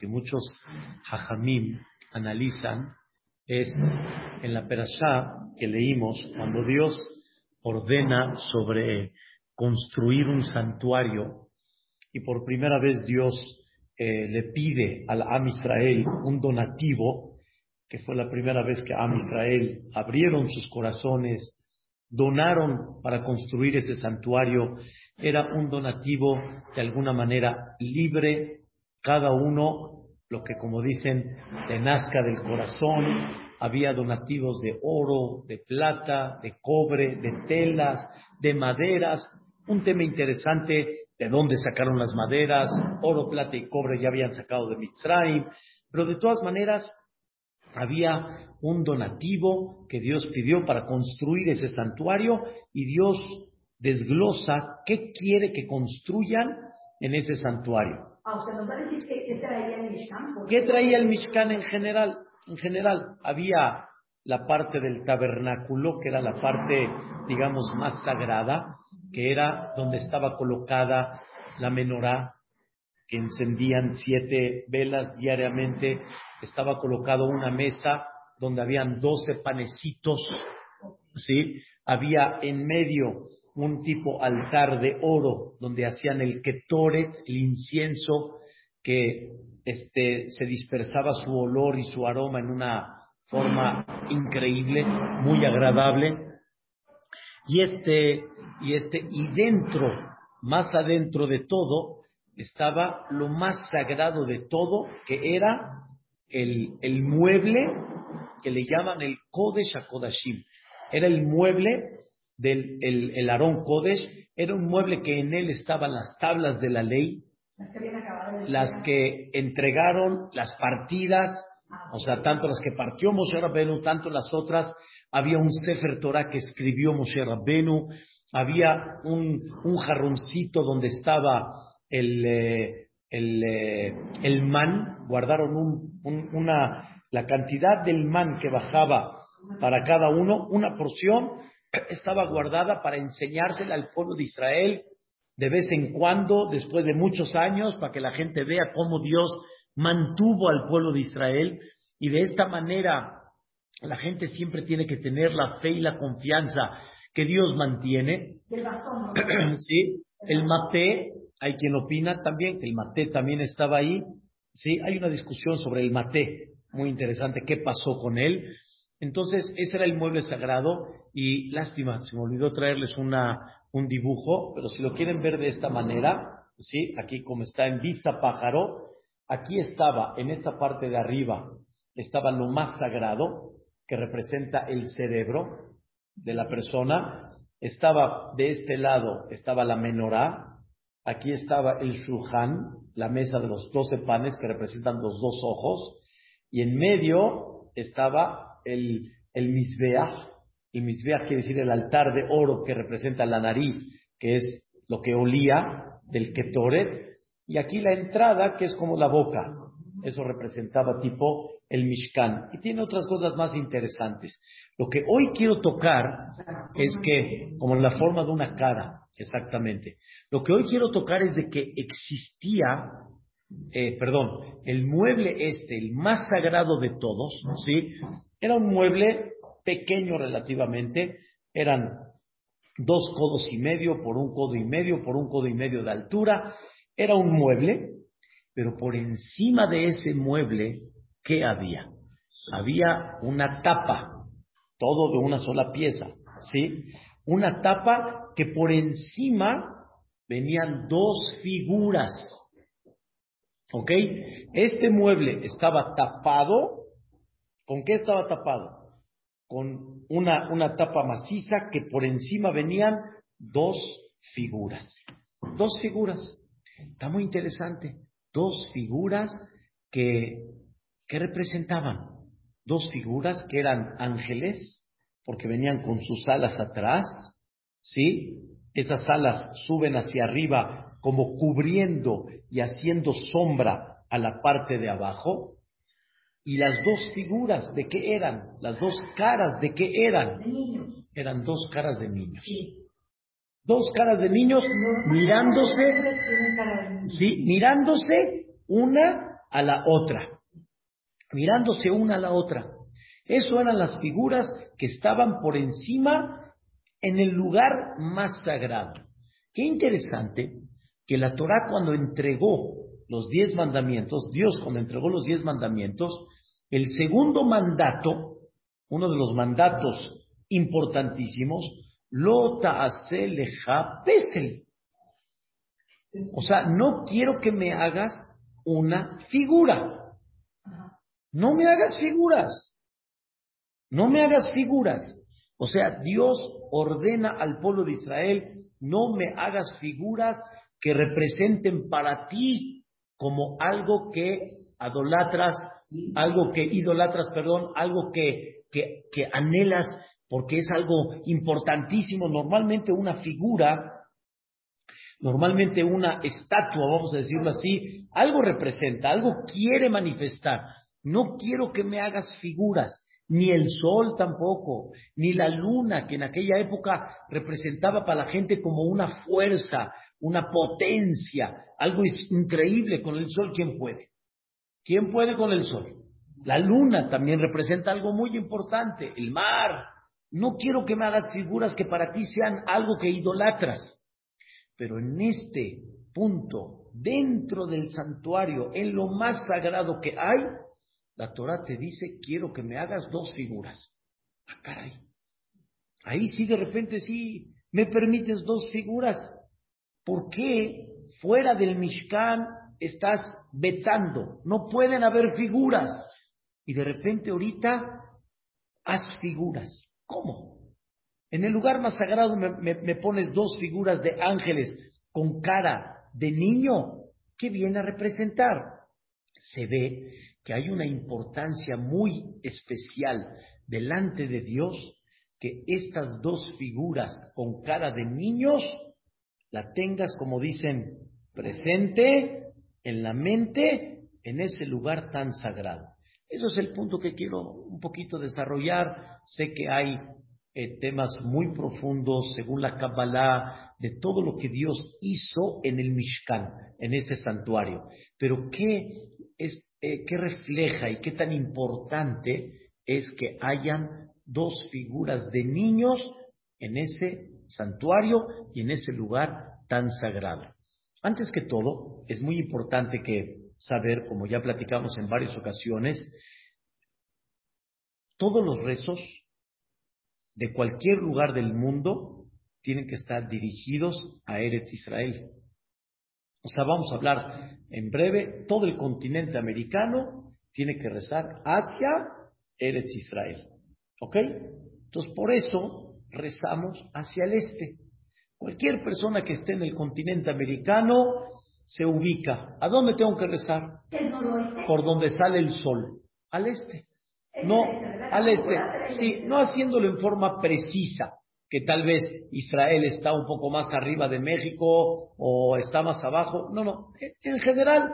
que 0.00 0.06
muchos 0.06 0.42
hajamim 1.10 1.78
analizan 2.12 2.94
es 3.46 3.68
en 4.42 4.54
la 4.54 4.66
perashá 4.66 5.32
que 5.56 5.68
leímos 5.68 6.18
cuando 6.36 6.64
Dios 6.64 6.98
ordena 7.62 8.34
sobre 8.52 9.12
construir 9.54 10.26
un 10.26 10.42
santuario 10.42 11.46
y 12.12 12.20
por 12.20 12.44
primera 12.44 12.80
vez 12.80 13.04
Dios 13.06 13.34
eh, 13.98 14.28
le 14.28 14.42
pide 14.52 15.04
al 15.06 15.22
Am 15.22 15.46
Israel 15.48 16.04
un 16.24 16.40
donativo, 16.40 17.40
que 17.88 17.98
fue 18.00 18.16
la 18.16 18.28
primera 18.28 18.62
vez 18.62 18.82
que 18.82 18.94
Am 18.94 19.14
Israel 19.16 19.82
abrieron 19.94 20.48
sus 20.48 20.68
corazones, 20.70 21.56
donaron 22.08 23.00
para 23.02 23.22
construir 23.22 23.76
ese 23.76 23.94
santuario, 23.94 24.76
era 25.18 25.54
un 25.54 25.70
donativo 25.70 26.40
de 26.74 26.80
alguna 26.80 27.12
manera 27.12 27.76
libre, 27.80 28.55
cada 29.06 29.30
uno 29.32 30.08
lo 30.28 30.42
que 30.42 30.56
como 30.56 30.82
dicen 30.82 31.36
te 31.68 31.78
nazca 31.78 32.20
del 32.24 32.42
corazón, 32.42 33.06
había 33.60 33.92
donativos 33.92 34.60
de 34.60 34.76
oro, 34.82 35.44
de 35.46 35.58
plata, 35.58 36.40
de 36.42 36.56
cobre, 36.60 37.14
de 37.14 37.32
telas, 37.46 38.04
de 38.40 38.52
maderas, 38.52 39.24
un 39.68 39.84
tema 39.84 40.02
interesante 40.02 41.06
de 41.16 41.28
dónde 41.28 41.56
sacaron 41.56 42.00
las 42.00 42.12
maderas, 42.16 42.68
oro, 43.02 43.30
plata 43.30 43.56
y 43.56 43.68
cobre 43.68 44.00
ya 44.02 44.08
habían 44.08 44.34
sacado 44.34 44.68
de 44.68 44.76
Mitzrayim, 44.76 45.44
pero 45.92 46.04
de 46.04 46.16
todas 46.16 46.42
maneras 46.42 46.90
había 47.76 48.48
un 48.60 48.82
donativo 48.82 49.86
que 49.88 50.00
Dios 50.00 50.26
pidió 50.34 50.66
para 50.66 50.84
construir 50.84 51.50
ese 51.50 51.68
santuario 51.68 52.40
y 52.72 52.86
Dios 52.86 53.16
desglosa 53.78 54.80
qué 54.84 55.12
quiere 55.12 55.52
que 55.52 55.68
construyan 55.68 56.48
en 56.98 57.14
ese 57.14 57.36
santuario. 57.36 58.15
Ah, 58.28 58.34
nos 58.34 58.68
va 58.68 58.74
a 58.74 58.78
decir 58.78 59.06
qué 59.06 59.38
traía 59.40 59.76
el 59.76 59.90
Mishkan. 59.92 60.34
¿Qué 60.48 60.62
traía 60.62 60.98
el 60.98 61.06
Mishkan 61.06 61.52
en 61.52 61.62
general? 61.62 62.18
En 62.48 62.56
general, 62.56 63.18
había 63.22 63.84
la 64.24 64.46
parte 64.48 64.80
del 64.80 65.04
tabernáculo, 65.04 66.00
que 66.00 66.08
era 66.08 66.20
la 66.20 66.40
parte, 66.40 66.88
digamos, 67.28 67.72
más 67.76 68.02
sagrada, 68.02 68.78
que 69.12 69.30
era 69.30 69.72
donde 69.76 69.98
estaba 69.98 70.36
colocada 70.36 71.22
la 71.60 71.70
menorá, 71.70 72.34
que 73.06 73.16
encendían 73.16 73.94
siete 73.94 74.64
velas 74.66 75.16
diariamente, 75.16 76.02
estaba 76.42 76.78
colocado 76.78 77.26
una 77.26 77.52
mesa 77.52 78.08
donde 78.40 78.60
habían 78.60 78.98
doce 78.98 79.36
panecitos, 79.36 80.18
¿sí? 81.14 81.62
Había 81.84 82.40
en 82.42 82.66
medio 82.66 83.28
un 83.56 83.82
tipo 83.82 84.22
altar 84.22 84.80
de 84.80 84.98
oro 85.00 85.54
donde 85.60 85.86
hacían 85.86 86.20
el 86.20 86.42
ketoret, 86.42 87.10
el 87.26 87.36
incienso, 87.36 88.40
que 88.82 89.32
este, 89.64 90.28
se 90.28 90.44
dispersaba 90.44 91.12
su 91.24 91.36
olor 91.36 91.78
y 91.78 91.82
su 91.84 92.06
aroma 92.06 92.38
en 92.38 92.50
una 92.50 92.86
forma 93.28 93.84
increíble, 94.10 94.84
muy 94.84 95.44
agradable. 95.44 96.16
Y 97.48 97.62
este, 97.62 98.24
y 98.60 98.74
este, 98.74 99.04
y 99.10 99.28
dentro, 99.28 99.88
más 100.42 100.72
adentro 100.74 101.26
de 101.26 101.40
todo, 101.48 102.02
estaba 102.36 103.06
lo 103.10 103.28
más 103.28 103.70
sagrado 103.70 104.26
de 104.26 104.46
todo, 104.50 104.86
que 105.06 105.34
era 105.34 105.82
el, 106.28 106.74
el 106.82 107.02
mueble 107.02 107.60
que 108.42 108.50
le 108.50 108.64
llaman 108.64 109.00
el 109.00 109.16
Kodesh 109.30 109.76
HaKodashim. 109.76 110.44
Era 110.92 111.06
el 111.06 111.26
mueble 111.26 112.05
del 112.38 112.78
el, 112.80 113.12
el 113.16 113.30
Aarón 113.30 113.64
Kodesh, 113.64 114.28
era 114.36 114.54
un 114.54 114.68
mueble 114.68 115.02
que 115.02 115.18
en 115.18 115.32
él 115.32 115.50
estaban 115.50 115.92
las 115.92 116.16
tablas 116.18 116.60
de 116.60 116.70
la 116.70 116.82
ley, 116.82 117.22
las 118.48 118.70
que 118.84 119.30
entregaron 119.32 120.28
las 120.34 120.54
partidas, 120.56 121.42
ah, 121.70 121.90
o 121.92 121.98
sea, 121.98 122.20
tanto 122.22 122.46
las 122.46 122.60
que 122.62 122.76
partió 122.76 123.12
Moshe 123.12 123.40
Rabbenu, 123.40 123.80
tanto 123.80 124.10
las 124.10 124.28
otras. 124.32 124.70
Había 125.10 125.38
un 125.38 125.50
Sefer 125.50 126.00
Torah 126.00 126.28
que 126.28 126.38
escribió 126.38 126.92
Moshe 126.92 127.24
Rabbenu, 127.24 127.88
había 128.32 128.98
un, 129.04 129.40
un 129.64 129.76
jarroncito 129.78 130.62
donde 130.62 130.88
estaba 130.88 131.72
el, 131.88 132.26
eh, 132.26 132.88
el, 133.08 133.42
eh, 133.42 133.94
el 134.22 134.42
man, 134.42 135.06
guardaron 135.08 135.56
un, 135.56 136.28
una, 136.34 137.02
la 137.10 137.24
cantidad 137.24 137.84
del 137.84 138.04
man 138.04 138.38
que 138.40 138.50
bajaba 138.50 139.22
para 139.60 139.82
cada 139.82 140.10
uno, 140.10 140.46
una 140.50 140.76
porción 140.76 141.30
estaba 141.90 142.26
guardada 142.28 142.82
para 142.82 142.96
enseñársela 142.96 143.74
al 143.74 143.90
pueblo 143.90 144.14
de 144.14 144.24
Israel 144.24 144.84
de 145.36 145.50
vez 145.50 145.70
en 145.70 145.92
cuando, 145.92 146.48
después 146.50 146.84
de 146.86 146.94
muchos 146.94 147.34
años, 147.34 147.76
para 147.76 147.92
que 147.92 148.00
la 148.00 148.12
gente 148.12 148.44
vea 148.44 148.72
cómo 148.74 149.00
Dios 149.00 149.28
mantuvo 149.74 150.48
al 150.48 150.66
pueblo 150.68 150.92
de 150.92 151.00
Israel. 151.00 151.60
Y 151.98 152.08
de 152.08 152.20
esta 152.20 152.48
manera, 152.48 153.20
la 153.82 153.96
gente 153.96 154.28
siempre 154.28 154.62
tiene 154.62 154.86
que 154.86 154.96
tener 154.96 155.34
la 155.34 155.58
fe 155.60 155.70
y 155.70 155.80
la 155.80 155.98
confianza 155.98 156.78
que 157.12 157.26
Dios 157.26 157.54
mantiene. 157.54 158.36
¿Sí? 159.58 160.02
El 160.20 160.44
maté, 160.44 161.12
hay 161.40 161.56
quien 161.56 161.74
opina 161.74 162.22
también 162.22 162.58
que 162.58 162.66
el 162.66 162.74
maté 162.74 163.06
también 163.06 163.42
estaba 163.42 163.78
ahí. 163.78 164.02
¿Sí? 164.54 164.78
Hay 164.86 164.96
una 164.96 165.10
discusión 165.10 165.58
sobre 165.58 165.82
el 165.82 165.90
maté, 165.90 166.52
muy 166.72 166.88
interesante, 166.88 167.42
qué 167.46 167.58
pasó 167.58 167.98
con 168.00 168.16
él. 168.16 168.56
Entonces, 169.00 169.52
ese 169.56 169.76
era 169.76 169.84
el 169.84 169.96
mueble 169.96 170.22
sagrado 170.22 170.86
y 171.12 171.50
lástima, 171.50 171.98
se 171.98 172.16
me 172.16 172.22
olvidó 172.22 172.52
traerles 172.52 172.96
una, 172.96 173.54
un 173.72 173.88
dibujo, 173.88 174.54
pero 174.54 174.68
si 174.68 174.82
lo 174.82 174.92
quieren 174.92 175.20
ver 175.20 175.38
de 175.38 175.48
esta 175.48 175.68
manera, 175.68 176.44
¿sí? 176.58 176.94
aquí 176.98 177.22
como 177.22 177.42
está 177.42 177.66
en 177.66 177.80
vista 177.80 178.20
pájaro, 178.20 178.86
aquí 179.28 179.58
estaba, 179.58 180.14
en 180.16 180.30
esta 180.30 180.58
parte 180.58 180.88
de 180.88 180.96
arriba, 180.96 181.50
estaba 181.94 182.30
lo 182.30 182.48
más 182.48 182.78
sagrado, 182.78 183.52
que 183.86 183.96
representa 183.96 184.60
el 184.66 184.88
cerebro 184.88 185.74
de 186.16 186.34
la 186.34 186.48
persona, 186.48 187.32
estaba 187.60 188.32
de 188.36 188.50
este 188.50 188.78
lado, 188.78 189.28
estaba 189.30 189.64
la 189.64 189.76
menorá, 189.76 190.58
aquí 191.04 191.32
estaba 191.32 191.78
el 191.80 191.92
shulchan, 191.92 192.70
la 192.94 193.08
mesa 193.08 193.38
de 193.38 193.48
los 193.48 193.70
doce 193.72 193.98
panes 193.98 194.36
que 194.40 194.48
representan 194.48 195.02
los 195.02 195.20
dos 195.20 195.40
ojos, 195.44 195.98
y 196.50 196.62
en 196.62 196.76
medio 196.76 197.70
estaba 197.74 198.55
el, 198.66 199.10
el 199.32 199.48
misbeach, 199.48 200.28
el 200.72 200.82
misbeach 200.82 201.22
quiere 201.22 201.36
decir 201.36 201.58
el 201.58 201.70
altar 201.70 202.12
de 202.12 202.24
oro 202.28 202.62
que 202.64 202.74
representa 202.74 203.24
la 203.24 203.40
nariz, 203.40 203.76
que 204.18 204.36
es 204.36 204.70
lo 204.88 205.00
que 205.00 205.14
olía 205.14 206.00
del 206.10 206.32
ketoret, 206.32 207.06
y 207.46 207.58
aquí 207.58 207.80
la 207.80 207.92
entrada, 207.92 208.56
que 208.56 208.64
es 208.64 208.74
como 208.76 208.96
la 208.96 209.06
boca. 209.06 209.42
Eso 210.02 210.24
representaba 210.24 211.00
tipo 211.00 211.50
el 211.68 211.84
Mishkan. 211.84 212.48
Y 212.52 212.60
tiene 212.60 212.82
otras 212.82 213.06
cosas 213.06 213.36
más 213.36 213.54
interesantes. 213.54 214.38
Lo 214.78 214.88
que 214.88 215.02
hoy 215.08 215.30
quiero 215.34 215.60
tocar 215.60 216.18
es 216.74 216.96
que, 217.02 217.56
como 217.58 217.76
en 217.76 217.82
la 217.82 217.98
forma 217.98 218.24
de 218.24 218.30
una 218.30 218.54
cara, 218.54 219.00
exactamente. 219.16 219.96
Lo 220.30 220.42
que 220.42 220.52
hoy 220.52 220.64
quiero 220.64 220.90
tocar 220.90 221.22
es 221.22 221.34
de 221.34 221.48
que 221.48 221.72
existía, 221.76 222.90
eh, 223.72 223.96
perdón, 223.98 224.60
el 224.64 224.86
mueble 224.86 225.32
este, 225.38 225.78
el 225.78 225.92
más 225.92 226.26
sagrado 226.28 226.78
de 226.80 226.90
todos, 227.00 227.42
¿sí? 227.64 227.94
Era 228.46 228.54
un 228.54 228.72
mueble 228.72 229.32
pequeño 229.64 230.18
relativamente, 230.18 231.18
eran 231.52 231.98
dos 232.78 233.12
codos 233.18 233.52
y 233.52 233.58
medio 233.58 234.04
por 234.04 234.16
un 234.16 234.32
codo 234.32 234.54
y 234.54 234.64
medio 234.64 235.02
por 235.02 235.16
un 235.16 235.28
codo 235.28 235.48
y 235.48 235.54
medio 235.54 235.82
de 235.82 235.90
altura, 235.90 236.54
era 236.96 237.16
un 237.16 237.36
mueble, 237.36 238.04
pero 238.54 238.76
por 238.76 238.94
encima 238.94 239.66
de 239.66 239.86
ese 239.86 240.14
mueble, 240.14 240.82
¿qué 241.24 241.44
había? 241.44 241.90
Había 242.52 243.16
una 243.22 243.62
tapa, 243.62 244.28
todo 244.78 245.10
de 245.10 245.18
una 245.18 245.38
sola 245.38 245.72
pieza, 245.72 246.06
¿sí? 246.52 246.84
Una 247.24 247.60
tapa 247.62 248.28
que 248.36 248.46
por 248.46 248.70
encima 248.70 249.88
venían 250.28 250.86
dos 250.86 251.16
figuras, 251.42 252.12
¿ok? 253.72 253.90
Este 254.52 254.88
mueble 254.88 255.44
estaba 255.44 255.96
tapado, 255.96 256.85
¿con 257.66 257.84
qué 257.84 257.96
estaba 257.96 258.26
tapado? 258.26 258.86
con 259.46 260.04
una, 260.08 260.50
una 260.50 260.76
tapa 260.76 261.04
maciza 261.04 261.68
que 261.70 261.82
por 261.82 262.04
encima 262.04 262.50
venían 262.50 262.94
dos 263.38 263.76
figuras. 264.34 264.84
Dos 265.56 265.78
figuras. 265.80 266.18
Está 266.78 267.08
muy 267.08 267.22
interesante. 267.22 267.96
Dos 268.32 268.70
figuras 268.72 269.30
que, 269.90 270.42
que 271.06 271.18
representaban. 271.18 272.10
Dos 272.64 272.90
figuras 272.92 273.46
que 273.48 273.60
eran 273.60 273.94
ángeles, 273.98 274.84
porque 275.24 275.46
venían 275.46 275.82
con 275.82 276.00
sus 276.00 276.28
alas 276.28 276.58
atrás, 276.58 277.04
¿sí? 277.82 278.40
Esas 278.74 279.08
alas 279.08 279.44
suben 279.66 279.94
hacia 279.96 280.24
arriba 280.24 280.98
como 281.00 281.36
cubriendo 281.38 282.26
y 282.50 282.60
haciendo 282.60 283.12
sombra 283.32 283.98
a 284.10 284.18
la 284.18 284.42
parte 284.42 284.78
de 284.78 284.90
abajo, 284.90 285.55
y 286.46 286.58
las 286.58 286.78
dos 286.84 287.12
figuras, 287.12 287.74
¿de 287.74 287.88
qué 287.88 288.14
eran? 288.14 288.56
Las 288.60 288.78
dos 288.78 288.94
caras, 289.16 289.60
¿de 289.60 289.74
qué 289.74 289.90
eran? 290.06 290.40
Eran 291.12 291.42
dos 291.42 291.68
caras 291.72 291.98
de 291.98 292.08
niños. 292.08 292.44
Dos 293.64 293.90
caras 293.92 294.20
de 294.20 294.30
niños 294.30 294.64
mirándose, 295.10 295.82
sí, 297.08 297.42
mirándose 297.44 298.46
una 298.68 299.40
a 299.50 299.60
la 299.60 299.82
otra, 299.88 300.38
mirándose 301.32 301.90
una 301.90 302.14
a 302.14 302.20
la 302.20 302.30
otra. 302.30 302.64
Eso 303.24 303.58
eran 303.60 303.76
las 303.76 304.00
figuras 304.00 304.46
que 304.78 304.86
estaban 304.86 305.40
por 305.42 305.56
encima 305.56 306.52
en 307.00 307.18
el 307.18 307.30
lugar 307.30 307.72
más 307.98 308.30
sagrado. 308.44 308.92
Qué 309.52 309.64
interesante 309.64 310.60
que 311.08 311.18
la 311.18 311.34
Torah 311.34 311.66
cuando 311.68 311.92
entregó 311.92 312.86
los 313.08 313.28
diez 313.30 313.52
mandamientos, 313.56 314.30
Dios 314.32 314.60
cuando 314.62 314.78
entregó 314.78 315.08
los 315.08 315.24
diez 315.24 315.42
mandamientos, 315.42 316.12
el 316.70 316.86
segundo 316.90 317.44
mandato, 317.44 318.38
uno 318.88 319.08
de 319.08 319.16
los 319.16 319.34
mandatos 319.34 320.24
importantísimos, 320.48 321.64
lo 322.10 322.60
leja 323.10 324.02
pesel. 324.04 324.62
O 326.32 326.40
sea, 326.40 326.66
no 326.66 327.04
quiero 327.04 327.40
que 327.40 327.52
me 327.52 327.72
hagas 327.72 328.12
una 328.64 329.18
figura. 329.30 330.14
No 331.32 331.54
me 331.54 331.66
hagas 331.66 331.98
figuras. 331.98 332.72
No 333.90 334.08
me 334.08 334.22
hagas 334.22 334.50
figuras. 334.52 335.02
O 335.58 335.66
sea, 335.66 336.00
Dios 336.02 336.38
ordena 336.70 337.36
al 337.38 337.60
pueblo 337.60 337.84
de 337.84 337.92
Israel, 337.92 338.66
no 338.80 339.14
me 339.14 339.32
hagas 339.36 339.76
figuras 339.80 340.40
que 340.80 340.92
representen 340.92 341.88
para 341.88 342.26
ti 342.28 342.84
como 343.16 343.56
algo 343.60 344.10
que 344.12 344.50
idolatras, 344.78 345.56
algo 346.14 346.52
que 346.52 346.64
idolatras, 346.64 347.30
perdón, 347.34 347.72
algo 347.74 348.10
que, 348.12 348.62
que, 348.70 349.02
que 349.12 349.28
anhelas 349.32 349.86
porque 350.28 350.58
es 350.58 350.68
algo 350.70 351.14
importantísimo. 351.24 352.28
Normalmente 352.28 352.92
una 352.92 353.14
figura, 353.22 354.02
normalmente 355.20 355.84
una 355.84 356.20
estatua, 356.22 356.90
vamos 356.90 357.14
a 357.14 357.18
decirlo 357.18 357.50
así, 357.50 358.06
algo 358.12 358.42
representa, 358.42 359.10
algo 359.10 359.44
quiere 359.46 359.88
manifestar. 359.88 360.60
No 361.02 361.36
quiero 361.38 361.72
que 361.72 361.84
me 361.84 362.00
hagas 362.00 362.36
figuras, 362.40 363.04
ni 363.28 363.50
el 363.50 363.66
sol 363.80 364.14
tampoco, 364.18 364.90
ni 365.14 365.32
la 365.32 365.48
luna, 365.48 366.06
que 366.06 366.16
en 366.16 366.24
aquella 366.24 366.58
época 366.58 367.08
representaba 367.28 368.04
para 368.04 368.24
la 368.24 368.30
gente 368.30 368.60
como 368.60 368.82
una 368.82 369.24
fuerza, 369.24 369.92
una 370.20 370.50
potencia, 370.50 371.56
algo 371.78 372.02
increíble. 372.30 373.02
Con 373.02 373.16
el 373.16 373.28
sol, 373.28 373.52
¿quién 373.54 373.78
puede? 373.78 374.08
¿Quién 374.86 375.10
puede 375.10 375.34
con 375.36 375.50
el 375.50 375.64
sol? 375.64 376.04
La 376.44 376.58
luna 376.60 377.10
también 377.10 377.40
representa 377.40 377.90
algo 377.90 378.12
muy 378.12 378.36
importante, 378.36 379.12
el 379.16 379.32
mar, 379.32 379.88
no 380.30 380.54
quiero 380.56 380.84
que 380.84 380.94
me 380.94 381.04
hagas 381.04 381.32
figuras 381.32 381.74
que 381.74 381.84
para 381.84 382.12
ti 382.12 382.24
sean 382.24 382.62
algo 382.68 382.96
que 382.96 383.10
idolatras. 383.10 384.00
Pero 384.76 385.00
en 385.00 385.20
este 385.20 385.82
punto, 386.14 386.84
dentro 386.92 387.66
del 387.66 387.90
santuario, 387.90 388.70
en 388.74 388.94
lo 388.94 389.08
más 389.08 389.44
sagrado 389.46 390.00
que 390.00 390.16
hay, 390.16 390.38
la 391.16 391.34
Torah 391.34 391.64
te 391.64 391.76
dice, 391.76 392.18
quiero 392.22 392.52
que 392.52 392.62
me 392.62 392.78
hagas 392.78 393.10
dos 393.10 393.34
figuras. 393.34 393.92
Ah, 394.46 394.60
caray. 394.62 394.92
Ahí 396.04 396.28
sí 396.28 396.46
de 396.46 396.58
repente 396.58 397.00
sí, 397.00 397.52
me 397.72 397.86
permites 397.86 398.44
dos 398.44 398.70
figuras. 398.70 399.16
¿Por 400.04 400.30
qué 400.30 400.86
fuera 401.20 401.56
del 401.56 401.76
Mishkan 401.76 402.46
estás 402.80 403.20
vetando? 403.52 404.40
No 404.44 404.66
pueden 404.70 405.02
haber 405.04 405.34
figuras. 405.36 405.90
Y 406.64 406.74
de 406.74 406.84
repente 406.84 407.30
ahorita 407.30 408.02
haz 408.84 409.18
figuras. 409.20 409.68
¿Cómo? 410.06 410.56
En 411.30 411.44
el 411.44 411.52
lugar 411.52 411.80
más 411.80 411.94
sagrado 411.94 412.36
me, 412.36 412.96
pones 412.96 413.32
dos 413.32 413.58
figuras 413.58 414.00
de 414.02 414.22
ángeles 414.22 414.74
con 415.10 415.40
cara 415.40 415.96
de 416.14 416.30
niño. 416.30 417.02
¿Qué 417.36 417.50
viene 417.50 417.80
a 417.80 417.82
representar? 417.82 418.56
Se 419.52 419.66
ve 419.66 420.12
que 420.44 420.54
hay 420.54 420.68
una 420.68 420.86
importancia 420.86 421.76
muy 421.76 422.40
especial 422.42 423.16
delante 423.66 424.28
de 424.28 424.40
Dios 424.40 424.76
que 425.38 425.64
estas 425.66 426.20
dos 426.22 426.54
figuras 426.58 427.12
con 427.34 427.62
cara 427.62 427.92
de 427.92 428.04
niños 428.04 428.62
la 429.50 429.72
tengas, 429.74 430.16
como 430.18 430.40
dicen, 430.40 430.98
presente 431.34 432.45
en 432.86 433.02
la 433.02 433.12
mente 433.12 433.98
en 434.22 434.40
ese 434.40 434.64
lugar 434.64 435.10
tan 435.10 435.32
sagrado. 435.34 435.88
Eso 436.28 436.46
es 436.46 436.56
el 436.56 436.72
punto 436.72 437.00
que 437.00 437.14
quiero 437.14 437.40
un 437.40 437.80
poquito 437.80 438.16
desarrollar. 438.16 439.18
Sé 439.26 439.52
que 439.54 439.68
hay 439.68 439.98
eh, 440.54 440.78
temas 440.78 441.10
muy 441.24 441.52
profundos, 441.52 442.32
según 442.36 442.62
la 442.62 442.78
Kabbalah, 442.78 443.72
de 443.80 443.98
todo 444.00 444.22
lo 444.22 444.36
que 444.36 444.48
Dios 444.48 444.96
hizo 445.00 445.58
en 445.64 445.80
el 445.80 445.94
Mishkan, 445.94 446.48
en 446.78 446.94
ese 446.94 447.16
santuario. 447.16 447.88
Pero 448.18 448.50
¿qué, 448.52 448.88
es, 449.36 449.60
eh, 449.80 450.04
qué 450.06 450.16
refleja 450.16 450.88
y 450.88 451.00
qué 451.00 451.10
tan 451.10 451.32
importante 451.32 452.70
es 452.84 453.10
que 453.18 453.36
hayan 453.40 454.12
dos 454.24 454.68
figuras 454.70 455.28
de 455.32 455.42
niños 455.42 456.00
en 456.60 456.76
ese 456.76 457.32
santuario 457.48 458.28
y 458.54 458.60
en 458.60 458.70
ese 458.70 458.92
lugar 458.92 459.32
tan 459.68 459.90
sagrado? 459.90 460.55
Antes 461.06 461.30
que 461.30 461.42
todo, 461.42 462.02
es 462.08 462.20
muy 462.20 462.36
importante 462.36 463.00
que 463.00 463.52
saber, 463.58 464.06
como 464.06 464.26
ya 464.26 464.42
platicamos 464.42 464.98
en 464.98 465.08
varias 465.08 465.36
ocasiones, 465.36 465.96
todos 468.16 468.44
los 468.44 468.60
rezos 468.64 468.98
de 470.34 470.52
cualquier 470.52 470.96
lugar 470.96 471.32
del 471.32 471.54
mundo 471.54 472.24
tienen 472.60 472.88
que 472.88 472.96
estar 472.96 473.28
dirigidos 473.28 473.94
a 474.26 474.40
Eretz 474.40 474.72
Israel. 474.72 475.30
O 476.42 476.48
sea, 476.48 476.64
vamos 476.64 476.90
a 476.90 476.96
hablar 476.96 477.56
en 477.70 477.88
breve, 477.90 478.44
todo 478.48 478.66
el 478.66 478.76
continente 478.76 479.38
americano 479.38 480.34
tiene 480.52 480.76
que 480.76 480.88
rezar 480.88 481.40
hacia 481.44 481.88
Eretz 482.58 482.92
Israel. 482.96 483.36
¿Ok? 484.00 484.16
Entonces, 484.86 485.12
por 485.14 485.32
eso 485.32 486.00
rezamos 486.10 486.84
hacia 486.94 487.26
el 487.26 487.34
este. 487.34 487.85
Cualquier 488.38 488.82
persona 488.82 489.24
que 489.24 489.32
esté 489.32 489.54
en 489.54 489.62
el 489.62 489.74
continente 489.74 490.30
americano 490.30 491.14
se 491.64 491.84
ubica. 491.84 492.56
¿A 492.60 492.68
dónde 492.68 492.94
tengo 492.94 493.16
que 493.16 493.26
rezar? 493.26 493.62
Por 494.66 494.84
donde 494.84 495.10
sale 495.10 495.38
el 495.38 495.50
sol. 495.50 496.00
Al 496.30 496.46
este. 496.46 496.86
No, 497.44 497.64
al 498.12 498.28
este. 498.28 498.56
Sí, 498.98 499.20
no 499.24 499.38
haciéndolo 499.38 499.88
en 499.88 499.98
forma 499.98 500.40
precisa, 500.40 501.14
que 501.48 501.60
tal 501.62 501.84
vez 501.84 502.02
Israel 502.30 502.84
está 502.84 503.12
un 503.12 503.26
poco 503.26 503.50
más 503.50 503.72
arriba 503.72 504.08
de 504.08 504.20
México 504.20 505.14
o 505.16 505.56
está 505.56 505.82
más 505.82 506.02
abajo. 506.04 506.50
No, 506.52 506.64
no. 506.64 506.88
En 507.22 507.38
general, 507.40 507.90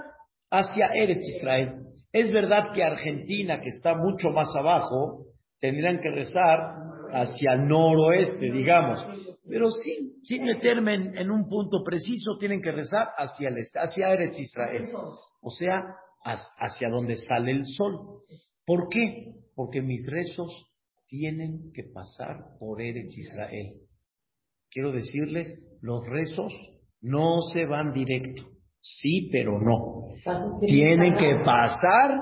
hacia 0.50 0.88
Eretz 0.88 1.28
Israel. 1.36 1.76
Es 2.12 2.30
verdad 2.30 2.72
que 2.74 2.84
Argentina, 2.84 3.60
que 3.60 3.70
está 3.70 3.94
mucho 3.94 4.30
más 4.30 4.48
abajo, 4.54 5.24
tendrían 5.60 6.00
que 6.00 6.10
rezar 6.10 6.74
hacia 7.12 7.54
el 7.54 7.68
noroeste, 7.68 8.50
digamos. 8.50 9.04
Pero 9.48 9.70
sin, 9.70 10.22
sin 10.22 10.44
meterme 10.44 10.94
en, 10.94 11.30
un 11.30 11.48
punto 11.48 11.82
preciso, 11.84 12.36
tienen 12.38 12.62
que 12.62 12.72
rezar 12.72 13.08
hacia 13.16 13.48
el 13.48 13.58
este, 13.58 13.78
hacia 13.78 14.12
Eretz 14.12 14.38
Israel. 14.38 14.90
O 15.40 15.50
sea, 15.50 15.82
hacia 16.24 16.88
donde 16.88 17.16
sale 17.16 17.52
el 17.52 17.64
sol. 17.66 18.20
¿Por 18.64 18.88
qué? 18.88 19.34
Porque 19.54 19.82
mis 19.82 20.06
rezos 20.06 20.66
tienen 21.06 21.72
que 21.74 21.84
pasar 21.92 22.56
por 22.58 22.80
Eretz 22.80 23.16
Israel. 23.18 23.74
Quiero 24.70 24.92
decirles, 24.92 25.52
los 25.82 26.06
rezos 26.06 26.54
no 27.02 27.42
se 27.52 27.66
van 27.66 27.92
directo. 27.92 28.44
Sí, 28.80 29.28
pero 29.30 29.60
no. 29.60 30.08
Tienen 30.60 31.14
que 31.16 31.36
pasar 31.44 32.20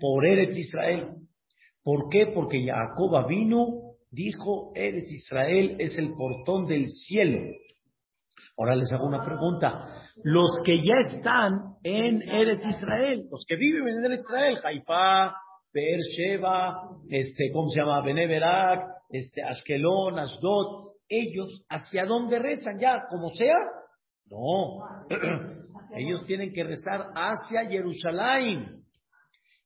por 0.00 0.26
Eretz 0.26 0.56
Israel. 0.56 1.08
¿Por 1.82 2.08
qué? 2.10 2.26
Porque 2.26 2.64
Jacob 2.66 3.26
vino 3.28 3.89
dijo, 4.10 4.72
Eres 4.74 5.10
Israel 5.10 5.76
es 5.78 5.96
el 5.98 6.12
portón 6.14 6.66
del 6.66 6.88
cielo. 6.88 7.52
Ahora 8.56 8.76
les 8.76 8.92
hago 8.92 9.06
una 9.06 9.24
pregunta. 9.24 9.86
Los 10.22 10.60
que 10.64 10.78
ya 10.80 10.96
están 11.08 11.76
en 11.82 12.20
Eretz 12.22 12.66
Israel, 12.66 13.26
los 13.30 13.44
que 13.48 13.56
viven 13.56 13.88
en 13.88 14.04
Eretz 14.04 14.20
Israel, 14.20 14.58
Haifa, 14.62 15.34
Beersheba, 15.72 16.90
este, 17.08 17.50
¿cómo 17.52 17.68
se 17.68 17.80
llama? 17.80 18.02
Beneberak, 18.02 18.80
este, 19.08 19.42
Ashkelon, 19.42 20.18
Ashdod, 20.18 20.90
ellos, 21.08 21.64
¿hacia 21.68 22.04
dónde 22.04 22.38
rezan 22.38 22.78
ya? 22.78 23.06
Como 23.08 23.30
sea. 23.30 23.56
No. 24.26 24.78
ellos 25.96 26.24
tienen 26.26 26.52
que 26.52 26.64
rezar 26.64 27.12
hacia 27.14 27.66
Jerusalén. 27.68 28.84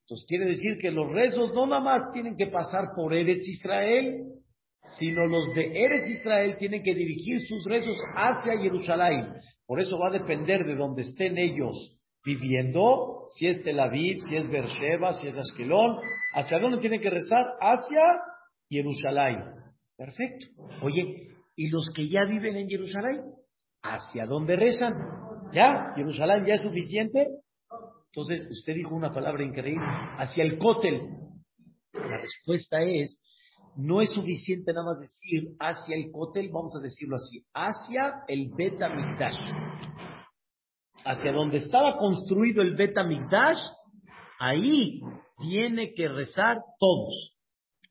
Entonces 0.02 0.26
quiere 0.28 0.46
decir 0.46 0.78
que 0.80 0.90
los 0.90 1.10
rezos 1.10 1.52
no 1.54 1.66
nada 1.66 1.80
más 1.80 2.12
tienen 2.12 2.36
que 2.36 2.46
pasar 2.46 2.90
por 2.94 3.14
Eretz 3.14 3.48
Israel, 3.48 4.33
sino 4.98 5.26
los 5.26 5.52
de 5.54 5.84
Eretz 5.84 6.10
Israel 6.10 6.56
tienen 6.58 6.82
que 6.82 6.94
dirigir 6.94 7.40
sus 7.46 7.64
rezos 7.64 7.96
hacia 8.14 8.60
Jerusalén. 8.60 9.34
Por 9.66 9.80
eso 9.80 9.98
va 9.98 10.08
a 10.08 10.18
depender 10.18 10.64
de 10.64 10.76
donde 10.76 11.02
estén 11.02 11.38
ellos 11.38 12.00
viviendo, 12.24 13.26
si 13.36 13.46
es 13.46 13.62
Tel 13.62 13.80
Aviv, 13.80 14.18
si 14.28 14.36
es 14.36 14.48
Beersheba, 14.48 15.12
si 15.14 15.26
es 15.26 15.36
Ashkelon, 15.36 15.98
hacia 16.34 16.58
dónde 16.58 16.78
tienen 16.78 17.00
que 17.00 17.10
rezar, 17.10 17.44
hacia 17.60 18.02
Jerusalén. 18.68 19.42
Perfecto. 19.96 20.46
Oye, 20.82 21.28
¿y 21.56 21.70
los 21.70 21.90
que 21.94 22.08
ya 22.08 22.24
viven 22.24 22.56
en 22.56 22.68
Jerusalén? 22.68 23.20
¿Hacia 23.82 24.26
dónde 24.26 24.56
rezan? 24.56 24.94
¿Ya? 25.52 25.92
¿Jerusalén 25.94 26.44
ya 26.46 26.54
es 26.54 26.62
suficiente? 26.62 27.26
Entonces, 28.06 28.46
usted 28.50 28.74
dijo 28.74 28.94
una 28.94 29.12
palabra 29.12 29.44
increíble, 29.44 29.84
hacia 30.18 30.44
el 30.44 30.58
cótel. 30.58 31.02
La 31.92 32.18
respuesta 32.18 32.80
es, 32.82 33.20
no 33.76 34.00
es 34.00 34.10
suficiente 34.10 34.72
nada 34.72 34.86
más 34.86 35.00
decir 35.00 35.50
hacia 35.58 35.96
el 35.96 36.10
cótel, 36.12 36.50
vamos 36.52 36.74
a 36.76 36.80
decirlo 36.80 37.16
así, 37.16 37.44
hacia 37.52 38.24
el 38.28 38.50
Betamigdash. 38.56 39.38
Hacia 41.04 41.32
donde 41.32 41.58
estaba 41.58 41.96
construido 41.96 42.62
el 42.62 42.76
Betamigdash, 42.76 43.58
ahí 44.38 45.00
tiene 45.38 45.92
que 45.94 46.08
rezar 46.08 46.58
todos. 46.78 47.36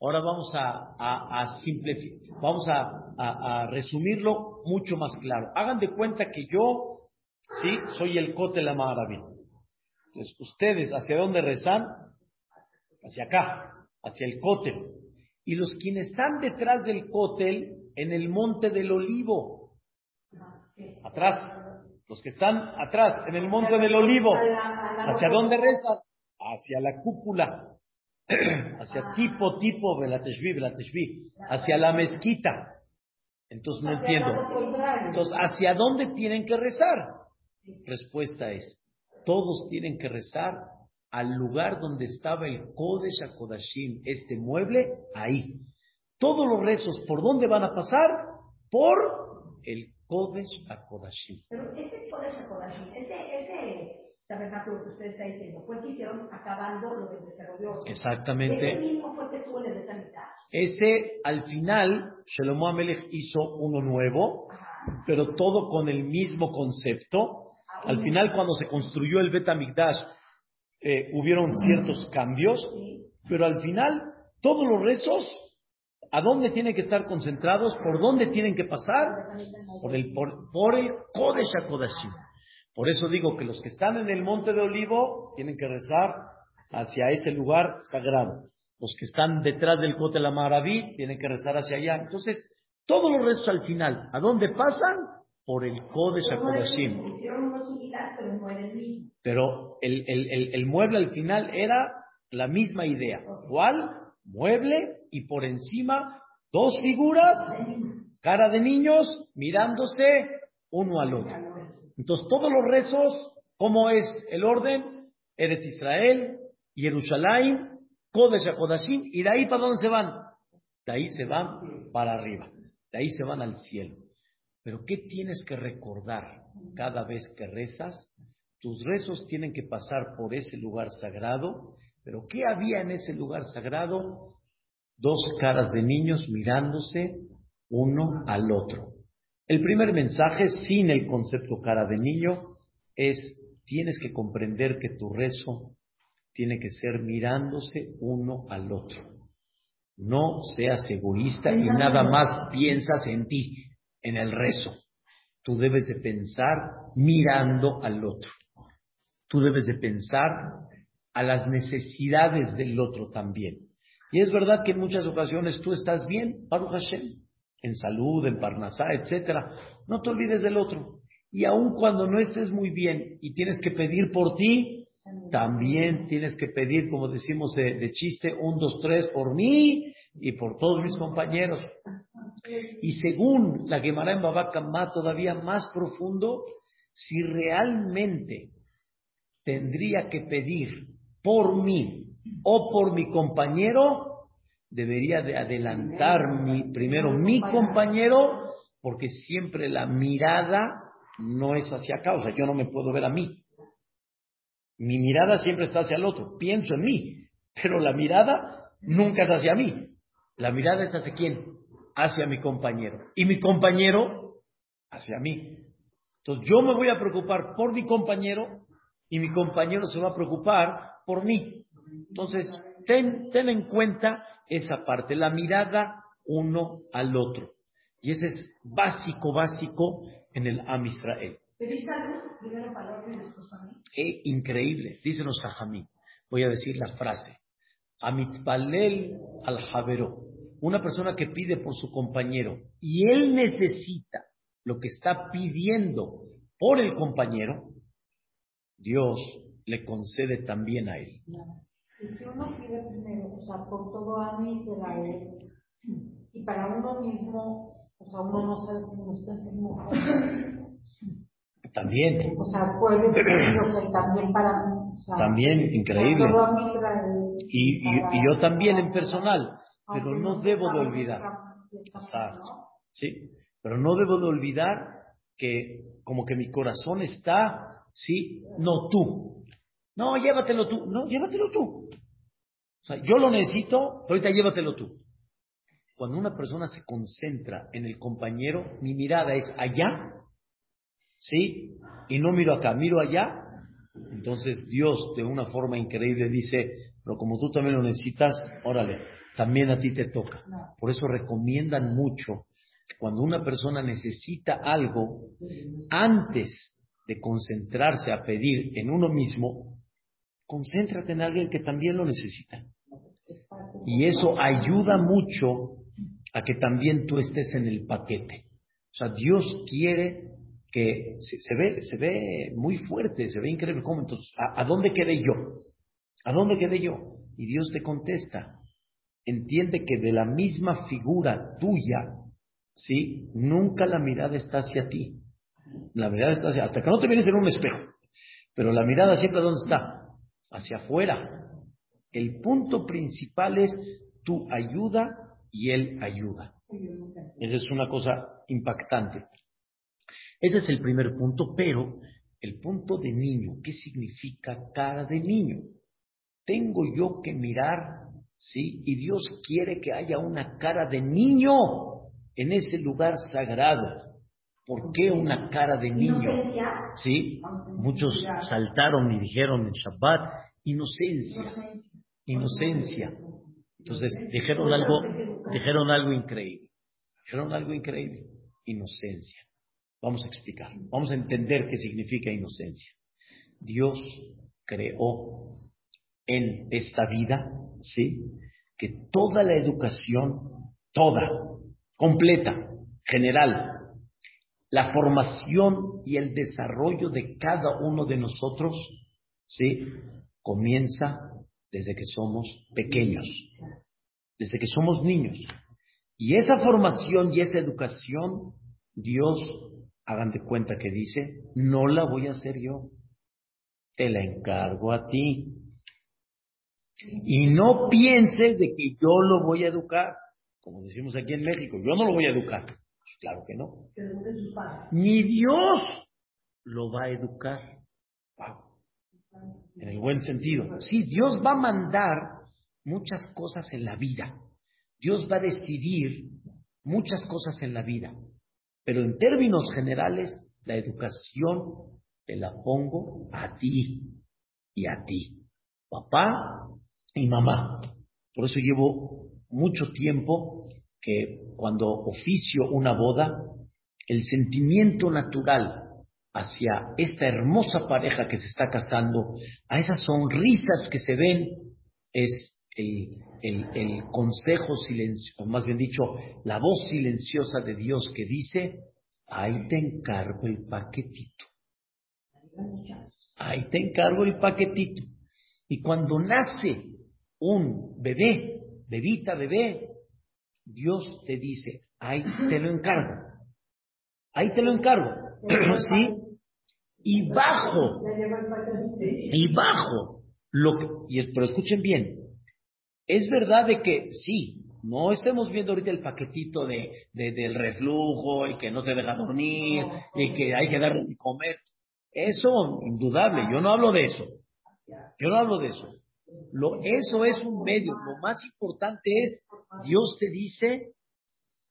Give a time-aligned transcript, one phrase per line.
[0.01, 5.47] Ahora vamos a, simplificar, vamos a, resumirlo mucho más claro.
[5.55, 7.09] Hagan de cuenta que yo,
[7.61, 9.19] sí, soy el cótel Amaraví.
[10.07, 11.85] Entonces, ustedes, ¿hacia dónde rezan?
[13.01, 15.02] Hacia acá, hacia el cótel.
[15.45, 19.71] Y los quienes están detrás del cótel, en el monte del olivo.
[21.03, 21.39] Atrás.
[22.07, 24.33] Los que están atrás, en el monte del olivo.
[24.35, 25.97] ¿Hacia dónde rezan?
[26.39, 27.69] Hacia la cúpula.
[28.79, 32.73] hacia tipo, tipo, Belateshvi, hacia la mezquita.
[33.49, 34.29] Entonces no entiendo.
[35.07, 36.97] Entonces, ¿hacia dónde tienen que rezar?
[37.85, 38.81] Respuesta es,
[39.25, 40.53] todos tienen que rezar
[41.13, 45.59] al lugar donde estaba el Kodesh HaKodashim, este mueble, ahí.
[46.17, 48.09] Todos los rezos, ¿por dónde van a pasar?
[48.71, 48.97] Por
[49.63, 51.37] el Kodesh HaKodashim.
[51.49, 53.91] Pero ese Kodesh HaKodashim, ese, ese
[54.27, 57.79] tabernáculo que usted está diciendo, fue el que hicieron acabando lo del desarrollo.
[57.85, 58.71] Exactamente.
[58.71, 59.85] Ese mismo fue el que estuvo en el.
[60.49, 64.47] Ese, al final, Shlomo Amelech hizo uno nuevo,
[65.05, 67.51] pero todo con el mismo concepto.
[67.67, 69.97] Ah, al final, cuando se construyó el Betamigdash,
[70.83, 72.59] eh, hubieron ciertos cambios,
[73.29, 75.25] pero al final, todos los rezos,
[76.11, 77.77] ¿a dónde tienen que estar concentrados?
[77.77, 79.07] ¿Por dónde tienen que pasar?
[79.81, 82.11] Por el, por, por el Kodesh HaKodashim.
[82.75, 86.15] Por eso digo que los que están en el monte de olivo tienen que rezar
[86.71, 88.49] hacia ese lugar sagrado.
[88.79, 91.95] Los que están detrás del Kotel Amaraví tienen que rezar hacia allá.
[92.03, 92.49] Entonces,
[92.85, 94.97] todos los rezos al final, ¿a dónde pasan?
[95.45, 97.17] Por el Kodesh HaKodashim.
[99.21, 103.21] Pero el, el, el, mueble al final era la misma idea.
[103.47, 103.89] ¿Cuál?
[104.25, 106.21] Mueble y por encima
[106.51, 107.35] dos figuras,
[108.21, 110.03] cara de niños, mirándose
[110.71, 111.35] uno al otro.
[111.97, 115.11] Entonces, todos los rezos, ¿cómo es el orden?
[115.35, 116.39] Eres Israel,
[116.75, 117.79] Jerusalén,
[118.11, 120.13] Kodesh Kodashim, y de ahí para dónde se van?
[120.85, 122.49] De ahí se van para arriba,
[122.91, 123.95] de ahí se van al cielo.
[124.63, 126.43] Pero ¿qué tienes que recordar
[126.75, 128.09] cada vez que rezas?
[128.59, 133.43] Tus rezos tienen que pasar por ese lugar sagrado, pero ¿qué había en ese lugar
[133.45, 134.35] sagrado?
[134.97, 137.15] Dos caras de niños mirándose
[137.69, 138.93] uno al otro.
[139.47, 142.55] El primer mensaje, sin el concepto cara de niño,
[142.95, 143.17] es
[143.65, 145.75] tienes que comprender que tu rezo
[146.33, 149.01] tiene que ser mirándose uno al otro.
[149.97, 153.72] No seas egoísta y nada más piensas en ti,
[154.03, 154.75] en el rezo.
[155.43, 156.57] Tú debes de pensar
[156.95, 158.31] mirando al otro.
[159.29, 160.29] Tú debes de pensar
[161.13, 163.57] a las necesidades del otro también.
[164.11, 167.23] Y es verdad que en muchas ocasiones tú estás bien, Baruch Hashem,
[167.63, 169.55] en salud, en parnasá, etcétera.
[169.87, 170.99] No te olvides del otro.
[171.31, 174.85] Y aun cuando no estés muy bien y tienes que pedir por ti,
[175.31, 180.57] también tienes que pedir, como decimos de, chiste, un, dos, tres, por mí y por
[180.57, 181.59] todos mis compañeros.
[182.81, 186.43] Y según la Gemara en Babacamá, todavía más profundo,
[186.93, 188.49] si realmente
[189.43, 190.87] tendría que pedir
[191.21, 192.05] por mí
[192.43, 194.27] o por mi compañero,
[194.69, 202.13] debería de adelantar mi, primero mi compañero, porque siempre la mirada no es hacia acá,
[202.13, 203.43] o sea, yo no me puedo ver a mí.
[204.77, 207.15] Mi mirada siempre está hacia el otro, pienso en mí,
[207.61, 209.89] pero la mirada nunca es hacia mí.
[210.35, 211.62] La mirada es hacia quién?
[211.95, 213.11] Hacia mi compañero.
[213.15, 214.35] Y mi compañero
[214.91, 215.57] hacia mí.
[216.17, 218.65] Entonces yo me voy a preocupar por mi compañero
[219.09, 221.65] y mi compañero se va a preocupar por mí.
[222.09, 222.51] Entonces,
[222.85, 227.51] ten, ten en cuenta esa parte, la mirada uno al otro.
[228.01, 231.37] Y ese es básico, básico en el Am Israel.
[233.95, 235.85] Eh, increíble, dice los Jajamí.
[236.29, 237.37] Voy a decir la frase.
[238.01, 240.32] Amitpalel al Javero.
[240.63, 244.23] Una persona que pide por su compañero y él necesita
[244.63, 246.21] lo que está pidiendo
[246.57, 247.65] por el compañero,
[248.77, 249.19] Dios
[249.65, 251.19] le concede también a él.
[251.27, 255.51] Y si uno pide primero, o sea, por todo Ami Israel,
[256.31, 259.85] y para uno mismo, o sea, uno no sabe si uno está enfermo.
[261.73, 262.37] También.
[262.37, 264.95] O sea, puede o sea, también para mí.
[265.17, 266.25] también, increíble.
[267.49, 271.21] Y, y, y, yo también en personal, pero no debo de olvidar.
[272.91, 274.77] Sí, pero no debo de olvidar
[275.37, 279.43] que como que mi corazón está, sí, no tú,
[279.95, 280.85] No, llévatelo tú.
[280.87, 281.89] No, llévatelo tú.
[282.83, 284.99] O sea, yo lo necesito, pero ahorita llévatelo tú.
[285.95, 290.13] Cuando una persona se concentra en el compañero, mi mirada es allá,
[291.17, 291.77] ¿sí?
[292.09, 293.39] Y no miro acá, miro allá.
[294.11, 298.99] Entonces Dios de una forma increíble dice, pero como tú también lo necesitas, órale,
[299.35, 300.43] también a ti te toca.
[300.79, 302.45] Por eso recomiendan mucho
[302.87, 305.21] que cuando una persona necesita algo,
[305.89, 309.77] antes de concentrarse a pedir en uno mismo,
[310.45, 312.63] concéntrate en alguien que también lo necesita.
[313.85, 315.83] Y eso ayuda mucho
[316.33, 318.45] a que también tú estés en el paquete.
[318.91, 320.33] O sea, Dios quiere
[320.71, 323.83] que se, ve, se ve muy fuerte, se ve increíble.
[323.83, 324.31] ¿Cómo entonces?
[324.37, 325.63] ¿A, dónde quedé yo?
[326.25, 326.97] ¿A dónde quedé yo?
[327.37, 328.59] Y Dios te contesta.
[329.25, 332.15] Entiende que de la misma figura tuya,
[332.75, 333.29] ¿sí?
[333.33, 335.21] Nunca la mirada está hacia ti.
[335.93, 337.93] La mirada está hacia, hasta que no te vienes en un espejo.
[338.55, 340.09] Pero la mirada siempre ¿dónde está?
[340.51, 341.49] Hacia afuera.
[342.11, 343.71] El punto principal es
[344.23, 346.53] tu ayuda y Él ayuda.
[347.39, 348.11] Esa es una cosa
[348.47, 349.25] impactante.
[350.41, 352.01] Ese es el primer punto, pero
[352.41, 355.61] el punto de niño, ¿qué significa cara de niño?
[356.45, 358.09] Tengo yo que mirar,
[358.43, 358.81] ¿sí?
[358.85, 361.53] Y Dios quiere que haya una cara de niño
[362.35, 364.13] en ese lugar sagrado.
[364.65, 366.29] ¿Por qué una cara de niño?
[366.95, 367.41] ¿Sí?
[367.77, 368.13] Muchos
[368.47, 370.29] saltaron y dijeron en Shabbat,
[370.63, 371.43] inocencia,
[372.25, 373.13] inocencia.
[373.79, 375.01] Entonces dijeron algo,
[375.51, 376.67] dijeron algo increíble.
[377.25, 378.25] Dijeron algo increíble.
[378.65, 379.41] Inocencia.
[380.01, 380.71] Vamos a explicar.
[380.89, 382.91] Vamos a entender qué significa inocencia.
[383.59, 383.99] Dios
[384.65, 385.62] creó
[386.27, 387.51] en esta vida,
[387.81, 388.23] ¿sí?
[388.77, 390.39] Que toda la educación,
[390.93, 391.21] toda,
[391.95, 392.69] completa,
[393.05, 393.73] general,
[394.69, 398.75] la formación y el desarrollo de cada uno de nosotros,
[399.45, 399.87] ¿sí?
[400.41, 401.19] Comienza
[401.71, 403.25] desde que somos pequeños,
[404.39, 405.37] desde que somos niños.
[406.17, 408.53] Y esa formación y esa educación,
[408.93, 409.39] Dios,
[410.05, 412.89] hagan de cuenta que dice, no la voy a hacer yo,
[413.95, 415.62] te la encargo a ti.
[416.99, 420.15] Y no pienses de que yo lo voy a educar,
[420.61, 422.65] como decimos aquí en México, yo no lo voy a educar.
[422.65, 423.89] Pues claro que no.
[424.91, 425.81] Ni Dios
[426.65, 427.59] lo va a educar
[429.75, 430.79] en el buen sentido.
[430.81, 432.17] Sí, Dios va a mandar
[432.85, 434.37] muchas cosas en la vida.
[434.99, 436.29] Dios va a decidir
[436.83, 438.13] muchas cosas en la vida.
[438.85, 440.29] Pero en términos generales,
[440.65, 444.01] la educación te la pongo a ti
[444.75, 445.45] y a ti,
[445.89, 446.69] papá
[447.13, 447.81] y mamá.
[448.33, 450.65] Por eso llevo mucho tiempo
[451.01, 453.31] que cuando oficio una boda,
[454.07, 455.83] el sentimiento natural
[456.33, 459.35] hacia esta hermosa pareja que se está casando,
[459.69, 461.47] a esas sonrisas que se ven,
[462.11, 466.03] es el, consejo silencioso, más bien dicho,
[466.43, 468.79] la voz silenciosa de Dios que dice,
[469.27, 471.45] ahí te encargo el paquetito.
[473.37, 475.03] Ahí te encargo el paquetito.
[475.67, 476.92] Y cuando nace
[477.45, 479.89] un bebé, bebita, bebé,
[480.65, 483.21] Dios te dice, ahí te lo encargo.
[484.33, 485.11] Ahí te lo encargo.
[485.89, 486.23] ¿Sí?
[487.03, 488.01] y bajo,
[489.01, 492.15] y bajo, lo que, y, pero escuchen bien,
[493.07, 498.57] es verdad de que sí, no estemos viendo ahorita el paquetito de, del reflujo y
[498.57, 501.57] que no te deja dormir y que hay que darle de comer.
[502.11, 504.25] Eso, indudable, yo no hablo de eso.
[505.19, 505.87] Yo no hablo de eso.
[506.53, 507.93] Lo, eso es un medio.
[507.93, 509.39] Lo más importante es,
[509.83, 510.93] Dios te dice,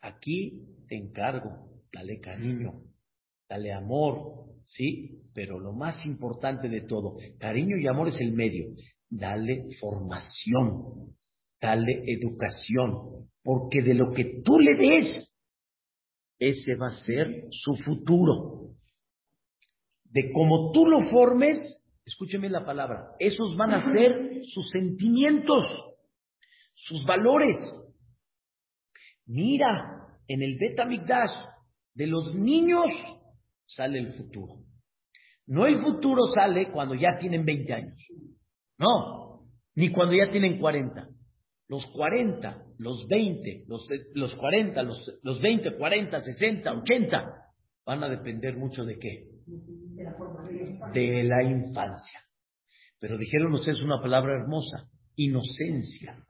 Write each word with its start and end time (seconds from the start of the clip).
aquí 0.01 0.61
te 0.89 0.97
encargo, 0.97 1.69
dale 1.93 2.19
cariño, 2.19 2.83
dale 3.49 3.73
amor, 3.73 4.47
¿sí? 4.65 5.23
Pero 5.33 5.61
lo 5.61 5.73
más 5.73 6.05
importante 6.05 6.69
de 6.69 6.81
todo, 6.81 7.17
cariño 7.39 7.77
y 7.77 7.87
amor 7.87 8.09
es 8.09 8.21
el 8.21 8.33
medio. 8.33 8.75
Dale 9.09 9.69
formación, 9.81 11.15
dale 11.61 12.03
educación, 12.07 13.29
porque 13.45 13.83
de 13.83 13.95
lo 13.95 14.11
que 14.11 14.43
tú 14.43 14.59
le 14.59 14.77
des, 14.77 15.33
ese 16.41 16.75
va 16.75 16.89
a 16.89 17.05
ser 17.05 17.47
su 17.51 17.77
futuro. 17.77 18.75
De 20.07 20.33
cómo 20.33 20.73
tú 20.73 20.87
lo 20.87 21.09
formes, 21.09 21.82
escúcheme 22.05 22.49
la 22.49 22.65
palabra, 22.65 23.15
esos 23.19 23.57
van 23.57 23.73
a 23.73 23.93
ser 23.93 24.41
sus 24.45 24.69
sentimientos, 24.71 25.65
sus 26.75 27.05
valores. 27.05 27.57
Mira, 29.27 30.03
en 30.27 30.43
el 30.43 30.57
Betamigdash 30.59 31.31
de 31.95 32.07
los 32.07 32.35
niños 32.35 32.91
sale 33.67 33.99
el 33.99 34.15
futuro. 34.15 34.65
No 35.47 35.67
el 35.67 35.81
futuro 35.83 36.25
sale 36.27 36.71
cuando 36.71 36.95
ya 36.95 37.19
tienen 37.19 37.45
20 37.45 37.73
años. 37.73 37.99
No, 38.79 39.49
ni 39.75 39.91
cuando 39.91 40.15
ya 40.15 40.31
tienen 40.31 40.59
40. 40.59 41.09
Los 41.69 41.87
40, 41.87 42.65
los 42.79 43.07
20, 43.09 43.65
los, 43.67 43.89
los 44.15 44.35
40, 44.35 44.83
los, 44.83 45.21
los 45.23 45.41
20, 45.41 45.77
40, 45.77 46.21
60, 46.21 46.73
80 46.73 47.43
van 47.87 48.05
a 48.05 48.09
depender 48.09 48.57
mucho 48.57 48.85
de 48.85 48.99
qué? 48.99 49.29
De 49.47 50.05
la 50.05 50.17
infancia. 51.43 52.21
Pero 52.99 53.19
dijeron 53.19 53.53
ustedes 53.53 53.81
una 53.83 54.01
palabra 54.01 54.35
hermosa, 54.35 54.89
inocencia. 55.17 56.25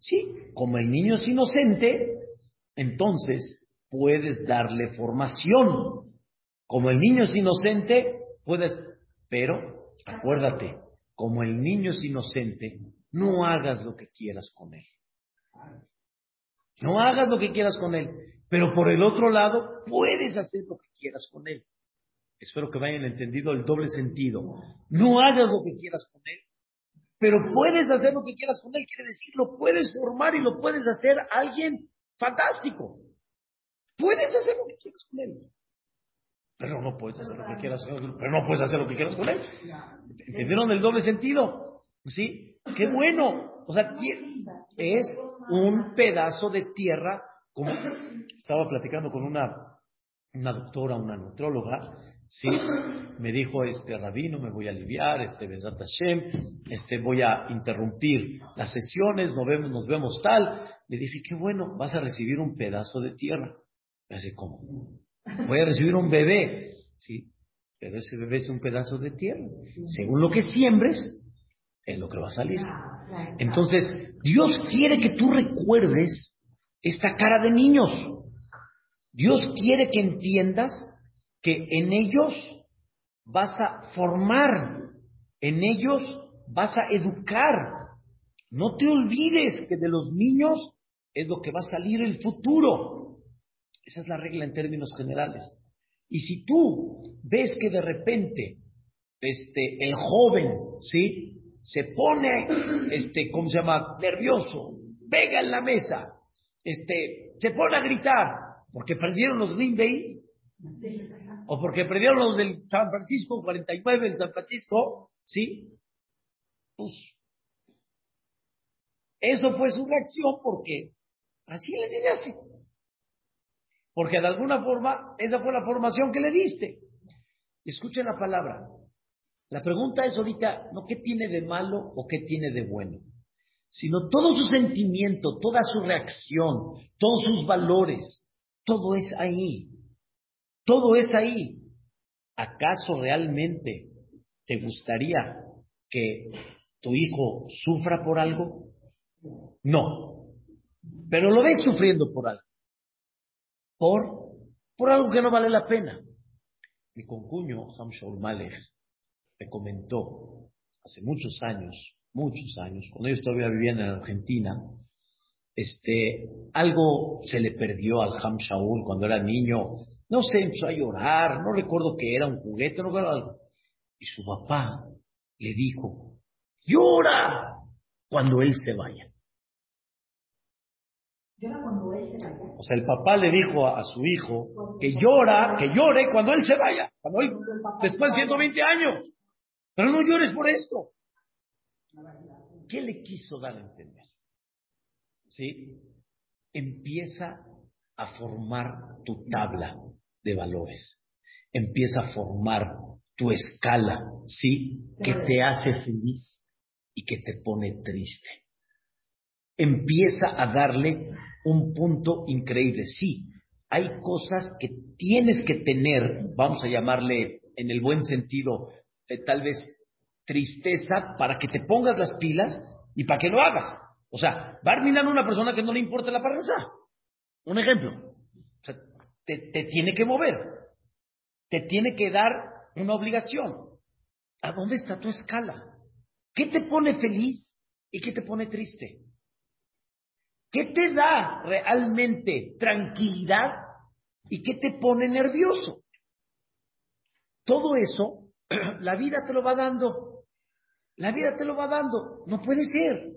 Sí, 0.00 0.26
como 0.54 0.78
el 0.78 0.90
niño 0.90 1.16
es 1.16 1.28
inocente, 1.28 2.18
entonces 2.76 3.66
puedes 3.88 4.44
darle 4.46 4.94
formación 4.96 6.04
como 6.66 6.90
el 6.90 6.98
niño 6.98 7.24
es 7.24 7.36
inocente, 7.36 8.20
puedes, 8.44 8.78
pero 9.28 9.92
acuérdate, 10.06 10.76
como 11.14 11.42
el 11.42 11.60
niño 11.60 11.90
es 11.90 12.02
inocente, 12.04 12.80
no 13.12 13.44
hagas 13.44 13.84
lo 13.84 13.94
que 13.94 14.08
quieras 14.08 14.50
con 14.54 14.74
él. 14.74 14.84
No 16.80 17.00
hagas 17.00 17.28
lo 17.28 17.38
que 17.38 17.52
quieras 17.52 17.78
con 17.78 17.94
él. 17.94 18.10
Pero 18.48 18.74
por 18.74 18.90
el 18.90 19.02
otro 19.02 19.30
lado, 19.30 19.84
puedes 19.86 20.36
hacer 20.36 20.64
lo 20.68 20.76
que 20.76 20.88
quieras 20.98 21.28
con 21.30 21.46
él. 21.46 21.62
Espero 22.38 22.70
que 22.70 22.78
vayan 22.78 23.04
entendido 23.04 23.52
el 23.52 23.64
doble 23.64 23.88
sentido. 23.88 24.42
No 24.90 25.20
hagas 25.20 25.48
lo 25.48 25.62
que 25.64 25.76
quieras 25.76 26.06
con 26.12 26.20
él, 26.26 26.40
pero 27.18 27.38
puedes 27.52 27.90
hacer 27.90 28.12
lo 28.12 28.22
que 28.22 28.34
quieras 28.34 28.60
con 28.62 28.74
él. 28.74 28.84
Quiere 28.86 29.08
decir, 29.08 29.34
lo 29.34 29.56
puedes 29.56 29.94
formar 29.98 30.34
y 30.34 30.42
lo 30.42 30.60
puedes 30.60 30.86
hacer 30.86 31.16
alguien 31.30 31.88
fantástico. 32.18 32.98
Puedes 33.96 34.34
hacer 34.34 34.56
lo 34.56 34.66
que 34.66 34.76
quieras 34.76 35.06
con 35.10 35.20
él. 35.20 35.54
Pero 36.58 36.82
no 36.82 36.96
puedes 36.96 37.18
hacer 37.20 37.36
lo 37.36 37.46
que 37.46 37.56
quieras. 37.56 37.84
Pero 37.88 38.30
no 38.30 38.46
puedes 38.46 38.62
hacer 38.62 38.78
lo 38.78 38.86
que 38.86 38.96
quieras 38.96 39.16
con 39.16 39.28
él. 39.28 39.40
¿Entendieron 40.26 40.70
el 40.70 40.80
doble 40.80 41.00
sentido? 41.00 41.84
¿Sí? 42.04 42.56
Qué 42.76 42.86
bueno. 42.86 43.64
O 43.66 43.72
sea, 43.72 43.96
es 44.76 45.06
un 45.48 45.94
pedazo 45.94 46.50
de 46.50 46.66
tierra, 46.74 47.22
como 47.52 47.70
estaba 48.36 48.68
platicando 48.68 49.10
con 49.10 49.24
una, 49.24 49.78
una 50.34 50.52
doctora, 50.52 50.96
una 50.96 51.16
nutróloga, 51.16 51.96
sí, 52.28 52.48
me 53.18 53.32
dijo, 53.32 53.64
este 53.64 53.96
rabino, 53.96 54.38
me 54.38 54.50
voy 54.50 54.68
a 54.68 54.70
aliviar, 54.70 55.22
este 55.22 55.46
Besat 55.46 55.78
Hashem, 55.78 56.22
este 56.70 56.98
voy 56.98 57.22
a 57.22 57.46
interrumpir 57.50 58.40
las 58.56 58.72
sesiones, 58.72 59.34
nos 59.34 59.46
vemos, 59.46 59.70
nos 59.70 59.86
vemos 59.86 60.20
tal. 60.22 60.68
Le 60.88 60.98
dije, 60.98 61.20
qué 61.26 61.34
bueno, 61.34 61.76
vas 61.78 61.94
a 61.94 62.00
recibir 62.00 62.38
un 62.38 62.56
pedazo 62.56 63.00
de 63.00 63.14
tierra. 63.14 63.54
Me 64.08 64.16
dice, 64.16 64.34
¿cómo? 64.34 64.60
Voy 65.48 65.60
a 65.60 65.64
recibir 65.64 65.94
un 65.94 66.10
bebé, 66.10 66.74
sí, 66.96 67.30
pero 67.80 67.98
ese 67.98 68.16
bebé 68.16 68.36
es 68.36 68.48
un 68.48 68.60
pedazo 68.60 68.98
de 68.98 69.10
tierra. 69.10 69.46
Según 69.96 70.20
lo 70.20 70.30
que 70.30 70.42
siembres, 70.42 70.96
es 71.86 71.98
lo 71.98 72.08
que 72.08 72.18
va 72.18 72.28
a 72.28 72.34
salir. 72.34 72.60
Entonces, 73.38 73.82
Dios 74.22 74.66
quiere 74.70 74.98
que 74.98 75.10
tú 75.10 75.30
recuerdes 75.30 76.38
esta 76.82 77.14
cara 77.16 77.42
de 77.42 77.50
niños. 77.50 77.90
Dios 79.12 79.46
quiere 79.60 79.90
que 79.90 80.00
entiendas 80.00 80.72
que 81.44 81.68
en 81.70 81.92
ellos 81.92 82.32
vas 83.26 83.54
a 83.60 83.92
formar, 83.94 84.80
en 85.40 85.62
ellos 85.62 86.02
vas 86.48 86.74
a 86.76 86.90
educar. 86.90 87.52
No 88.50 88.76
te 88.76 88.88
olvides 88.88 89.60
que 89.68 89.76
de 89.76 89.88
los 89.88 90.10
niños 90.12 90.58
es 91.12 91.28
lo 91.28 91.42
que 91.42 91.52
va 91.52 91.60
a 91.60 91.70
salir 91.70 92.00
el 92.00 92.20
futuro. 92.22 93.18
Esa 93.84 94.00
es 94.00 94.08
la 94.08 94.16
regla 94.16 94.44
en 94.46 94.54
términos 94.54 94.90
generales. 94.96 95.44
Y 96.08 96.20
si 96.20 96.46
tú 96.46 97.18
ves 97.22 97.52
que 97.60 97.68
de 97.68 97.82
repente 97.82 98.56
este, 99.20 99.84
el 99.84 99.94
joven, 99.94 100.50
¿sí? 100.80 101.42
Se 101.62 101.84
pone, 101.94 102.48
este, 102.90 103.30
¿cómo 103.30 103.50
se 103.50 103.58
llama? 103.58 103.98
Nervioso, 104.00 104.78
pega 105.10 105.40
en 105.40 105.50
la 105.50 105.60
mesa, 105.60 106.08
este, 106.62 107.32
se 107.38 107.50
pone 107.50 107.76
a 107.76 107.80
gritar, 107.80 108.28
porque 108.72 108.96
perdieron 108.96 109.38
los 109.38 109.54
Green 109.54 109.76
Bay, 109.76 110.20
o 111.46 111.60
porque 111.60 111.84
perdieron 111.84 112.18
los 112.18 112.36
del 112.36 112.68
San 112.68 112.90
Francisco, 112.90 113.42
49 113.42 114.08
del 114.08 114.18
San 114.18 114.32
Francisco, 114.32 115.10
¿sí? 115.24 115.68
Pues 116.76 116.92
eso 119.20 119.56
fue 119.56 119.70
su 119.70 119.86
reacción 119.86 120.36
porque 120.42 120.90
así 121.46 121.72
le 121.72 121.84
enseñaste. 121.86 122.34
Porque 123.94 124.20
de 124.20 124.26
alguna 124.26 124.62
forma 124.62 125.14
esa 125.18 125.40
fue 125.40 125.52
la 125.52 125.64
formación 125.64 126.12
que 126.12 126.20
le 126.20 126.30
diste. 126.30 126.80
Escuchen 127.64 128.04
la 128.04 128.18
palabra. 128.18 128.68
La 129.50 129.62
pregunta 129.62 130.04
es 130.04 130.16
ahorita 130.16 130.70
no 130.72 130.84
qué 130.86 130.96
tiene 130.96 131.28
de 131.28 131.42
malo 131.42 131.78
o 131.78 132.06
qué 132.06 132.20
tiene 132.26 132.50
de 132.50 132.66
bueno, 132.66 132.98
sino 133.70 134.08
todo 134.08 134.32
su 134.32 134.42
sentimiento, 134.48 135.38
toda 135.40 135.60
su 135.62 135.80
reacción, 135.80 136.74
todos 136.98 137.22
sus 137.24 137.46
valores, 137.46 138.24
todo 138.64 138.94
es 138.94 139.12
ahí. 139.16 139.73
Todo 140.64 140.96
es 140.96 141.08
ahí. 141.14 141.60
¿Acaso 142.36 143.00
realmente 143.00 143.90
te 144.46 144.60
gustaría 144.60 145.36
que 145.88 146.30
tu 146.80 146.94
hijo 146.94 147.46
sufra 147.48 148.04
por 148.04 148.18
algo? 148.18 148.70
No. 149.62 150.26
Pero 151.10 151.30
lo 151.30 151.42
ves 151.42 151.62
sufriendo 151.62 152.12
por 152.12 152.28
algo. 152.28 152.42
Por, 153.78 154.02
por 154.76 154.90
algo 154.90 155.10
que 155.10 155.22
no 155.22 155.30
vale 155.30 155.48
la 155.48 155.66
pena. 155.66 156.00
Mi 156.94 157.04
concuño, 157.04 157.66
Hamshaul 157.78 158.20
Malech, 158.20 158.54
me 159.40 159.48
comentó 159.48 160.50
hace 160.84 161.02
muchos 161.02 161.40
años, 161.42 161.94
muchos 162.12 162.56
años, 162.58 162.84
cuando 162.92 163.08
ellos 163.08 163.22
todavía 163.22 163.48
vivían 163.48 163.80
en 163.80 163.86
Argentina, 163.86 164.62
este, 165.56 166.28
algo 166.52 167.20
se 167.22 167.40
le 167.40 167.52
perdió 167.52 168.02
al 168.02 168.12
Ham 168.22 168.36
Shaul 168.38 168.84
cuando 168.84 169.06
era 169.06 169.22
niño, 169.22 169.86
no 170.14 170.22
sé, 170.22 170.42
empezó 170.42 170.66
a 170.66 170.72
llorar, 170.72 171.42
no 171.42 171.52
recuerdo 171.52 171.96
que 171.98 172.14
era 172.14 172.28
un 172.28 172.38
juguete, 172.38 172.76
no 172.78 172.84
recuerdo 172.84 173.10
algo. 173.10 173.36
Y 173.98 174.06
su 174.06 174.24
papá 174.24 174.84
le 175.38 175.54
dijo, 175.54 176.12
llora 176.64 177.56
cuando 178.08 178.40
él 178.40 178.52
se 178.64 178.74
vaya. 178.74 179.10
Llora 181.38 181.60
cuando 181.60 181.92
él 181.94 182.12
se 182.12 182.18
vaya. 182.18 182.54
O 182.56 182.62
sea, 182.62 182.76
el 182.76 182.86
papá 182.86 183.16
le 183.16 183.32
dijo 183.32 183.66
a, 183.66 183.80
a 183.80 183.82
su 183.82 184.04
hijo 184.06 184.78
que 184.80 184.92
llora, 184.92 185.56
que 185.58 185.66
llore 185.74 186.08
cuando 186.12 186.32
él 186.32 186.44
se 186.44 186.56
vaya, 186.56 186.92
cuando 187.00 187.20
él, 187.20 187.32
después 187.82 188.12
de 188.12 188.18
120 188.18 188.62
años. 188.62 189.04
Pero 189.74 189.90
no 189.90 190.00
llores 190.00 190.32
por 190.32 190.48
esto. 190.48 190.90
¿Qué 192.68 192.82
le 192.82 193.02
quiso 193.02 193.40
dar 193.40 193.56
a 193.56 193.60
entender? 193.60 194.04
¿Sí? 195.28 195.76
Empieza 196.52 197.44
a 197.96 198.06
formar 198.16 199.02
tu 199.04 199.24
tabla 199.28 199.76
de 200.24 200.34
valores. 200.34 201.00
Empieza 201.52 202.00
a 202.00 202.14
formar 202.14 202.66
tu 203.16 203.30
escala, 203.30 204.00
¿sí? 204.26 204.80
Que 205.02 205.14
te 205.14 205.42
hace 205.42 205.82
feliz 205.82 206.44
y 206.94 207.04
que 207.04 207.18
te 207.18 207.40
pone 207.44 207.82
triste. 207.84 208.28
Empieza 209.56 210.26
a 210.36 210.52
darle 210.52 211.10
un 211.44 211.72
punto 211.74 212.24
increíble. 212.26 212.84
Sí, 212.84 213.26
hay 213.70 214.00
cosas 214.02 214.52
que 214.58 214.68
tienes 214.96 215.44
que 215.46 215.56
tener, 215.56 216.34
vamos 216.36 216.64
a 216.64 216.68
llamarle 216.68 217.40
en 217.56 217.70
el 217.70 217.80
buen 217.80 218.02
sentido, 218.04 218.70
eh, 219.08 219.22
tal 219.24 219.42
vez 219.42 219.56
tristeza 220.24 221.14
para 221.18 221.38
que 221.38 221.48
te 221.48 221.60
pongas 221.60 221.98
las 221.98 222.16
pilas 222.18 222.60
y 222.94 223.04
para 223.04 223.20
que 223.20 223.28
lo 223.28 223.40
hagas. 223.40 223.76
O 224.10 224.18
sea, 224.18 224.58
va 224.66 224.72
a 224.72 225.08
una 225.08 225.24
persona 225.24 225.54
que 225.54 225.62
no 225.62 225.72
le 225.72 225.80
importa 225.80 226.10
la 226.10 226.22
paranza. 226.22 226.52
Un 227.44 227.58
ejemplo. 227.58 228.03
Te 229.26 229.64
tiene 229.70 229.94
que 229.94 230.04
mover. 230.04 230.54
Te 231.48 231.60
tiene 231.62 231.94
que 231.96 232.10
dar 232.10 232.30
una 232.76 232.94
obligación. 232.94 233.70
¿A 234.42 234.52
dónde 234.52 234.76
está 234.76 235.00
tu 235.00 235.08
escala? 235.08 235.74
¿Qué 236.34 236.46
te 236.46 236.62
pone 236.62 236.98
feliz 236.98 237.58
y 237.90 238.00
qué 238.00 238.12
te 238.12 238.22
pone 238.22 238.46
triste? 238.46 239.00
¿Qué 240.50 240.66
te 240.66 240.92
da 240.92 241.42
realmente 241.44 242.56
tranquilidad 242.58 243.52
y 244.28 244.42
qué 244.42 244.54
te 244.60 244.78
pone 244.80 245.08
nervioso? 245.08 245.82
Todo 247.44 247.76
eso, 247.76 248.28
la 248.80 248.96
vida 248.96 249.24
te 249.26 249.32
lo 249.32 249.42
va 249.42 249.54
dando. 249.54 250.24
La 250.96 251.12
vida 251.12 251.36
te 251.36 251.44
lo 251.44 251.56
va 251.56 251.66
dando. 251.66 252.24
No 252.26 252.40
puede 252.42 252.64
ser. 252.64 253.14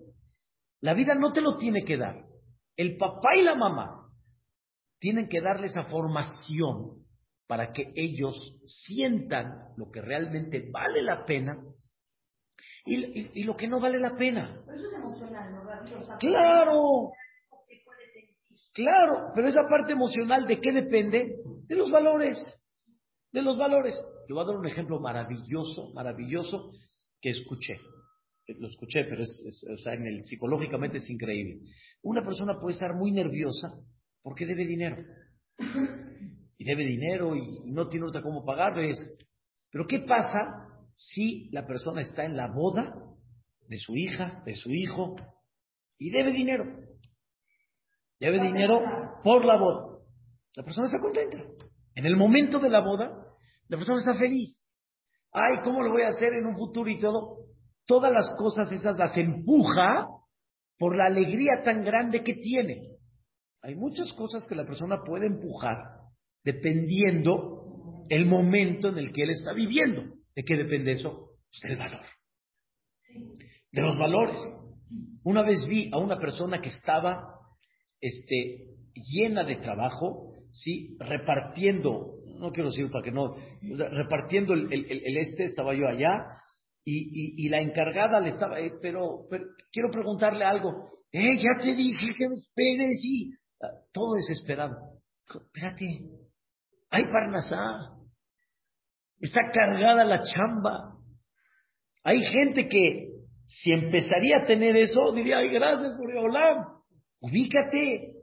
La 0.82 0.94
vida 0.94 1.16
no 1.16 1.32
te 1.32 1.42
lo 1.42 1.58
tiene 1.58 1.84
que 1.86 1.98
dar. 1.98 2.26
El 2.76 2.98
papá 2.98 3.36
y 3.36 3.44
la 3.44 3.56
mamá 3.56 4.07
tienen 5.00 5.28
que 5.30 5.42
darle 5.42 5.68
esa 5.68 5.84
formación 5.86 7.06
para 7.48 7.72
que 7.72 7.92
ellos 7.96 8.36
sientan 8.86 9.70
lo 9.78 9.90
que 9.92 10.02
realmente 10.02 10.70
vale 10.72 11.02
la 11.02 11.26
pena 11.26 11.58
y, 12.86 12.96
y- 13.20 13.32
y 13.36 13.44
lo 13.44 13.56
que 13.56 13.68
no 13.68 13.80
vale 13.80 14.00
la 14.00 14.16
pena. 14.16 14.62
Pero 14.66 14.78
eso 14.78 14.88
es 14.88 14.94
emocional, 14.94 15.54
¿no? 15.54 16.18
Claro, 16.20 17.12
claro, 18.74 19.32
pero 19.36 19.48
esa 19.48 19.62
parte 19.70 19.94
emocional 19.94 20.46
de 20.48 20.60
qué 20.60 20.72
depende? 20.72 21.38
De 21.68 21.76
los 21.76 21.90
valores, 21.92 22.40
de 23.32 23.42
los 23.42 23.58
valores. 23.58 24.00
Le 24.28 24.34
voy 24.34 24.44
a 24.44 24.48
dar 24.48 24.56
un 24.58 24.68
ejemplo 24.68 25.00
maravilloso, 25.00 25.94
maravilloso 25.94 26.72
que 27.22 27.30
escuché. 27.30 27.78
Lo 28.60 28.68
escuché, 28.68 29.04
pero 29.06 29.24
es, 29.24 29.44
es- 29.48 29.66
o 29.70 29.78
sea, 29.78 29.94
en 29.94 30.06
el, 30.08 30.26
psicológicamente 30.26 30.98
es 30.98 31.10
increíble. 31.10 31.60
Una 32.04 32.24
persona 32.24 32.60
puede 32.60 32.74
estar 32.74 32.94
muy 32.96 33.12
nerviosa 33.12 33.74
porque 34.28 34.46
debe 34.46 34.66
dinero. 34.66 34.98
Y 36.58 36.66
debe 36.66 36.84
dinero 36.84 37.34
y 37.34 37.72
no 37.72 37.88
tiene 37.88 38.08
otra 38.08 38.22
cómo 38.22 38.44
pagarle 38.44 38.90
eso. 38.90 39.06
Pero 39.72 39.86
¿qué 39.88 40.00
pasa 40.00 40.40
si 40.94 41.50
la 41.52 41.66
persona 41.66 42.02
está 42.02 42.26
en 42.26 42.36
la 42.36 42.52
boda 42.52 42.94
de 43.70 43.78
su 43.78 43.96
hija, 43.96 44.44
de 44.46 44.56
su 44.56 44.70
hijo, 44.72 45.16
y 45.98 46.10
debe 46.10 46.34
dinero? 46.34 46.66
Debe 48.20 48.42
dinero 48.42 48.82
por 49.24 49.46
la 49.46 49.58
boda. 49.58 50.00
La 50.56 50.64
persona 50.64 50.88
está 50.88 51.00
contenta. 51.00 51.38
En 51.96 52.06
el 52.06 52.18
momento 52.18 52.60
de 52.60 52.70
la 52.70 52.82
boda, 52.82 53.10
la 53.70 53.78
persona 53.78 54.00
está 54.00 54.16
feliz. 54.16 54.68
Ay, 55.32 55.62
¿cómo 55.64 55.82
lo 55.82 55.92
voy 55.92 56.02
a 56.02 56.10
hacer 56.10 56.34
en 56.34 56.48
un 56.48 56.58
futuro 56.58 56.90
y 56.90 57.00
todo? 57.00 57.48
todas 57.86 58.12
las 58.12 58.30
cosas 58.38 58.70
esas 58.72 58.98
las 58.98 59.18
empuja 59.18 60.10
por 60.78 60.98
la 60.98 61.06
alegría 61.06 61.64
tan 61.64 61.84
grande 61.84 62.22
que 62.22 62.34
tiene. 62.34 62.97
Hay 63.68 63.76
muchas 63.76 64.14
cosas 64.14 64.46
que 64.48 64.56
la 64.56 64.66
persona 64.66 65.04
puede 65.04 65.28
empujar 65.28 65.76
dependiendo 66.42 68.06
el 68.08 68.26
momento 68.26 68.88
en 68.88 68.98
el 68.98 69.12
que 69.12 69.24
él 69.24 69.32
está 69.32 69.52
viviendo. 69.52 70.04
¿De 70.34 70.44
qué 70.44 70.56
depende 70.56 70.94
eso? 70.94 71.32
Pues 71.52 71.64
del 71.64 71.78
valor. 71.78 72.06
De 73.74 73.82
los 73.82 73.98
valores. 73.98 74.40
Una 75.26 75.42
vez 75.42 75.68
vi 75.68 75.90
a 75.92 75.98
una 75.98 76.18
persona 76.18 76.62
que 76.62 76.70
estaba 76.70 77.28
este, 78.00 78.70
llena 78.94 79.44
de 79.44 79.58
trabajo, 79.58 80.32
¿sí? 80.52 80.96
repartiendo, 81.02 82.22
no 82.40 82.54
quiero 82.54 82.70
decir 82.70 82.90
para 82.90 83.04
que 83.04 83.12
no, 83.12 83.36
repartiendo 83.62 84.54
el, 84.54 85.18
este, 85.18 85.44
estaba 85.44 85.76
yo 85.76 85.90
allá, 85.90 86.26
y, 86.86 87.50
la 87.50 87.60
encargada 87.60 88.22
le 88.22 88.30
estaba, 88.30 88.62
eh, 88.62 88.72
pero, 88.82 89.28
quiero 89.74 89.92
preguntarle 89.92 90.46
algo, 90.46 90.88
eh, 91.12 91.38
ya 91.38 91.60
te 91.62 91.76
dije 91.76 92.14
que 92.18 92.30
me 92.30 92.36
esperes 92.36 93.04
y 93.04 93.34
todo 93.92 94.16
desesperado. 94.16 94.76
Espérate, 95.28 95.86
hay 96.90 97.04
Parnasá, 97.06 97.98
está 99.20 99.42
cargada 99.54 100.04
la 100.06 100.22
chamba. 100.24 100.96
Hay 102.04 102.22
gente 102.32 102.70
que 102.70 103.10
si 103.46 103.72
empezaría 103.72 104.38
a 104.44 104.46
tener 104.46 104.76
eso, 104.78 105.12
diría, 105.14 105.40
ay, 105.40 105.50
gracias, 105.50 105.94
Olam, 106.00 106.82
ubícate, 107.20 108.14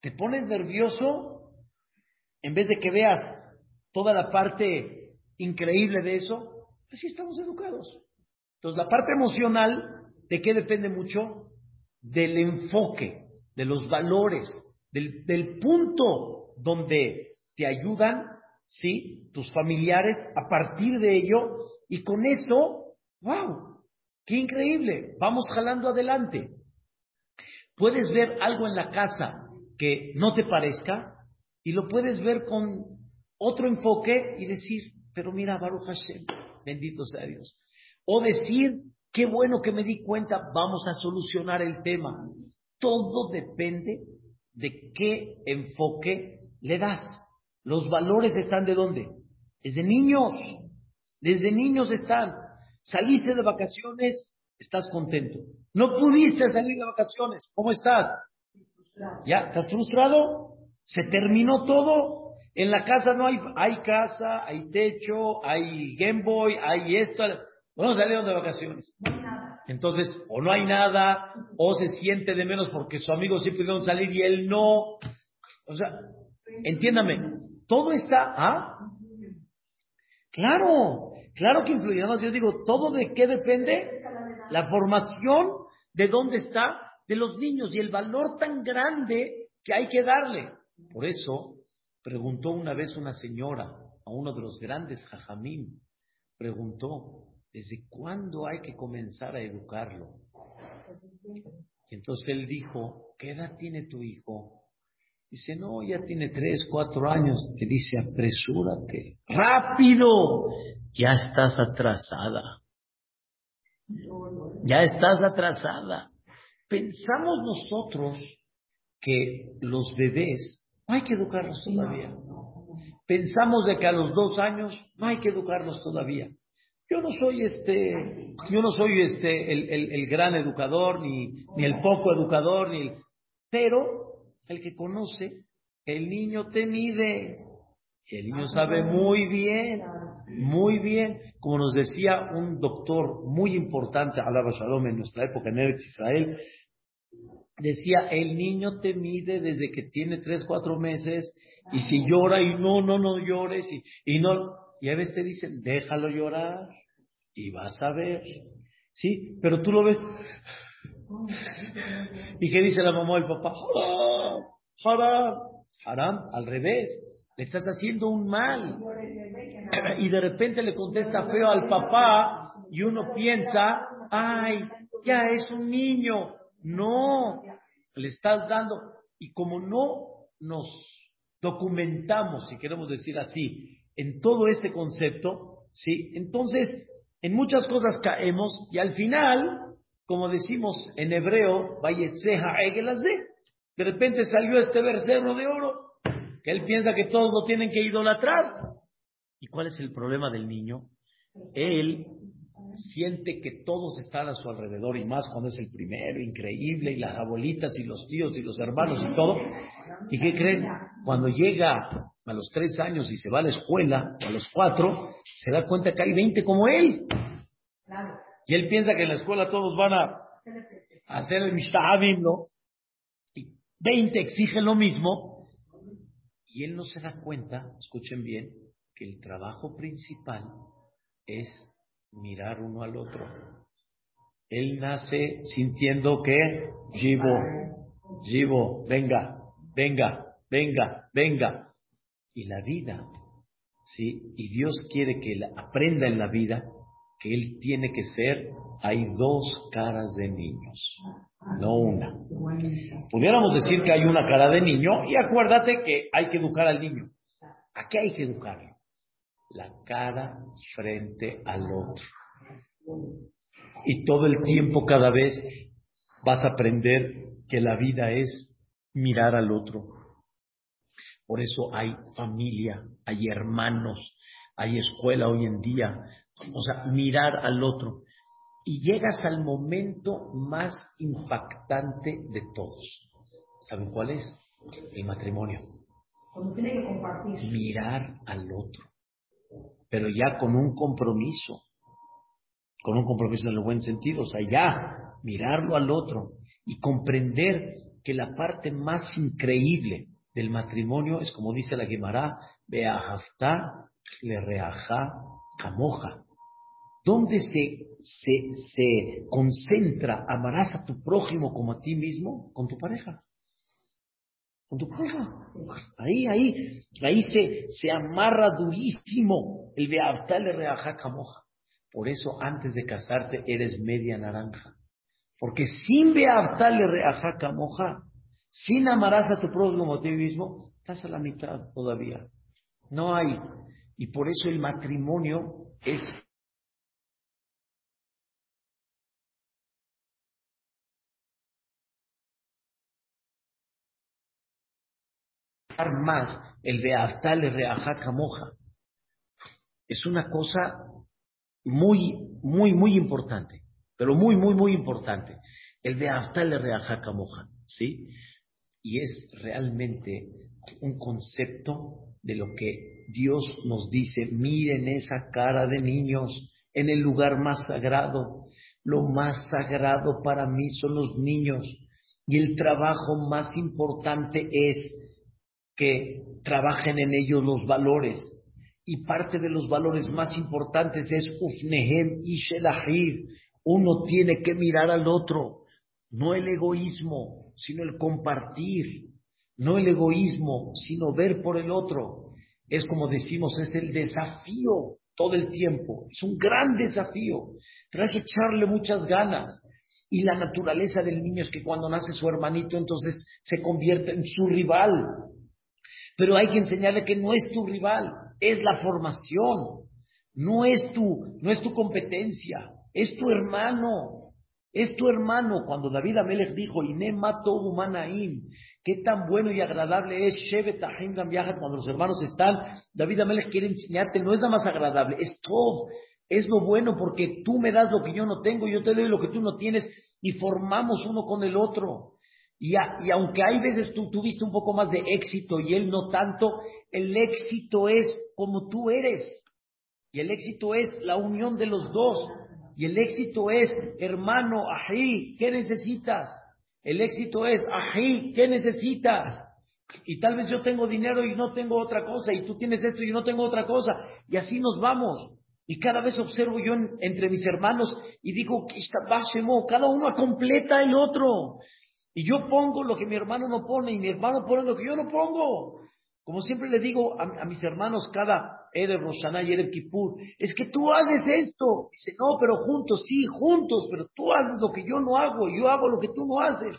te 0.00 0.12
pones 0.12 0.46
nervioso 0.46 1.52
en 2.42 2.54
vez 2.54 2.68
de 2.68 2.76
que 2.76 2.90
veas 2.90 3.20
toda 3.92 4.12
la 4.12 4.30
parte 4.30 5.16
increíble 5.36 6.02
de 6.02 6.16
eso, 6.16 6.52
Así 6.92 7.06
estamos 7.06 7.38
educados. 7.38 7.88
Entonces, 8.56 8.76
la 8.76 8.88
parte 8.88 9.12
emocional, 9.12 10.12
¿de 10.28 10.42
qué 10.42 10.52
depende 10.52 10.90
mucho? 10.90 11.48
Del 12.02 12.36
enfoque, 12.36 13.21
de 13.54 13.64
los 13.64 13.88
valores, 13.88 14.48
del, 14.90 15.58
punto 15.58 16.54
donde 16.56 17.36
te 17.56 17.66
ayudan, 17.66 18.24
¿sí? 18.66 19.30
Tus 19.32 19.52
familiares 19.52 20.16
a 20.36 20.48
partir 20.48 20.98
de 20.98 21.16
ello 21.16 21.56
y 21.88 22.02
con 22.02 22.24
eso, 22.26 22.94
wow, 23.20 23.78
qué 24.26 24.36
increíble, 24.36 25.16
vamos 25.18 25.44
jalando 25.54 25.88
adelante. 25.88 26.50
Puedes 27.74 28.10
ver 28.10 28.38
algo 28.40 28.66
en 28.66 28.76
la 28.76 28.90
casa 28.90 29.46
que 29.78 30.12
no 30.14 30.32
te 30.34 30.44
parezca 30.44 31.14
y 31.64 31.72
lo 31.72 31.88
puedes 31.88 32.20
ver 32.20 32.44
con 32.44 32.84
otro 33.38 33.66
enfoque 33.66 34.36
y 34.38 34.46
decir, 34.46 34.92
pero 35.14 35.32
mira, 35.32 35.58
Baruch 35.58 35.86
Hashem, 35.86 36.24
bendito 36.64 37.04
sea 37.04 37.26
Dios. 37.26 37.58
O 38.04 38.20
decir, 38.20 38.82
qué 39.12 39.26
bueno 39.26 39.60
que 39.62 39.72
me 39.72 39.84
di 39.84 40.02
cuenta, 40.04 40.40
vamos 40.54 40.84
a 40.86 40.94
solucionar 40.94 41.62
el 41.62 41.82
tema. 41.82 42.28
Todo 42.82 43.30
depende 43.30 44.00
de 44.54 44.90
qué 44.92 45.36
enfoque 45.46 46.40
le 46.60 46.78
das. 46.78 47.00
Los 47.62 47.88
valores 47.88 48.36
están 48.36 48.64
de 48.64 48.74
dónde? 48.74 49.08
Desde 49.62 49.84
niños. 49.84 50.32
Desde 51.20 51.52
niños 51.52 51.92
están. 51.92 52.32
Saliste 52.82 53.36
de 53.36 53.42
vacaciones, 53.42 54.36
estás 54.58 54.90
contento. 54.90 55.38
No 55.72 55.94
pudiste 55.94 56.50
salir 56.50 56.76
de 56.76 56.84
vacaciones, 56.84 57.52
¿cómo 57.54 57.70
estás? 57.70 58.08
¿Ya? 59.26 59.42
¿Estás 59.42 59.68
frustrado? 59.70 60.56
¿Se 60.84 61.04
terminó 61.04 61.64
todo? 61.64 62.32
En 62.54 62.72
la 62.72 62.84
casa 62.84 63.14
no 63.14 63.28
hay, 63.28 63.38
hay 63.54 63.76
casa, 63.82 64.44
hay 64.44 64.68
techo, 64.72 65.44
hay 65.46 65.94
Game 65.94 66.24
Boy, 66.24 66.56
hay 66.60 66.96
esto. 66.96 67.22
No 67.76 67.94
salieron 67.94 68.26
de 68.26 68.34
vacaciones. 68.34 68.92
Entonces, 69.68 70.06
o 70.28 70.40
no 70.40 70.52
hay 70.52 70.64
nada, 70.64 71.32
o 71.56 71.74
se 71.74 71.86
siente 71.98 72.34
de 72.34 72.44
menos 72.44 72.70
porque 72.70 72.98
sus 72.98 73.10
amigos 73.10 73.44
sí 73.44 73.50
pudieron 73.50 73.84
salir 73.84 74.10
y 74.10 74.22
él 74.22 74.48
no. 74.48 74.98
O 75.66 75.74
sea, 75.74 75.98
entiéndame, 76.64 77.20
todo 77.68 77.92
está, 77.92 78.34
¿ah? 78.36 78.78
Claro, 80.30 81.12
claro 81.34 81.64
que 81.64 81.72
influye. 81.72 82.00
Además, 82.00 82.20
yo 82.20 82.30
digo, 82.30 82.64
¿todo 82.64 82.90
de 82.92 83.12
qué 83.14 83.26
depende? 83.26 84.02
La 84.50 84.68
formación 84.68 85.48
de 85.92 86.08
dónde 86.08 86.38
está 86.38 86.80
de 87.06 87.16
los 87.16 87.36
niños 87.38 87.74
y 87.74 87.78
el 87.78 87.90
valor 87.90 88.38
tan 88.38 88.62
grande 88.62 89.48
que 89.64 89.74
hay 89.74 89.88
que 89.88 90.02
darle. 90.02 90.50
Por 90.92 91.04
eso, 91.04 91.62
Preguntó 92.02 92.50
una 92.50 92.74
vez 92.74 92.96
una 92.96 93.12
señora 93.12 93.76
a 94.04 94.10
uno 94.10 94.34
de 94.34 94.40
los 94.40 94.58
grandes 94.58 95.06
jajamín, 95.06 95.80
preguntó, 96.36 97.28
¿desde 97.52 97.84
cuándo 97.88 98.46
hay 98.46 98.60
que 98.60 98.74
comenzar 98.74 99.36
a 99.36 99.40
educarlo? 99.40 100.14
Y 101.90 101.94
entonces 101.94 102.28
él 102.28 102.46
dijo, 102.46 103.14
¿qué 103.18 103.32
edad 103.32 103.56
tiene 103.58 103.86
tu 103.86 104.02
hijo? 104.02 104.62
Dice, 105.30 105.56
no, 105.56 105.82
ya 105.82 106.04
tiene 106.04 106.30
tres, 106.30 106.66
cuatro 106.70 107.10
años. 107.10 107.38
Le 107.56 107.66
dice, 107.66 107.98
apresúrate, 107.98 109.18
rápido, 109.26 110.48
ya 110.92 111.12
estás 111.12 111.58
atrasada. 111.58 112.60
Ya 114.64 114.82
estás 114.82 115.22
atrasada. 115.22 116.10
Pensamos 116.68 117.40
nosotros 117.44 118.18
que 119.00 119.50
los 119.60 119.94
bebés 119.96 120.62
no 120.88 120.94
hay 120.94 121.02
que 121.02 121.14
educarlos 121.14 121.62
todavía. 121.64 122.14
Pensamos 123.06 123.66
de 123.66 123.78
que 123.78 123.86
a 123.86 123.92
los 123.92 124.14
dos 124.14 124.38
años 124.38 124.74
no 124.96 125.06
hay 125.06 125.20
que 125.20 125.30
educarlos 125.30 125.82
todavía. 125.82 126.28
Yo 126.92 127.00
no 127.00 127.10
soy 127.18 127.40
este, 127.40 128.34
yo 128.50 128.60
no 128.60 128.70
soy 128.70 129.00
este 129.00 129.50
el, 129.50 130.06
gran 130.08 130.34
educador, 130.34 131.00
ni, 131.00 131.28
ni, 131.56 131.64
el 131.64 131.80
poco 131.80 132.12
educador, 132.12 132.68
ni 132.68 132.90
pero 133.50 133.80
el 134.46 134.60
que 134.60 134.74
conoce, 134.74 135.44
el 135.86 136.10
niño 136.10 136.50
te 136.50 136.66
mide. 136.66 137.46
El 138.10 138.26
niño 138.26 138.46
sabe 138.48 138.82
muy 138.82 139.26
bien, 139.26 139.80
muy 140.36 140.80
bien, 140.80 141.18
como 141.40 141.56
nos 141.56 141.72
decía 141.72 142.28
un 142.34 142.60
doctor 142.60 143.24
muy 143.24 143.54
importante, 143.54 144.20
alaba 144.20 144.50
Shalom, 144.50 144.86
en 144.86 144.96
nuestra 144.96 145.24
época 145.24 145.48
en 145.48 145.58
Eretz 145.60 145.86
Israel, 145.86 146.36
decía, 147.56 148.08
el 148.10 148.36
niño 148.36 148.80
te 148.80 148.92
mide 148.92 149.40
desde 149.40 149.70
que 149.70 149.84
tiene 149.84 150.18
tres, 150.18 150.44
cuatro 150.46 150.78
meses, 150.78 151.32
y 151.72 151.78
si 151.78 152.06
llora 152.06 152.42
y 152.42 152.54
no, 152.56 152.82
no, 152.82 152.98
no 152.98 153.18
llores, 153.18 153.66
y, 153.72 153.82
y 154.04 154.18
no, 154.20 154.56
y 154.82 154.90
a 154.90 154.96
veces 154.96 155.14
te 155.14 155.22
dicen, 155.22 155.62
déjalo 155.62 156.08
llorar, 156.10 156.68
y 157.34 157.50
vas 157.50 157.80
a 157.82 157.92
ver, 157.92 158.22
¿sí? 158.92 159.38
Pero 159.40 159.62
tú 159.62 159.72
lo 159.72 159.84
ves. 159.84 159.98
¿Y 162.40 162.50
qué 162.50 162.62
dice 162.62 162.82
la 162.82 162.92
mamá 162.92 163.14
o 163.14 163.16
el 163.18 163.26
papá? 163.26 163.52
Haram, 164.84 165.38
haram, 165.86 166.18
al 166.32 166.46
revés, 166.46 166.90
le 167.36 167.44
estás 167.44 167.62
haciendo 167.64 168.08
un 168.08 168.26
mal. 168.26 168.78
Y 169.98 170.08
de 170.08 170.20
repente 170.20 170.62
le 170.62 170.74
contesta 170.74 171.26
feo 171.30 171.48
al 171.48 171.68
papá, 171.68 172.52
y 172.70 172.82
uno 172.82 173.12
piensa, 173.14 173.86
ay, 174.10 174.68
ya 175.04 175.26
es 175.30 175.50
un 175.50 175.70
niño, 175.70 176.34
no, 176.62 177.42
le 177.94 178.08
estás 178.08 178.48
dando, 178.48 178.76
y 179.18 179.32
como 179.32 179.60
no 179.60 180.28
nos 180.40 180.66
documentamos, 181.40 182.48
si 182.48 182.58
queremos 182.58 182.88
decir 182.88 183.18
así, 183.18 183.78
en 183.96 184.20
todo 184.20 184.48
este 184.48 184.70
concepto, 184.72 185.66
¿sí? 185.72 186.12
Entonces, 186.14 186.88
en 187.22 187.34
muchas 187.34 187.66
cosas 187.68 187.98
caemos 188.02 188.68
y 188.70 188.78
al 188.78 188.94
final, 188.94 189.76
como 190.04 190.28
decimos 190.28 190.76
en 190.96 191.12
hebreo, 191.12 191.80
de 193.76 193.84
repente 193.84 194.24
salió 194.24 194.58
este 194.58 194.82
versero 194.82 195.34
de 195.34 195.46
oro, 195.46 195.72
que 196.42 196.50
él 196.50 196.64
piensa 196.64 196.94
que 196.94 197.06
todos 197.06 197.30
lo 197.32 197.46
tienen 197.46 197.70
que 197.70 197.80
idolatrar. 197.80 198.44
¿Y 199.40 199.46
cuál 199.46 199.68
es 199.68 199.78
el 199.80 199.92
problema 199.92 200.30
del 200.30 200.48
niño? 200.48 200.82
Él 201.54 202.06
siente 202.76 203.40
que 203.40 203.62
todos 203.64 203.98
están 203.98 204.28
a 204.28 204.34
su 204.34 204.48
alrededor 204.48 204.96
y 204.96 205.04
más 205.04 205.28
cuando 205.30 205.48
es 205.48 205.58
el 205.58 205.70
primero, 205.70 206.20
increíble, 206.20 206.92
y 206.92 206.96
las 206.96 207.16
abuelitas 207.16 207.72
y 207.78 207.84
los 207.84 208.06
tíos 208.08 208.36
y 208.36 208.42
los 208.42 208.58
hermanos 208.60 208.98
y 209.02 209.14
todo. 209.14 209.36
¿Y 210.10 210.18
qué 210.20 210.32
creen? 210.34 210.66
Cuando 211.04 211.28
llega 211.28 212.12
a 212.24 212.32
los 212.32 212.50
tres 212.52 212.78
años 212.80 213.10
y 213.10 213.16
se 213.16 213.30
va 213.30 213.40
a 213.40 213.42
la 213.42 213.50
escuela, 213.50 214.16
a 214.24 214.30
los 214.30 214.48
cuatro, 214.52 215.10
se 215.24 215.50
da 215.50 215.66
cuenta 215.66 215.92
que 215.92 216.02
hay 216.02 216.12
veinte 216.12 216.44
como 216.44 216.68
él. 216.68 217.06
Y 218.46 218.54
él 218.54 218.68
piensa 218.68 218.94
que 218.94 219.02
en 219.02 219.08
la 219.08 219.14
escuela 219.16 219.48
todos 219.48 219.76
van 219.76 219.92
a 219.92 220.18
hacer 221.08 221.42
el 221.42 221.52
mishtabim, 221.52 222.20
¿no? 222.20 222.48
Y 223.34 223.48
veinte 223.80 224.20
exigen 224.20 224.64
lo 224.64 224.74
mismo. 224.74 225.50
Y 226.46 226.64
él 226.64 226.76
no 226.76 226.84
se 226.84 227.00
da 227.00 227.20
cuenta, 227.20 227.72
escuchen 227.78 228.22
bien, 228.22 228.50
que 228.94 229.06
el 229.06 229.20
trabajo 229.20 229.74
principal 229.74 230.44
es 231.26 231.48
mirar 232.12 232.60
uno 232.60 232.82
al 232.82 232.96
otro. 232.96 233.26
Él 234.50 234.78
nace 234.78 235.40
sintiendo 235.44 236.22
que, 236.22 236.68
Jibo, 236.92 237.38
Jibo, 238.24 238.84
venga, 238.86 239.41
venga, 239.74 240.26
venga, 240.50 241.08
venga. 241.12 241.68
Y 242.34 242.48
la 242.48 242.62
vida, 242.62 243.04
¿sí? 243.94 244.22
Y 244.36 244.48
Dios 244.54 244.72
quiere 244.92 245.20
que 245.20 245.34
aprenda 245.56 246.06
en 246.06 246.18
la 246.18 246.28
vida 246.28 246.64
que 247.20 247.32
él 247.32 247.58
tiene 247.60 247.92
que 247.92 248.02
ser, 248.02 248.50
hay 248.82 249.04
dos 249.14 249.70
caras 249.70 250.12
de 250.16 250.28
niños, 250.28 250.98
no 251.60 251.76
una. 251.76 252.12
Pudiéramos 253.10 253.54
decir 253.54 253.82
que 253.84 253.92
hay 253.92 254.04
una 254.04 254.26
cara 254.26 254.50
de 254.50 254.60
niño 254.60 255.04
y 255.08 255.14
acuérdate 255.16 255.82
que 255.84 256.08
hay 256.12 256.28
que 256.28 256.38
educar 256.38 256.66
al 256.66 256.80
niño. 256.80 257.10
¿A 257.74 257.88
qué 257.88 258.00
hay 258.00 258.12
que 258.12 258.24
educarlo? 258.24 258.76
La 259.50 259.70
cara 259.84 260.38
frente 260.74 261.40
al 261.44 261.62
otro. 261.62 262.04
Y 263.84 264.04
todo 264.04 264.26
el 264.26 264.42
tiempo, 264.42 264.84
cada 264.84 265.10
vez, 265.10 265.40
vas 266.24 266.42
a 266.44 266.48
aprender 266.48 267.12
que 267.48 267.60
la 267.60 267.76
vida 267.76 268.10
es 268.10 268.51
mirar 268.94 269.34
al 269.34 269.50
otro. 269.50 269.84
Por 271.26 271.40
eso 271.40 271.74
hay 271.74 271.94
familia, 272.16 272.82
hay 273.06 273.28
hermanos, 273.28 274.16
hay 274.56 274.78
escuela 274.78 275.28
hoy 275.28 275.46
en 275.46 275.60
día. 275.60 275.98
O 276.52 276.62
sea, 276.62 276.84
mirar 276.92 277.36
al 277.36 277.62
otro. 277.62 278.02
Y 278.64 278.80
llegas 278.80 279.24
al 279.24 279.42
momento 279.42 280.32
más 280.34 280.72
impactante 280.98 282.20
de 282.30 282.42
todos. 282.54 283.10
¿Saben 283.68 283.90
cuál 283.90 284.10
es? 284.10 284.38
El 284.92 285.04
matrimonio. 285.04 285.60
tiene 286.54 286.72
que 286.72 286.84
compartir. 286.84 287.50
Mirar 287.50 288.14
al 288.26 288.46
otro. 288.52 288.84
Pero 289.88 290.08
ya 290.08 290.38
con 290.38 290.54
un 290.54 290.74
compromiso. 290.74 291.62
Con 292.82 292.98
un 292.98 293.04
compromiso 293.04 293.48
en 293.48 293.54
el 293.54 293.64
buen 293.64 293.82
sentido. 293.82 294.22
O 294.22 294.26
sea, 294.26 294.40
ya 294.48 295.14
mirarlo 295.22 295.76
al 295.76 295.90
otro 295.90 296.32
y 296.64 296.78
comprender 296.80 297.81
que 298.04 298.14
la 298.14 298.34
parte 298.34 298.70
más 298.70 299.02
increíble 299.16 300.08
del 300.34 300.50
matrimonio 300.50 301.20
es 301.20 301.32
como 301.32 301.52
dice 301.52 301.76
la 301.76 301.86
Gemara, 301.86 302.38
Beahavta 302.66 303.90
le 304.22 304.40
reaja 304.40 305.12
camoja. 305.58 306.22
¿Dónde 307.04 307.40
se, 307.40 307.86
se, 308.00 308.54
se 308.74 309.26
concentra 309.28 310.24
amarás 310.28 310.74
a 310.74 310.84
tu 310.84 311.02
prójimo 311.02 311.52
como 311.52 311.72
a 311.72 311.80
ti 311.80 311.96
mismo? 311.96 312.52
Con 312.52 312.68
tu 312.68 312.78
pareja. 312.78 313.22
Con 314.68 314.78
tu 314.78 314.88
pareja. 314.88 315.28
Ahí, 315.98 316.26
ahí, 316.26 316.54
ahí 317.02 317.22
se, 317.22 317.66
se 317.70 317.90
amarra 317.90 318.56
durísimo 318.56 319.72
el 319.76 319.88
Beahavta 319.88 320.38
le 320.38 320.52
reaja 320.52 320.96
camoja. 320.96 321.42
Por 321.90 322.08
eso 322.08 322.40
antes 322.40 322.72
de 322.74 322.86
casarte 322.86 323.44
eres 323.46 323.78
media 323.80 324.16
naranja. 324.16 324.74
Porque 325.42 325.66
sin 325.66 326.14
Beahavta 326.14 326.70
le 326.70 326.86
reaja 326.86 327.36
camoja, 327.36 328.04
sin 328.52 328.86
amarás 328.86 329.28
a 329.28 329.40
tu 329.40 329.50
prójimo 329.50 329.92
a 329.92 330.00
ti 330.00 330.12
mismo, 330.12 330.70
estás 330.76 331.04
a 331.04 331.08
la 331.08 331.18
mitad 331.18 331.72
todavía. 331.74 332.24
No 332.90 333.16
hay. 333.16 333.40
Y 333.96 334.06
por 334.12 334.28
eso 334.28 334.48
el 334.48 334.60
matrimonio 334.60 335.66
es 335.84 336.00
más 346.04 346.38
el 346.62 346.80
Beaftale 346.80 347.50
Reajaca 347.50 348.12
Moja. 348.12 348.52
Es 349.88 350.06
una 350.06 350.30
cosa 350.30 350.84
muy, 351.64 352.16
muy, 352.44 352.72
muy 352.74 352.94
importante, 352.94 353.61
pero 353.96 354.14
muy, 354.14 354.36
muy, 354.36 354.54
muy 354.54 354.72
importante. 354.72 355.36
El 355.82 355.96
Beaftale 355.96 356.58
Reajaca 356.58 357.12
Moja, 357.12 357.48
¿sí? 357.64 358.08
Y 358.82 359.00
es 359.00 359.28
realmente 359.42 360.28
un 360.80 360.98
concepto 360.98 362.12
de 362.22 362.36
lo 362.36 362.46
que 362.56 363.04
Dios 363.08 363.44
nos 363.66 363.90
dice, 363.90 364.26
miren 364.30 364.88
esa 364.88 365.28
cara 365.32 365.66
de 365.66 365.82
niños 365.82 366.30
en 366.72 366.88
el 366.88 367.00
lugar 367.00 367.38
más 367.38 367.64
sagrado. 367.66 368.46
Lo 368.84 369.02
más 369.02 369.48
sagrado 369.48 370.22
para 370.24 370.46
mí 370.46 370.68
son 370.80 370.94
los 370.94 371.16
niños 371.16 371.66
y 372.26 372.38
el 372.38 372.56
trabajo 372.56 373.16
más 373.28 373.48
importante 373.56 374.48
es 374.50 374.76
que 375.76 376.22
trabajen 376.44 376.98
en 376.98 377.14
ellos 377.14 377.42
los 377.42 377.66
valores. 377.66 378.24
Y 378.84 379.04
parte 379.04 379.38
de 379.38 379.48
los 379.48 379.68
valores 379.68 380.08
más 380.10 380.36
importantes 380.36 381.10
es 381.10 381.28
Ufnehem 381.40 382.20
y 382.24 382.36
Shelahir. 382.36 383.26
Uno 383.64 384.02
tiene 384.04 384.42
que 384.42 384.54
mirar 384.54 384.90
al 384.90 385.06
otro, 385.06 385.62
no 386.10 386.34
el 386.34 386.46
egoísmo, 386.46 387.52
sino 387.56 387.82
el 387.82 387.96
compartir, 387.96 389.10
no 389.56 389.78
el 389.78 389.88
egoísmo, 389.88 390.72
sino 390.74 391.12
ver 391.12 391.42
por 391.42 391.58
el 391.58 391.70
otro. 391.70 392.34
Es 392.68 392.86
como 392.86 393.08
decimos, 393.08 393.58
es 393.58 393.74
el 393.74 393.92
desafío 393.92 394.98
todo 395.14 395.34
el 395.34 395.50
tiempo, 395.50 396.06
es 396.10 396.22
un 396.22 396.36
gran 396.38 396.76
desafío, 396.76 397.50
pero 397.90 398.04
hay 398.04 398.10
que 398.10 398.18
echarle 398.18 398.66
muchas 398.66 399.04
ganas. 399.06 399.60
Y 400.10 400.24
la 400.24 400.36
naturaleza 400.36 401.02
del 401.02 401.22
niño 401.22 401.42
es 401.42 401.50
que 401.50 401.62
cuando 401.62 401.88
nace 401.88 402.12
su 402.12 402.28
hermanito, 402.28 402.76
entonces 402.76 403.24
se 403.42 403.62
convierte 403.62 404.12
en 404.12 404.24
su 404.24 404.46
rival. 404.46 405.06
Pero 406.18 406.36
hay 406.36 406.48
que 406.48 406.58
enseñarle 406.58 407.04
que 407.04 407.16
no 407.16 407.32
es 407.32 407.50
tu 407.52 407.66
rival, 407.66 408.12
es 408.38 408.62
la 408.62 408.76
formación, 408.82 409.88
no 410.34 410.64
es 410.66 410.92
tu, 410.92 411.38
no 411.40 411.50
es 411.50 411.62
tu 411.62 411.72
competencia, 411.72 412.70
es 412.94 413.16
tu 413.16 413.30
hermano, 413.30 414.32
es 414.72 414.96
tu 414.96 415.08
hermano. 415.08 415.64
Cuando 415.66 415.90
David 415.90 416.18
Amelech 416.18 416.54
dijo, 416.54 416.82
Ine 416.82 417.12
mato 417.12 417.54
humanaim, 417.54 418.48
qué 418.84 419.02
tan 419.04 419.28
bueno 419.28 419.52
y 419.52 419.60
agradable 419.60 420.26
es 420.26 420.34
Shevet 420.34 420.82
Ahim 420.82 421.14
cuando 421.14 421.76
los 421.76 421.88
hermanos 421.88 422.22
están, 422.22 422.56
David 422.94 423.20
Amelech 423.20 423.50
quiere 423.50 423.68
enseñarte, 423.68 424.20
no 424.20 424.32
es 424.32 424.40
la 424.40 424.48
más 424.48 424.66
agradable, 424.66 425.16
es 425.18 425.40
todo, 425.42 425.88
es 426.28 426.48
lo 426.48 426.64
bueno 426.64 426.96
porque 426.98 427.42
tú 427.44 427.58
me 427.58 427.72
das 427.72 427.90
lo 427.90 428.02
que 428.02 428.14
yo 428.14 428.24
no 428.24 428.40
tengo, 428.40 428.66
yo 428.66 428.82
te 428.82 428.94
doy 428.94 429.08
lo 429.08 429.20
que 429.20 429.28
tú 429.28 429.40
no 429.40 429.56
tienes 429.56 429.88
y 430.20 430.32
formamos 430.32 431.04
uno 431.06 431.24
con 431.24 431.42
el 431.44 431.56
otro. 431.56 432.12
Y, 432.64 432.74
aunque 433.10 433.42
hay 433.42 433.60
veces 433.60 433.92
tú 433.92 434.08
tuviste 434.08 434.44
un 434.44 434.52
poco 434.52 434.72
más 434.72 434.88
de 434.88 435.02
éxito 435.04 435.58
y 435.58 435.74
él 435.74 435.90
no 435.90 436.08
tanto, 436.10 436.60
el 436.92 437.16
éxito 437.16 437.88
es 437.88 438.06
como 438.36 438.68
tú 438.68 438.88
eres. 438.88 439.44
Y 440.12 440.20
el 440.20 440.30
éxito 440.30 440.72
es 440.74 440.88
la 441.00 441.16
unión 441.16 441.58
de 441.58 441.66
los 441.66 441.90
dos. 441.90 442.24
Y 442.76 442.86
el 442.86 442.98
éxito 442.98 443.50
es, 443.50 443.70
hermano, 443.98 444.64
ají, 444.70 445.36
¿qué 445.38 445.50
necesitas? 445.50 446.28
El 446.82 447.00
éxito 447.00 447.46
es, 447.46 447.64
ají, 447.70 448.32
¿qué 448.34 448.48
necesitas? 448.48 449.48
Y 450.04 450.20
tal 450.20 450.36
vez 450.36 450.48
yo 450.48 450.62
tengo 450.62 450.86
dinero 450.86 451.24
y 451.24 451.34
no 451.34 451.52
tengo 451.52 451.78
otra 451.78 452.04
cosa, 452.04 452.32
y 452.32 452.46
tú 452.46 452.56
tienes 452.56 452.82
esto 452.82 453.02
y 453.02 453.08
yo 453.08 453.14
no 453.14 453.24
tengo 453.24 453.42
otra 453.44 453.66
cosa. 453.66 453.92
Y 454.28 454.36
así 454.36 454.58
nos 454.58 454.80
vamos. 454.80 455.38
Y 455.66 455.78
cada 455.78 456.00
vez 456.00 456.18
observo 456.18 456.58
yo 456.58 456.74
entre 457.00 457.28
mis 457.28 457.44
hermanos 457.46 457.96
y 458.22 458.32
digo, 458.32 458.66
cada 459.68 459.86
uno 459.86 460.12
completa 460.14 460.82
el 460.82 460.94
otro. 460.94 461.58
Y 462.14 462.28
yo 462.28 462.48
pongo 462.48 462.82
lo 462.82 462.96
que 462.96 463.06
mi 463.06 463.16
hermano 463.16 463.48
no 463.48 463.64
pone 463.64 463.92
y 463.92 463.98
mi 463.98 464.08
hermano 464.08 464.44
pone 464.46 464.64
lo 464.64 464.76
que 464.76 464.84
yo 464.84 464.96
no 464.96 465.08
pongo. 465.08 465.80
Como 466.24 466.40
siempre 466.40 466.68
le 466.68 466.78
digo 466.78 467.18
a, 467.20 467.44
mis 467.46 467.62
hermanos 467.62 468.08
cada 468.12 468.60
Erev 468.74 469.00
Roshaná 469.00 469.42
y 469.42 469.52
Erev 469.52 469.70
Kippur, 469.70 470.20
es 470.38 470.54
que 470.54 470.66
tú 470.66 470.92
haces 470.92 471.26
esto. 471.26 471.90
Dice, 471.92 472.12
no, 472.18 472.38
pero 472.40 472.56
juntos, 472.56 473.02
sí, 473.06 473.24
juntos, 473.26 473.88
pero 473.90 474.06
tú 474.14 474.32
haces 474.32 474.58
lo 474.60 474.70
que 474.70 474.82
yo 474.82 475.00
no 475.00 475.16
hago, 475.16 475.48
yo 475.48 475.68
hago 475.68 475.88
lo 475.88 475.98
que 475.98 476.08
tú 476.08 476.26
no 476.26 476.40
haces. 476.40 476.76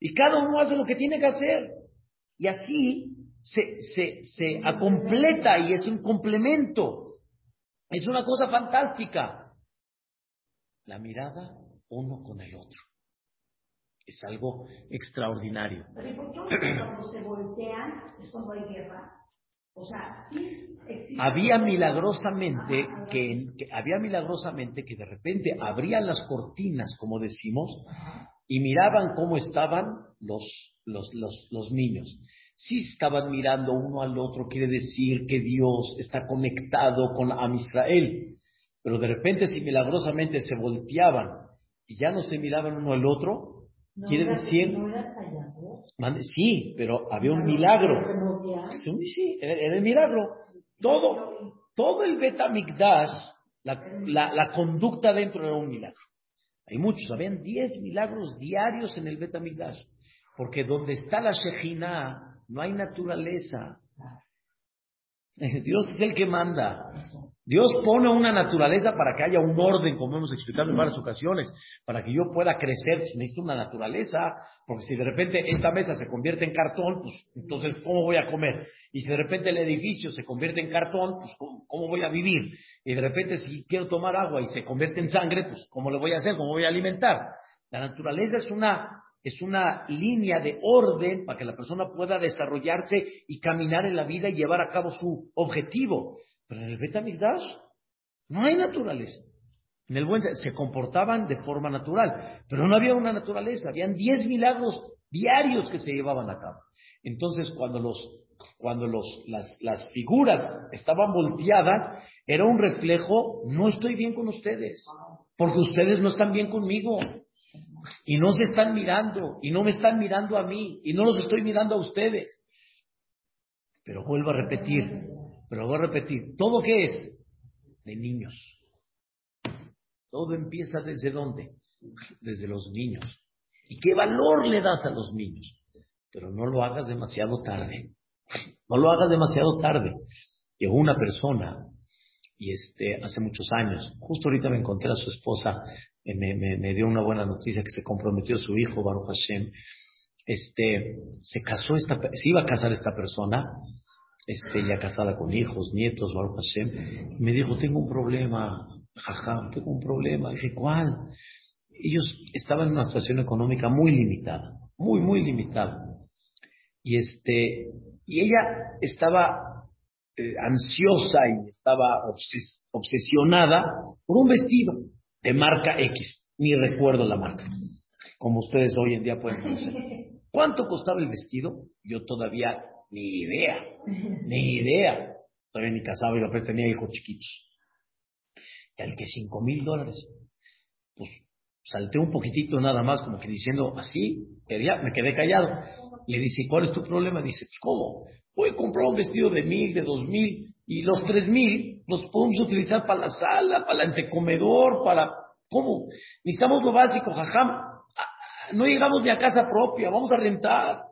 Y 0.00 0.14
cada 0.14 0.38
uno 0.38 0.58
hace 0.60 0.76
lo 0.76 0.84
que 0.84 0.94
tiene 0.94 1.18
que 1.18 1.26
hacer. 1.26 1.70
Y 2.38 2.46
así 2.46 3.16
se, 3.42 3.80
se, 3.94 4.22
se 4.24 4.62
completa 4.78 5.58
y 5.58 5.72
es 5.72 5.86
un 5.86 6.02
complemento. 6.02 7.16
Es 7.90 8.06
una 8.06 8.24
cosa 8.24 8.48
fantástica. 8.48 9.52
La 10.86 10.98
mirada 10.98 11.56
uno 11.88 12.22
con 12.22 12.40
el 12.40 12.54
otro. 12.54 12.80
Es 14.06 14.22
algo 14.24 14.66
extraordinario. 14.90 15.84
Pero 15.94 16.32
por 16.32 16.48
qué 16.48 16.58
cuando 16.58 17.02
se 17.10 17.22
voltean 17.22 18.02
es 18.20 18.30
cuando 18.30 18.52
hay 18.52 18.64
guerra? 18.64 19.17
O 19.74 19.84
sea, 19.84 20.26
había 21.18 21.58
milagrosamente 21.58 22.86
que, 23.10 23.46
había 23.72 23.98
milagrosamente 24.00 24.84
que 24.84 24.96
de 24.96 25.04
repente 25.04 25.56
abrían 25.60 26.06
las 26.06 26.24
cortinas, 26.28 26.96
como 26.98 27.18
decimos, 27.18 27.84
y 28.46 28.60
miraban 28.60 29.14
cómo 29.14 29.36
estaban 29.36 29.84
los, 30.20 30.74
los, 30.84 31.10
los, 31.14 31.48
los 31.50 31.70
niños. 31.70 32.18
Si 32.56 32.84
estaban 32.90 33.30
mirando 33.30 33.72
uno 33.72 34.02
al 34.02 34.18
otro, 34.18 34.48
quiere 34.48 34.66
decir 34.66 35.26
que 35.28 35.40
Dios 35.40 35.96
está 36.00 36.26
conectado 36.26 37.14
con 37.14 37.30
Am 37.30 37.54
Israel. 37.54 38.36
Pero 38.82 38.98
de 38.98 39.06
repente, 39.06 39.46
si 39.46 39.60
milagrosamente 39.60 40.40
se 40.40 40.56
volteaban 40.56 41.28
y 41.86 41.98
ya 42.00 42.10
no 42.10 42.22
se 42.22 42.38
miraban 42.38 42.76
uno 42.76 42.94
al 42.94 43.06
otro, 43.06 43.57
Quiere 44.06 44.24
decir. 44.30 44.76
sí, 46.34 46.74
pero 46.76 47.12
había 47.12 47.32
un 47.32 47.44
milagro. 47.44 48.70
Sí, 48.70 49.38
era, 49.40 49.76
el 49.76 49.82
milagro. 49.82 50.34
Todo, 50.80 51.54
todo 51.74 52.04
el 52.04 52.18
Betamigdash, 52.18 53.10
la, 53.64 53.82
la, 54.06 54.32
la 54.32 54.52
conducta 54.52 55.12
dentro 55.12 55.44
era 55.44 55.56
un 55.56 55.68
milagro. 55.68 55.98
Hay 56.66 56.78
muchos, 56.78 57.10
habían 57.10 57.42
10 57.42 57.80
milagros 57.80 58.38
diarios 58.38 58.96
en 58.98 59.08
el 59.08 59.16
Betamigdash. 59.16 59.78
Porque 60.36 60.64
donde 60.64 60.92
está 60.92 61.20
la 61.20 61.32
Shejina, 61.32 62.42
no 62.48 62.60
hay 62.60 62.72
naturaleza. 62.72 63.80
Dios 65.64 65.90
es 65.94 66.00
el 66.00 66.14
que 66.14 66.26
manda. 66.26 66.92
Dios 67.48 67.72
pone 67.82 68.10
una 68.10 68.30
naturaleza 68.30 68.92
para 68.92 69.16
que 69.16 69.24
haya 69.24 69.40
un 69.40 69.58
orden, 69.58 69.96
como 69.96 70.18
hemos 70.18 70.30
explicado 70.34 70.68
en 70.68 70.76
varias 70.76 70.98
ocasiones, 70.98 71.50
para 71.86 72.04
que 72.04 72.12
yo 72.12 72.24
pueda 72.34 72.58
crecer, 72.58 72.98
pues 72.98 73.16
necesito 73.16 73.40
una 73.40 73.54
naturaleza, 73.54 74.34
porque 74.66 74.82
si 74.82 74.96
de 74.96 75.04
repente 75.04 75.42
esta 75.46 75.70
mesa 75.70 75.94
se 75.94 76.06
convierte 76.08 76.44
en 76.44 76.52
cartón, 76.52 77.00
pues 77.00 77.14
entonces 77.34 77.78
¿cómo 77.82 78.02
voy 78.02 78.16
a 78.16 78.30
comer? 78.30 78.68
Y 78.92 79.00
si 79.00 79.08
de 79.08 79.16
repente 79.16 79.48
el 79.48 79.56
edificio 79.56 80.10
se 80.10 80.26
convierte 80.26 80.60
en 80.60 80.68
cartón, 80.68 81.20
pues 81.20 81.34
¿cómo, 81.38 81.64
cómo 81.66 81.88
voy 81.88 82.02
a 82.02 82.10
vivir? 82.10 82.52
Y 82.84 82.94
de 82.94 83.00
repente 83.00 83.38
si 83.38 83.64
quiero 83.64 83.88
tomar 83.88 84.14
agua 84.14 84.42
y 84.42 84.46
se 84.52 84.62
convierte 84.62 85.00
en 85.00 85.08
sangre, 85.08 85.44
pues 85.44 85.66
¿cómo 85.70 85.90
le 85.90 85.96
voy 85.96 86.12
a 86.12 86.18
hacer? 86.18 86.36
¿Cómo 86.36 86.50
voy 86.50 86.66
a 86.66 86.68
alimentar? 86.68 87.28
La 87.70 87.80
naturaleza 87.80 88.36
es 88.36 88.50
una 88.50 88.90
es 89.22 89.40
una 89.40 89.86
línea 89.88 90.38
de 90.40 90.58
orden 90.62 91.24
para 91.24 91.38
que 91.38 91.46
la 91.46 91.56
persona 91.56 91.86
pueda 91.96 92.18
desarrollarse 92.18 92.96
y 93.26 93.40
caminar 93.40 93.86
en 93.86 93.96
la 93.96 94.04
vida 94.04 94.28
y 94.28 94.34
llevar 94.34 94.60
a 94.60 94.70
cabo 94.70 94.90
su 94.90 95.30
objetivo. 95.34 96.18
Pero 96.48 96.62
en 96.62 96.70
el 96.70 96.78
Betamigdash 96.78 97.42
no 98.28 98.44
hay 98.44 98.56
naturaleza. 98.56 99.20
En 99.86 99.96
el 99.96 100.04
buen 100.04 100.22
se 100.22 100.52
comportaban 100.52 101.28
de 101.28 101.42
forma 101.44 101.70
natural, 101.70 102.42
pero 102.48 102.66
no 102.66 102.74
había 102.74 102.94
una 102.94 103.12
naturaleza, 103.12 103.70
habían 103.70 103.94
diez 103.94 104.26
milagros 104.26 104.80
diarios 105.10 105.70
que 105.70 105.78
se 105.78 105.92
llevaban 105.92 106.28
a 106.28 106.38
cabo. 106.38 106.60
Entonces, 107.02 107.48
cuando 107.56 107.78
los 107.78 107.96
cuando 108.56 108.86
los, 108.86 109.04
las, 109.26 109.52
las 109.60 109.90
figuras 109.92 110.40
estaban 110.70 111.12
volteadas, 111.12 112.04
era 112.24 112.44
un 112.44 112.58
reflejo, 112.58 113.42
no 113.46 113.68
estoy 113.68 113.96
bien 113.96 114.14
con 114.14 114.28
ustedes, 114.28 114.84
porque 115.36 115.58
ustedes 115.58 116.00
no 116.00 116.08
están 116.08 116.32
bien 116.32 116.48
conmigo, 116.48 117.00
y 118.04 118.18
no 118.18 118.30
se 118.32 118.44
están 118.44 118.74
mirando, 118.74 119.38
y 119.42 119.50
no 119.50 119.64
me 119.64 119.70
están 119.70 119.98
mirando 119.98 120.36
a 120.36 120.44
mí, 120.44 120.80
y 120.84 120.92
no 120.92 121.04
los 121.04 121.18
estoy 121.18 121.42
mirando 121.42 121.74
a 121.74 121.80
ustedes. 121.80 122.28
Pero 123.84 124.04
vuelvo 124.04 124.30
a 124.30 124.36
repetir, 124.42 125.08
pero 125.48 125.66
voy 125.66 125.76
a 125.76 125.86
repetir, 125.86 126.36
¿todo 126.36 126.62
qué 126.62 126.84
es? 126.84 126.92
De 127.84 127.96
niños. 127.96 128.34
Todo 130.10 130.34
empieza 130.34 130.80
desde 130.80 131.10
dónde? 131.10 131.52
Desde 132.20 132.46
los 132.46 132.70
niños. 132.72 133.04
¿Y 133.68 133.78
qué 133.78 133.94
valor 133.94 134.46
le 134.46 134.60
das 134.60 134.84
a 134.86 134.90
los 134.90 135.12
niños? 135.14 135.54
Pero 136.12 136.30
no 136.30 136.46
lo 136.46 136.62
hagas 136.62 136.86
demasiado 136.86 137.42
tarde. 137.42 137.92
No 138.68 138.76
lo 138.76 138.90
hagas 138.90 139.10
demasiado 139.10 139.58
tarde. 139.58 139.94
Llegó 140.58 140.74
una 140.74 140.96
persona 140.96 141.64
y 142.38 142.52
este 142.52 143.02
hace 143.02 143.20
muchos 143.20 143.48
años, 143.52 143.92
justo 143.98 144.28
ahorita 144.28 144.48
me 144.48 144.58
encontré 144.58 144.90
a 144.90 144.94
su 144.94 145.10
esposa, 145.10 145.60
eh, 146.04 146.14
me, 146.14 146.56
me, 146.56 146.74
dio 146.74 146.86
una 146.86 147.02
buena 147.02 147.26
noticia 147.26 147.64
que 147.64 147.70
se 147.70 147.82
comprometió 147.82 148.38
su 148.38 148.56
hijo, 148.56 148.82
Baruch 148.82 149.08
Hashem. 149.08 149.50
Este, 150.24 150.98
se 151.22 151.40
casó 151.40 151.74
esta, 151.74 151.98
se 152.00 152.28
iba 152.28 152.42
a 152.42 152.46
casar 152.46 152.70
esta 152.72 152.94
persona 152.94 153.44
este, 154.28 154.62
ya 154.68 154.78
casada 154.78 155.16
con 155.16 155.32
hijos, 155.32 155.72
nietos, 155.72 156.12
Baruch 156.14 156.36
Hashem, 156.36 157.16
me 157.18 157.32
dijo, 157.32 157.56
tengo 157.56 157.78
un 157.78 157.88
problema, 157.88 158.68
jaja, 158.94 159.48
tengo 159.54 159.70
un 159.70 159.80
problema. 159.80 160.32
dije, 160.32 160.52
¿cuál? 160.54 160.94
Ellos 161.70 162.14
estaban 162.34 162.68
en 162.68 162.74
una 162.74 162.84
situación 162.84 163.20
económica 163.20 163.70
muy 163.70 163.90
limitada, 163.90 164.52
muy, 164.76 165.00
muy 165.00 165.24
limitada. 165.24 165.82
Y, 166.82 166.98
este, 166.98 167.70
y 168.04 168.20
ella 168.20 168.76
estaba 168.82 169.64
eh, 170.14 170.34
ansiosa 170.38 171.20
y 171.26 171.48
estaba 171.48 172.02
obsesionada 172.70 173.64
por 174.04 174.18
un 174.18 174.28
vestido 174.28 174.74
de 175.22 175.32
marca 175.32 175.80
X, 175.80 176.26
ni 176.36 176.54
recuerdo 176.54 177.06
la 177.06 177.16
marca, 177.16 177.48
como 178.18 178.40
ustedes 178.40 178.76
hoy 178.76 178.92
en 178.92 179.04
día 179.04 179.18
pueden 179.18 179.40
conocer. 179.40 179.72
¿Cuánto 180.30 180.66
costaba 180.66 181.00
el 181.00 181.08
vestido? 181.08 181.62
Yo 181.82 182.04
todavía 182.04 182.62
ni 182.90 183.20
idea, 183.22 183.56
ni 184.26 184.56
idea. 184.56 185.14
Todavía 185.52 185.74
ni 185.74 185.82
casaba 185.82 186.16
y 186.16 186.20
después 186.20 186.44
tenía 186.44 186.66
hijos 186.68 186.90
chiquitos. 186.90 187.48
Y 188.76 188.82
al 188.82 188.96
que 188.96 189.06
cinco 189.06 189.40
mil 189.40 189.64
dólares. 189.64 189.96
Pues 190.94 191.10
salté 191.64 191.98
un 191.98 192.10
poquitito 192.10 192.60
nada 192.60 192.82
más, 192.82 193.00
como 193.02 193.18
que 193.18 193.28
diciendo 193.28 193.76
así, 193.78 194.26
me 194.48 194.92
quedé 194.92 195.12
callado. 195.14 195.48
Le 196.06 196.18
dice, 196.18 196.44
¿cuál 196.48 196.64
es 196.64 196.72
tu 196.72 196.82
problema? 196.82 197.22
Dice, 197.22 197.44
pues 197.46 197.58
¿cómo? 197.60 198.04
Voy 198.34 198.50
a 198.50 198.54
comprar 198.54 198.86
un 198.86 198.96
vestido 198.96 199.30
de 199.30 199.42
mil, 199.42 199.74
de 199.74 199.82
dos 199.82 200.06
mil, 200.06 200.54
y 200.66 200.82
los 200.82 201.04
tres 201.04 201.28
mil 201.28 201.82
los 201.86 202.06
podemos 202.06 202.40
utilizar 202.40 202.86
para 202.86 203.00
la 203.00 203.08
sala, 203.08 203.64
para 203.66 203.82
el 203.82 203.90
antecomedor, 203.90 204.84
para... 204.84 205.10
¿Cómo? 205.50 205.86
Necesitamos 206.24 206.62
lo 206.62 206.72
básico, 206.72 207.10
jajam. 207.10 207.48
Ah, 207.50 208.52
no 208.52 208.66
llegamos 208.66 209.02
ni 209.02 209.08
a 209.08 209.16
casa 209.16 209.48
propia, 209.50 209.88
vamos 209.88 210.12
a 210.12 210.18
rentar. 210.18 210.82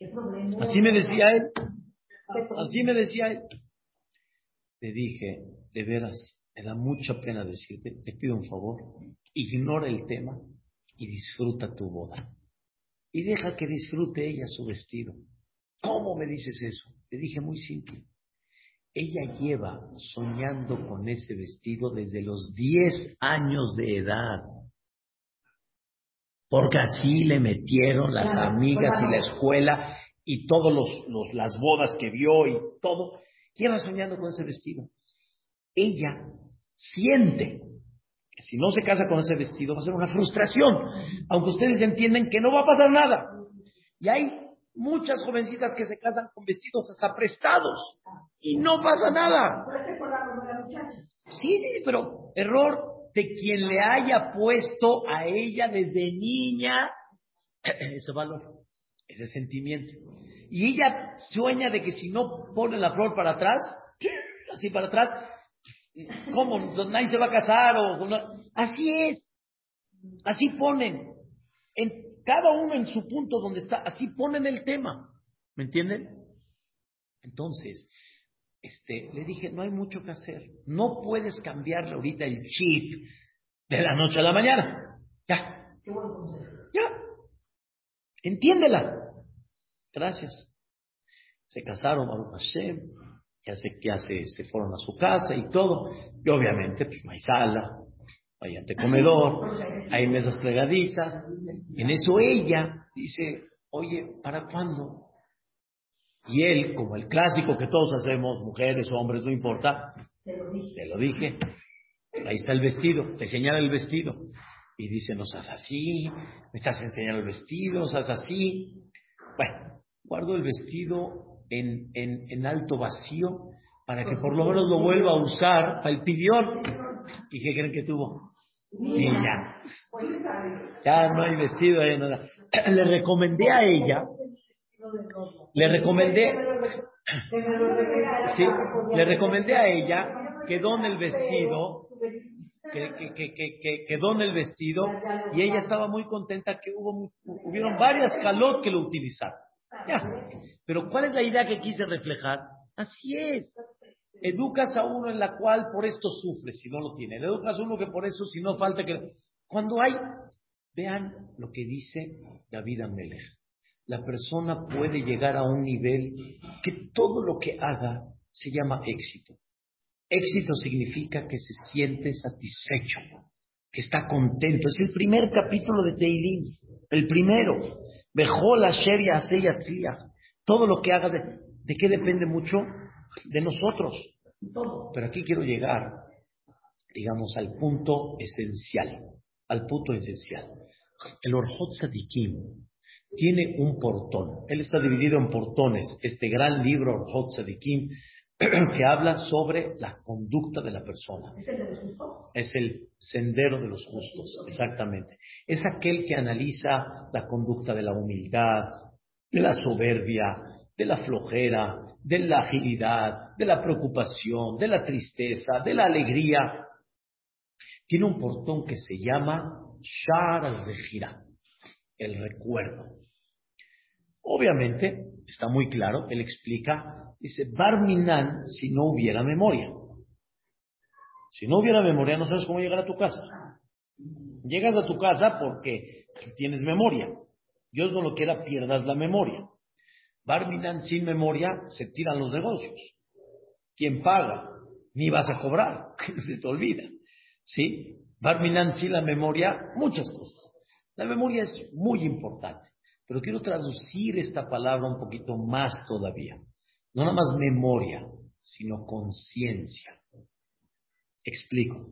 Así 0.00 0.80
me 0.80 0.92
decía 0.92 1.32
él. 1.32 1.50
Así 2.56 2.82
me 2.84 2.94
decía 2.94 3.32
él. 3.32 3.40
Le 4.80 4.92
dije, 4.92 5.42
de 5.72 5.82
veras, 5.82 6.36
me 6.54 6.62
da 6.62 6.74
mucha 6.74 7.20
pena 7.20 7.44
decirte, 7.44 7.96
te 8.04 8.12
pido 8.12 8.36
un 8.36 8.44
favor, 8.44 8.80
ignora 9.34 9.88
el 9.88 10.06
tema 10.06 10.40
y 10.96 11.06
disfruta 11.08 11.74
tu 11.74 11.90
boda. 11.90 12.32
Y 13.12 13.22
deja 13.22 13.56
que 13.56 13.66
disfrute 13.66 14.28
ella 14.28 14.46
su 14.46 14.66
vestido. 14.66 15.14
¿Cómo 15.80 16.14
me 16.14 16.26
dices 16.26 16.62
eso? 16.62 16.90
Le 17.10 17.18
dije 17.18 17.40
muy 17.40 17.58
simple. 17.58 18.04
Ella 18.94 19.32
lleva 19.38 19.80
soñando 19.96 20.86
con 20.86 21.08
ese 21.08 21.34
vestido 21.34 21.90
desde 21.90 22.22
los 22.22 22.54
10 22.54 23.16
años 23.20 23.74
de 23.76 23.98
edad 23.98 24.57
porque 26.48 26.78
así 26.78 27.24
le 27.24 27.40
metieron 27.40 28.14
las 28.14 28.34
amigas 28.36 29.02
y 29.02 29.10
la 29.10 29.18
escuela 29.18 29.96
y 30.24 30.46
todos 30.46 30.72
los, 30.72 31.34
las 31.34 31.58
bodas 31.58 31.96
que 31.98 32.10
vio 32.10 32.46
y 32.46 32.58
todo. 32.80 33.20
Lleva 33.54 33.78
soñando 33.78 34.16
con 34.16 34.28
ese 34.28 34.44
vestido. 34.44 34.84
Ella 35.74 36.22
siente 36.74 37.60
que 38.30 38.42
si 38.42 38.56
no 38.56 38.70
se 38.70 38.82
casa 38.82 39.04
con 39.08 39.18
ese 39.18 39.34
vestido 39.34 39.74
va 39.74 39.80
a 39.80 39.84
ser 39.84 39.94
una 39.94 40.12
frustración, 40.12 40.76
aunque 41.28 41.50
ustedes 41.50 41.80
entienden 41.80 42.30
que 42.30 42.40
no 42.40 42.52
va 42.52 42.60
a 42.60 42.66
pasar 42.66 42.90
nada. 42.90 43.26
Y 44.00 44.08
hay 44.08 44.40
muchas 44.74 45.22
jovencitas 45.24 45.74
que 45.76 45.84
se 45.84 45.98
casan 45.98 46.28
con 46.34 46.44
vestidos 46.44 46.88
hasta 46.90 47.14
prestados 47.14 47.98
y 48.40 48.56
no 48.56 48.80
pasa 48.80 49.10
nada. 49.10 49.64
Sí, 51.30 51.58
sí, 51.58 51.82
pero 51.84 52.30
error 52.36 52.97
de 53.14 53.34
quien 53.34 53.66
le 53.68 53.80
haya 53.80 54.32
puesto 54.32 55.08
a 55.08 55.26
ella 55.26 55.68
desde 55.68 56.12
niña 56.12 56.90
ese 57.62 58.12
valor, 58.12 58.42
ese 59.06 59.26
sentimiento. 59.26 59.94
Y 60.50 60.74
ella 60.74 61.16
sueña 61.30 61.70
de 61.70 61.82
que 61.82 61.92
si 61.92 62.10
no 62.10 62.52
pone 62.54 62.78
la 62.78 62.92
flor 62.92 63.14
para 63.14 63.32
atrás, 63.32 63.60
así 64.52 64.70
para 64.70 64.88
atrás, 64.88 65.10
¿cómo? 66.34 66.58
Nadie 66.90 67.10
se 67.10 67.18
va 67.18 67.26
a 67.26 67.30
casar 67.30 67.76
o 67.76 68.08
así 68.54 68.90
es. 68.90 69.24
Así 70.24 70.50
ponen. 70.50 71.12
En 71.74 71.90
cada 72.24 72.52
uno 72.52 72.74
en 72.74 72.86
su 72.86 73.06
punto 73.06 73.40
donde 73.40 73.60
está, 73.60 73.78
así 73.78 74.08
ponen 74.16 74.46
el 74.46 74.64
tema. 74.64 75.10
¿Me 75.56 75.64
entienden? 75.64 76.08
Entonces, 77.22 77.88
este, 78.62 79.10
le 79.12 79.24
dije, 79.24 79.50
no 79.50 79.62
hay 79.62 79.70
mucho 79.70 80.02
que 80.02 80.10
hacer. 80.10 80.42
No 80.66 81.00
puedes 81.02 81.40
cambiarle 81.40 81.92
ahorita 81.92 82.24
el 82.24 82.42
chip 82.44 83.08
de 83.68 83.82
la 83.82 83.94
noche 83.94 84.18
a 84.18 84.22
la 84.22 84.32
mañana. 84.32 85.00
Ya. 85.28 85.66
Ya. 86.72 86.98
Entiéndela. 88.22 88.94
Gracias. 89.92 90.30
Se 91.44 91.62
casaron, 91.62 92.08
Baruch 92.08 92.32
Hashem. 92.32 92.80
Ya, 93.46 93.54
se, 93.54 93.68
ya 93.82 93.96
se, 93.96 94.24
se, 94.24 94.44
fueron 94.50 94.74
a 94.74 94.76
su 94.76 94.96
casa 94.98 95.34
y 95.34 95.48
todo. 95.48 95.90
Y 96.22 96.28
obviamente, 96.28 96.84
pues 96.84 97.02
no 97.04 97.12
hay 97.12 97.18
sala, 97.20 97.78
hay 98.40 98.56
antecomedor, 98.56 99.58
hay 99.90 100.06
mesas 100.06 100.36
plegadizas. 100.38 101.14
En 101.76 101.88
eso 101.88 102.18
ella 102.18 102.86
dice, 102.94 103.44
oye, 103.70 104.06
¿para 104.22 104.46
cuándo? 104.48 105.07
Y 106.28 106.42
él, 106.42 106.74
como 106.74 106.96
el 106.96 107.08
clásico 107.08 107.56
que 107.56 107.66
todos 107.66 107.92
hacemos, 107.94 108.40
mujeres, 108.40 108.90
hombres, 108.92 109.24
no 109.24 109.30
importa, 109.30 109.94
te 110.24 110.86
lo 110.86 110.98
dije, 110.98 111.38
ahí 112.26 112.34
está 112.34 112.52
el 112.52 112.60
vestido, 112.60 113.16
te 113.16 113.26
señala 113.26 113.58
el 113.58 113.70
vestido. 113.70 114.14
Y 114.76 114.88
dice, 114.88 115.14
no 115.14 115.24
seas 115.24 115.48
así, 115.48 116.08
me 116.52 116.58
estás 116.58 116.80
enseñando 116.82 117.20
el 117.20 117.26
vestido, 117.26 117.86
seas 117.86 118.10
así. 118.10 118.74
Bueno, 119.36 119.80
guardo 120.04 120.36
el 120.36 120.42
vestido 120.42 121.38
en, 121.48 121.90
en, 121.94 122.46
alto 122.46 122.76
vacío 122.78 123.50
para 123.86 124.04
que 124.04 124.14
por 124.20 124.36
lo 124.36 124.44
menos 124.44 124.68
lo 124.68 124.80
vuelva 124.80 125.12
a 125.12 125.22
usar 125.22 125.82
para 125.82 125.90
el 125.90 126.02
pidión. 126.02 126.60
¿Y 127.30 127.42
qué 127.42 127.54
creen 127.54 127.72
que 127.72 127.84
tuvo? 127.84 128.32
Niña. 128.78 129.62
Ya 130.84 131.08
no 131.08 131.22
hay 131.22 131.36
vestido, 131.36 131.80
ahí 131.80 131.98
nada. 131.98 132.28
Le 132.70 132.84
recomendé 132.84 133.50
a 133.50 133.64
ella 133.64 134.04
le 135.54 135.68
recomendé, 135.68 136.34
sí, 138.36 138.44
le 138.94 139.04
recomendé 139.04 139.56
a 139.56 139.66
ella 139.66 140.08
que 140.46 140.58
done 140.58 140.88
el 140.88 140.98
vestido, 140.98 141.88
que, 142.72 143.14
que, 143.14 143.34
que, 143.34 143.84
que, 143.86 143.96
done 143.98 144.24
el 144.24 144.34
vestido, 144.34 144.86
y 145.32 145.42
ella 145.42 145.60
estaba 145.60 145.88
muy 145.88 146.06
contenta 146.06 146.58
que 146.62 146.72
hubo, 146.76 147.12
hubieron 147.24 147.78
varias 147.78 148.12
calot 148.22 148.62
que 148.62 148.70
lo 148.70 148.80
utilizaron. 148.80 149.38
Ya. 149.86 150.02
Pero 150.64 150.88
¿cuál 150.90 151.04
es 151.04 151.14
la 151.14 151.22
idea 151.22 151.46
que 151.46 151.60
quise 151.60 151.84
reflejar? 151.84 152.38
Así 152.76 153.16
es. 153.16 153.52
Educas 154.20 154.76
a 154.76 154.84
uno 154.84 155.10
en 155.10 155.18
la 155.18 155.36
cual 155.36 155.68
por 155.72 155.84
esto 155.84 156.08
sufre 156.10 156.52
si 156.52 156.68
no 156.68 156.80
lo 156.80 156.94
tiene. 156.94 157.16
educas 157.16 157.58
a 157.58 157.62
uno 157.62 157.78
que 157.78 157.86
por 157.86 158.06
eso 158.06 158.24
si 158.24 158.40
no 158.40 158.56
falta 158.56 158.84
que... 158.84 159.12
Cuando 159.46 159.80
hay, 159.80 159.94
vean 160.74 161.12
lo 161.38 161.50
que 161.52 161.64
dice 161.64 162.18
David 162.50 162.82
Ameler. 162.82 163.37
La 163.88 164.04
persona 164.04 164.66
puede 164.68 165.00
llegar 165.00 165.34
a 165.34 165.42
un 165.42 165.62
nivel 165.62 166.38
que 166.62 166.90
todo 166.92 167.22
lo 167.24 167.38
que 167.38 167.58
haga 167.58 168.02
se 168.30 168.50
llama 168.50 168.82
éxito. 168.86 169.34
Éxito 170.10 170.52
significa 170.54 171.26
que 171.26 171.38
se 171.38 171.54
siente 171.72 172.12
satisfecho, 172.12 173.00
que 173.72 173.80
está 173.80 174.06
contento. 174.06 174.68
Es 174.68 174.76
el 174.80 174.92
primer 174.92 175.30
capítulo 175.30 175.82
de 175.84 175.94
Teilim, 175.98 176.40
el 176.90 177.06
primero. 177.06 177.54
Bejó 178.12 178.56
la 178.56 178.70
sheria 178.70 179.22
Todo 180.44 180.66
lo 180.66 180.82
que 180.82 180.92
haga, 180.92 181.08
de, 181.08 181.20
¿de 181.64 181.74
qué 181.74 181.88
depende 181.88 182.26
mucho? 182.26 182.58
De 183.24 183.40
nosotros. 183.40 183.94
Todo. 184.52 184.90
Pero 184.92 185.06
aquí 185.06 185.24
quiero 185.24 185.42
llegar, 185.42 185.92
digamos, 186.94 187.34
al 187.38 187.54
punto 187.54 188.16
esencial. 188.18 189.00
Al 189.48 189.64
punto 189.64 189.94
esencial. 189.94 190.44
El 191.22 191.34
Orhot 191.34 191.72
Sadikim 191.72 192.67
tiene 193.16 193.56
un 193.58 193.78
portón. 193.78 194.44
Él 194.48 194.60
está 194.60 194.78
dividido 194.80 195.18
en 195.18 195.28
portones. 195.28 195.86
Este 196.02 196.28
gran 196.28 196.62
libro, 196.62 197.02
Orhot 197.02 197.30
Sadikim, 197.30 197.90
que 198.38 198.84
habla 198.84 199.14
sobre 199.30 199.74
la 199.78 199.98
conducta 200.04 200.60
de 200.60 200.70
la 200.70 200.84
persona. 200.84 201.32
¿Es 202.34 202.54
el 202.54 202.88
sendero 202.98 203.60
de 203.60 203.68
los 203.68 203.84
justos, 203.86 204.44
exactamente. 204.46 205.18
Es 205.46 205.60
aquel 205.64 206.04
que 206.06 206.14
analiza 206.14 207.08
la 207.12 207.26
conducta 207.26 207.74
de 207.74 207.82
la 207.82 207.92
humildad, 207.92 208.64
de 209.30 209.40
la 209.40 209.54
soberbia, 209.54 210.36
de 210.76 210.84
la 210.84 210.98
flojera, 210.98 211.76
de 212.02 212.18
la 212.20 212.40
agilidad, 212.40 213.36
de 213.36 213.44
la 213.44 213.62
preocupación, 213.62 214.56
de 214.58 214.68
la 214.68 214.84
tristeza, 214.84 215.60
de 215.64 215.74
la 215.74 215.86
alegría. 215.86 216.38
Tiene 217.86 218.04
un 218.04 218.20
portón 218.20 218.64
que 218.64 218.76
se 218.76 218.98
llama 218.98 219.64
Shar 219.80 220.64
Zehira, 220.64 221.22
el 221.98 222.18
recuerdo. 222.18 222.84
Obviamente, 224.22 225.04
está 225.26 225.48
muy 225.48 225.68
claro, 225.68 226.06
él 226.08 226.20
explica 226.20 227.08
Dice, 227.20 227.46
Barminan 227.52 228.46
si 228.46 228.70
no 228.70 228.84
hubiera 228.84 229.22
memoria. 229.24 229.70
Si 231.30 231.46
no 231.46 231.58
hubiera 231.58 231.82
memoria, 231.82 232.16
no 232.16 232.26
sabes 232.26 232.46
cómo 232.46 232.60
llegar 232.60 232.80
a 232.80 232.86
tu 232.86 232.96
casa. 232.96 233.22
Llegas 234.44 234.76
a 234.76 234.86
tu 234.86 234.96
casa 234.98 235.38
porque 235.40 236.04
tienes 236.36 236.62
memoria. 236.62 237.08
Dios 237.72 237.92
no 237.92 238.02
lo 238.02 238.14
quiera, 238.14 238.44
pierdas 238.44 238.84
la 238.86 238.94
memoria. 238.94 239.48
Barminan 240.24 240.82
sin 240.82 241.04
memoria, 241.04 241.48
se 241.70 241.86
tiran 241.86 242.18
los 242.18 242.32
negocios. 242.32 242.80
¿Quién 243.76 244.02
paga? 244.02 244.48
Ni 244.94 245.10
vas 245.10 245.28
a 245.30 245.40
cobrar, 245.40 245.94
se 246.26 246.38
te 246.38 246.46
olvida. 246.46 246.84
¿Sí? 247.44 247.96
Barminan 248.20 248.74
sin 248.74 248.92
la 248.92 249.02
memoria, 249.02 249.58
muchas 249.76 250.10
cosas. 250.16 250.52
La 250.98 251.04
memoria 251.04 251.44
es 251.44 251.72
muy 251.72 252.02
importante, 252.02 252.70
pero 253.06 253.20
quiero 253.20 253.40
traducir 253.40 254.18
esta 254.18 254.50
palabra 254.50 254.88
un 254.88 254.98
poquito 254.98 255.36
más 255.36 255.72
todavía. 255.86 256.36
No 256.92 257.04
nada 257.04 257.14
más 257.14 257.36
memoria, 257.38 258.04
sino 258.40 258.84
conciencia. 258.84 259.96
Explico. 261.22 261.86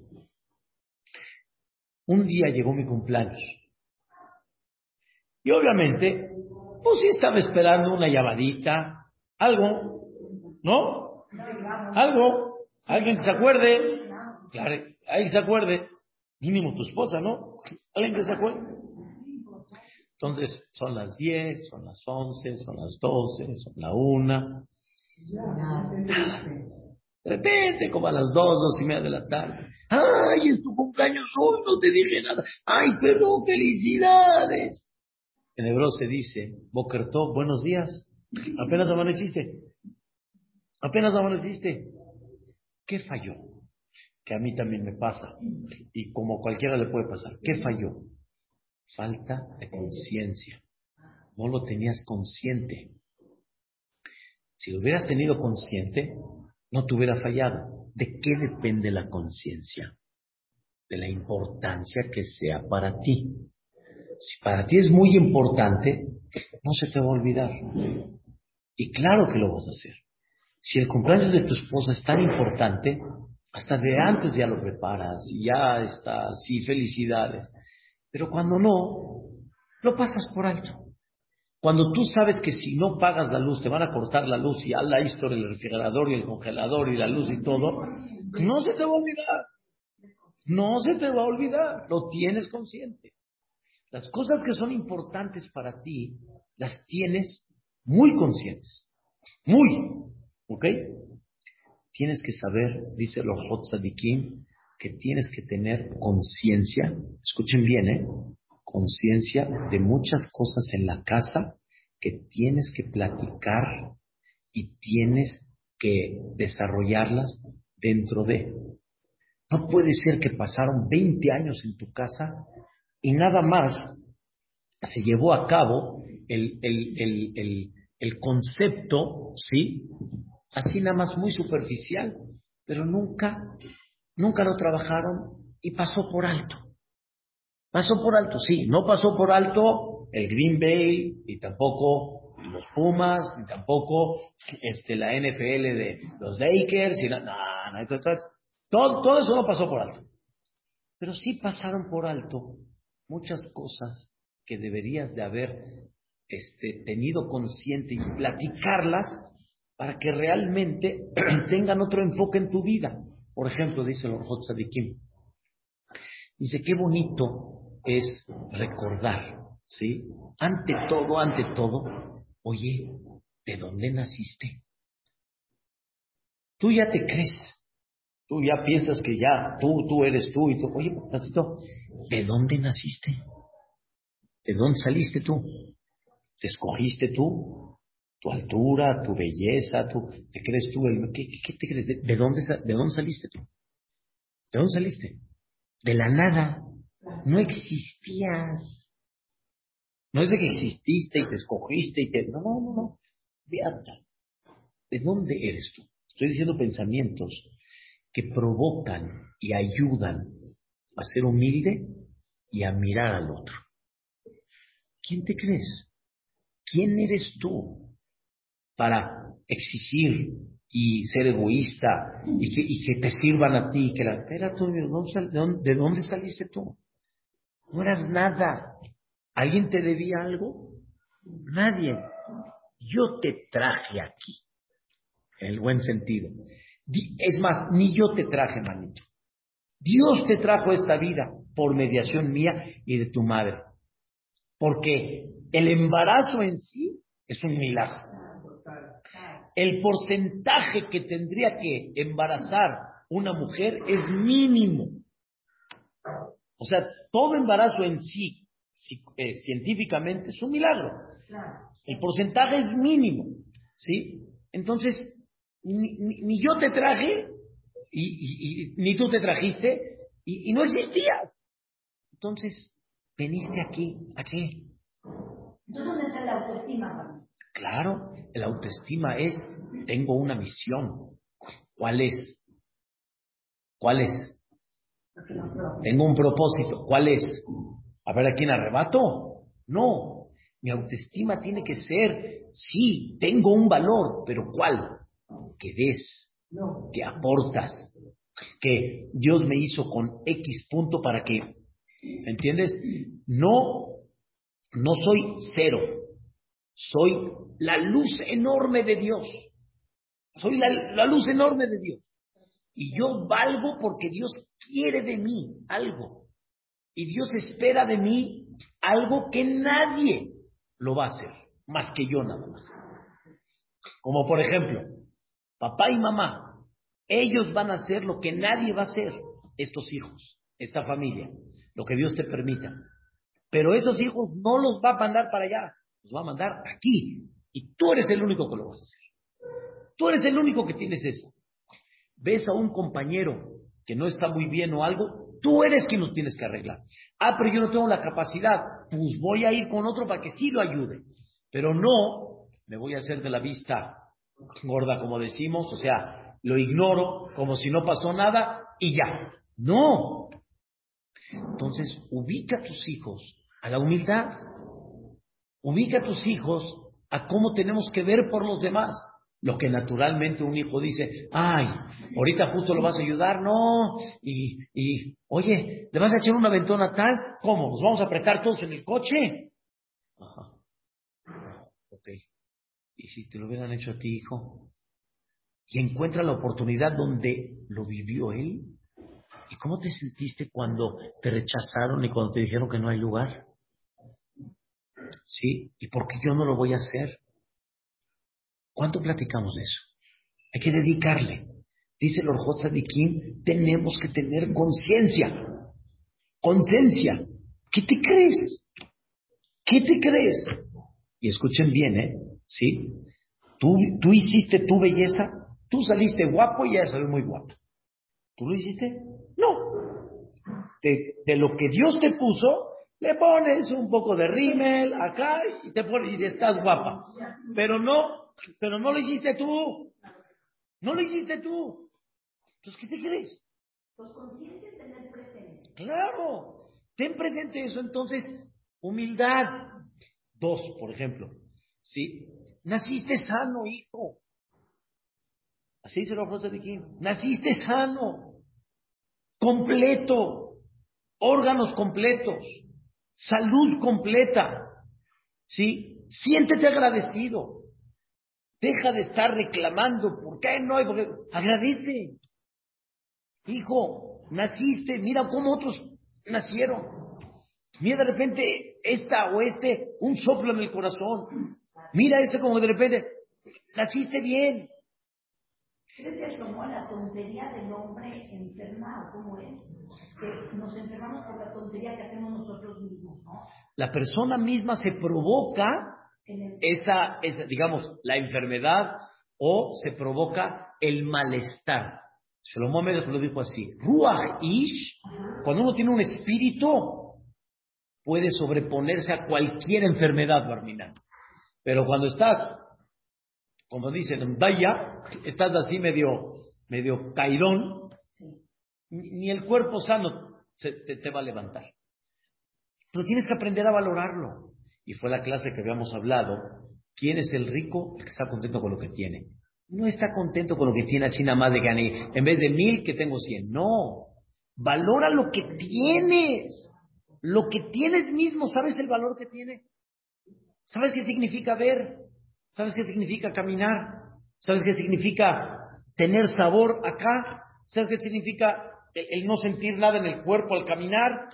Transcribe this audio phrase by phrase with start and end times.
[2.09, 3.41] Un día llegó mi cumpleaños.
[5.45, 6.29] Y obviamente,
[6.83, 9.07] pues sí estaba esperando una llamadita,
[9.39, 10.09] algo,
[10.65, 11.27] ¿no?
[11.95, 14.09] Algo, alguien que se acuerde.
[14.51, 15.89] Claro, alguien se acuerde.
[16.41, 17.59] Mínimo tu esposa, ¿no?
[17.95, 18.86] Alguien que se acuerde.
[20.19, 24.67] Entonces, son las 10, son las 11, son las 12, son la 1.
[27.25, 29.69] De repente, como a las dos, dos y media de la tarde.
[29.89, 31.61] ¡Ay, es tu cumpleaños hoy!
[31.67, 32.45] No te dije nada.
[32.65, 34.91] ¡Ay, perdón, felicidades!
[35.57, 38.07] En hebreo se dice, Bokertov, buenos días.
[38.59, 39.53] Apenas amaneciste.
[40.83, 41.91] Apenas amaneciste.
[42.87, 43.35] ¿Qué falló?
[44.25, 45.37] Que a mí también me pasa.
[45.93, 47.39] Y como cualquiera le puede pasar.
[47.43, 48.03] ¿Qué falló?
[48.95, 50.63] Falta de conciencia.
[51.37, 52.91] No lo tenías consciente.
[54.57, 56.17] Si lo hubieras tenido consciente,
[56.71, 57.91] no te hubiera fallado.
[57.95, 59.95] ¿De qué depende la conciencia?
[60.89, 63.35] De la importancia que sea para ti.
[64.21, 66.07] Si para ti es muy importante,
[66.63, 67.51] no se te va a olvidar.
[68.77, 69.95] Y claro que lo vas a hacer.
[70.61, 72.99] Si el cumpleaños de tu esposa es tan importante,
[73.53, 77.51] hasta de antes ya lo preparas y ya está, sí, felicidades.
[78.17, 79.29] Pero cuando no,
[79.83, 80.71] lo pasas por alto.
[81.61, 84.65] Cuando tú sabes que si no pagas la luz te van a cortar la luz
[84.65, 87.83] y a la historia el refrigerador y el congelador y la luz y todo,
[88.41, 89.45] no se te va a olvidar.
[90.47, 91.87] No se te va a olvidar.
[91.91, 93.13] Lo tienes consciente.
[93.91, 96.17] Las cosas que son importantes para ti
[96.57, 97.47] las tienes
[97.85, 98.89] muy conscientes.
[99.45, 99.91] Muy.
[100.49, 100.65] ¿Ok?
[101.93, 104.47] Tienes que saber, dice los Hotzadikim,
[104.79, 106.95] que tienes que tener conciencia.
[107.23, 108.07] Escuchen bien, ¿eh?
[108.65, 111.55] conciencia de muchas cosas en la casa
[112.01, 113.93] que tienes que platicar
[114.53, 115.47] y tienes
[115.79, 117.41] que desarrollarlas
[117.77, 118.53] dentro de.
[119.51, 122.35] No puede ser que pasaron 20 años en tu casa
[123.01, 123.73] y nada más
[124.83, 126.59] se llevó a cabo el,
[127.99, 129.89] el concepto, ¿sí?
[130.53, 132.17] Así nada más muy superficial,
[132.65, 133.59] pero nunca,
[134.17, 136.57] nunca lo trabajaron y pasó por alto.
[137.71, 143.35] Pasó por alto, sí, no pasó por alto el Green Bay y tampoco los Pumas,
[143.39, 144.21] ni tampoco
[144.63, 147.09] este, la NFL de los Lakers, y
[148.71, 150.01] todo, todo eso no pasó por alto.
[150.99, 152.57] Pero sí pasaron por alto
[153.09, 154.11] muchas cosas
[154.47, 155.91] que deberías de haber
[156.29, 159.07] este, tenido consciente y platicarlas
[159.77, 161.01] para que realmente
[161.51, 162.99] tengan otro enfoque en tu vida.
[163.37, 164.99] Por ejemplo, dice el Kim,
[166.39, 170.09] dice, qué bonito es recordar, ¿sí?
[170.39, 172.91] Ante todo, ante todo, oye,
[173.45, 174.63] ¿de dónde naciste?
[176.59, 177.35] Tú ya te crees,
[178.27, 181.59] tú ya piensas que ya, tú, tú eres tú y tú, oye, papacito,
[182.09, 183.23] ¿de dónde naciste?
[184.47, 185.43] ¿De dónde saliste tú?
[186.41, 187.76] ¿Te escogiste tú?
[188.21, 190.87] Tu altura, tu belleza, tu, ¿te crees tú?
[190.87, 191.87] El, ¿qué, qué, te crees?
[191.87, 193.41] ¿De, dónde, ¿De dónde saliste tú?
[194.53, 195.19] ¿De dónde saliste?
[195.83, 196.63] De la nada.
[197.25, 198.87] No existías.
[200.13, 202.27] No es de que exististe y te escogiste y te...
[202.29, 202.99] No, no, no, no.
[204.91, 205.83] ¿De dónde eres tú?
[206.09, 207.49] Estoy diciendo pensamientos
[208.13, 210.27] que provocan y ayudan
[210.97, 211.87] a ser humilde
[212.51, 213.55] y a mirar al otro.
[215.03, 215.87] ¿Quién te crees?
[216.65, 217.86] ¿Quién eres tú
[218.77, 220.31] para exigir
[220.69, 223.93] y ser egoísta y que, y que te sirvan a ti?
[223.95, 226.77] Que la, espera tú, ¿de dónde saliste tú?
[227.73, 228.75] No eras nada.
[229.35, 230.71] ¿Alguien te debía algo?
[231.25, 231.97] Nadie.
[232.79, 234.35] Yo te traje aquí,
[235.41, 236.29] en el buen sentido.
[237.19, 239.03] Es más, ni yo te traje, manito.
[239.79, 243.59] Dios te trajo esta vida por mediación mía y de tu madre.
[244.59, 248.16] Porque el embarazo en sí es un milagro.
[249.57, 252.79] El porcentaje que tendría que embarazar
[253.09, 254.89] una mujer es mínimo.
[256.59, 258.47] O sea, todo embarazo en sí,
[259.17, 260.91] eh, científicamente, es un milagro.
[261.87, 263.25] El porcentaje es mínimo.
[263.77, 264.23] ¿Sí?
[264.53, 265.13] Entonces,
[265.63, 267.29] ni, yo te traje,
[267.91, 271.33] y, ni tú te trajiste, y, no existías.
[272.13, 272.73] Entonces,
[273.17, 274.63] veniste aquí, ¿a qué?
[275.67, 277.27] ¿Dónde está la autoestima,
[277.57, 279.35] Claro, el autoestima es,
[279.87, 281.17] tengo una misión.
[281.75, 282.39] ¿Cuál es?
[283.79, 284.39] ¿Cuál es?
[285.83, 286.85] Tengo un propósito.
[286.87, 287.23] ¿Cuál es?
[288.05, 289.47] ¿A ver a quién arrebato?
[289.67, 290.29] No.
[290.61, 294.99] Mi autoestima tiene que ser, sí, tengo un valor, pero ¿cuál?
[295.59, 296.31] Que des,
[296.93, 297.91] que aportas,
[298.61, 301.57] que Dios me hizo con X punto para que,
[302.03, 302.75] ¿entiendes?
[303.27, 303.87] No,
[304.75, 305.79] no soy cero,
[306.77, 309.27] soy la luz enorme de Dios.
[310.35, 312.01] Soy la luz enorme de Dios.
[312.75, 316.27] Y yo valgo porque Dios quiere de mí algo.
[316.95, 318.47] Y Dios espera de mí
[318.83, 320.29] algo que nadie
[320.79, 321.31] lo va a hacer,
[321.67, 322.63] más que yo nada más.
[324.03, 324.83] Como por ejemplo,
[325.59, 326.59] papá y mamá,
[327.09, 329.13] ellos van a hacer lo que nadie va a hacer,
[329.57, 331.31] estos hijos, esta familia,
[331.75, 332.73] lo que Dios te permita.
[333.51, 335.73] Pero esos hijos no los va a mandar para allá,
[336.07, 337.29] los va a mandar aquí.
[337.53, 339.93] Y tú eres el único que lo vas a hacer.
[339.97, 341.33] Tú eres el único que tienes eso
[342.17, 343.51] ves a un compañero
[343.87, 345.07] que no está muy bien o algo,
[345.43, 346.79] tú eres quien lo tienes que arreglar.
[347.21, 350.31] Ah, pero yo no tengo la capacidad, pues voy a ir con otro para que
[350.33, 351.03] sí lo ayude.
[351.53, 353.97] Pero no me voy a hacer de la vista
[354.65, 359.33] gorda, como decimos, o sea, lo ignoro como si no pasó nada y ya.
[359.57, 360.29] No.
[361.33, 364.27] Entonces, ubica a tus hijos a la humildad.
[365.63, 366.65] Ubica a tus hijos
[367.11, 368.95] a cómo tenemos que ver por los demás.
[369.43, 371.69] Lo que naturalmente un hijo dice, ay,
[372.17, 376.49] ahorita justo lo vas a ayudar, no, y, y, oye, ¿le vas a echar una
[376.49, 377.21] ventona tal?
[377.43, 377.71] ¿Cómo?
[377.71, 379.53] ¿Nos vamos a apretar todos en el coche?
[380.19, 380.53] Ajá.
[381.91, 382.09] Ok.
[382.97, 384.69] ¿Y si te lo hubieran hecho a ti, hijo?
[385.69, 388.63] Y encuentra la oportunidad donde lo vivió él.
[389.51, 393.46] ¿Y cómo te sentiste cuando te rechazaron y cuando te dijeron que no hay lugar?
[395.27, 395.73] ¿Sí?
[395.79, 397.19] ¿Y por qué yo no lo voy a hacer?
[398.73, 399.83] ¿Cuánto platicamos de eso?
[400.55, 401.47] Hay que dedicarle.
[401.99, 405.47] Dice el Orjot Kim, tenemos que tener conciencia.
[406.41, 407.27] Conciencia.
[407.71, 408.65] ¿Qué te crees?
[409.65, 410.47] ¿Qué te crees?
[411.21, 412.15] Y escuchen bien, ¿eh?
[412.47, 412.89] ¿Sí?
[413.59, 415.47] ¿Tú, tú hiciste tu belleza?
[415.69, 417.55] Tú saliste guapo y ya salió muy guapo.
[418.37, 419.03] ¿Tú lo hiciste?
[419.37, 419.59] No.
[420.83, 425.85] De, lo que Dios te puso, le pones un poco de rímel acá y te
[425.85, 427.07] pones, y estás guapa.
[427.55, 428.27] Pero no
[428.59, 429.93] pero no lo hiciste tú.
[430.81, 431.91] No lo hiciste tú.
[432.59, 433.43] Entonces, ¿qué te crees?
[433.97, 435.71] Pues conciencia tener presente.
[435.75, 436.71] Claro.
[436.97, 437.81] Ten presente eso.
[437.81, 438.25] Entonces,
[438.81, 439.47] humildad.
[440.35, 441.31] Dos, por ejemplo.
[441.83, 442.27] ¿Sí?
[442.65, 444.19] Naciste sano, hijo.
[445.83, 446.79] Así se lo ofrece de aquí.
[447.01, 448.35] Naciste sano.
[449.39, 450.59] Completo.
[451.19, 452.45] Órganos completos.
[453.17, 454.69] Salud completa.
[455.47, 456.05] ¿Sí?
[456.09, 457.63] Siéntete agradecido.
[458.61, 460.77] Deja de estar reclamando, ¿por qué no.
[461.33, 462.17] Agradece.
[463.47, 465.81] Hijo, naciste, mira cómo otros
[466.27, 466.83] nacieron.
[467.81, 471.57] Mira de repente esta o este, un soplo en el corazón.
[471.93, 473.05] Mira este como de repente,
[473.77, 474.69] naciste bien.
[475.99, 479.63] Es como la tontería del hombre enfermado, ¿cómo es?
[480.21, 483.43] Que nos enfermamos por la tontería que hacemos nosotros mismos, ¿no?
[483.77, 485.97] La persona misma se provoca
[486.61, 488.93] esa, esa, digamos, la enfermedad
[489.39, 492.01] o se provoca el malestar.
[492.43, 495.01] Shlomo Melech lo dijo así, Ruach Ish,
[495.45, 497.17] cuando uno tiene un espíritu,
[498.05, 500.93] puede sobreponerse a cualquier enfermedad, Barmina.
[501.65, 502.55] Pero cuando estás,
[503.69, 506.35] como dicen, vaya, estás así medio,
[506.69, 507.91] medio caidón,
[508.91, 511.65] ni el cuerpo sano te, te va a levantar.
[512.93, 514.53] Pero tienes que aprender a valorarlo.
[514.85, 516.37] Y fue la clase que habíamos hablado.
[516.95, 517.97] ¿Quién es el rico?
[517.99, 519.27] El que está contento con lo que tiene.
[519.69, 522.09] No está contento con lo que tiene así nada más de gané.
[522.15, 523.51] En vez de mil, que tengo cien.
[523.51, 524.07] No.
[524.55, 526.73] Valora lo que tienes.
[527.21, 529.63] Lo que tienes mismo, ¿sabes el valor que tiene?
[530.67, 532.06] ¿Sabes qué significa ver?
[532.57, 534.15] ¿Sabes qué significa caminar?
[534.39, 537.45] ¿Sabes qué significa tener sabor acá?
[537.67, 541.29] ¿Sabes qué significa el, no sentir nada en el cuerpo al caminar?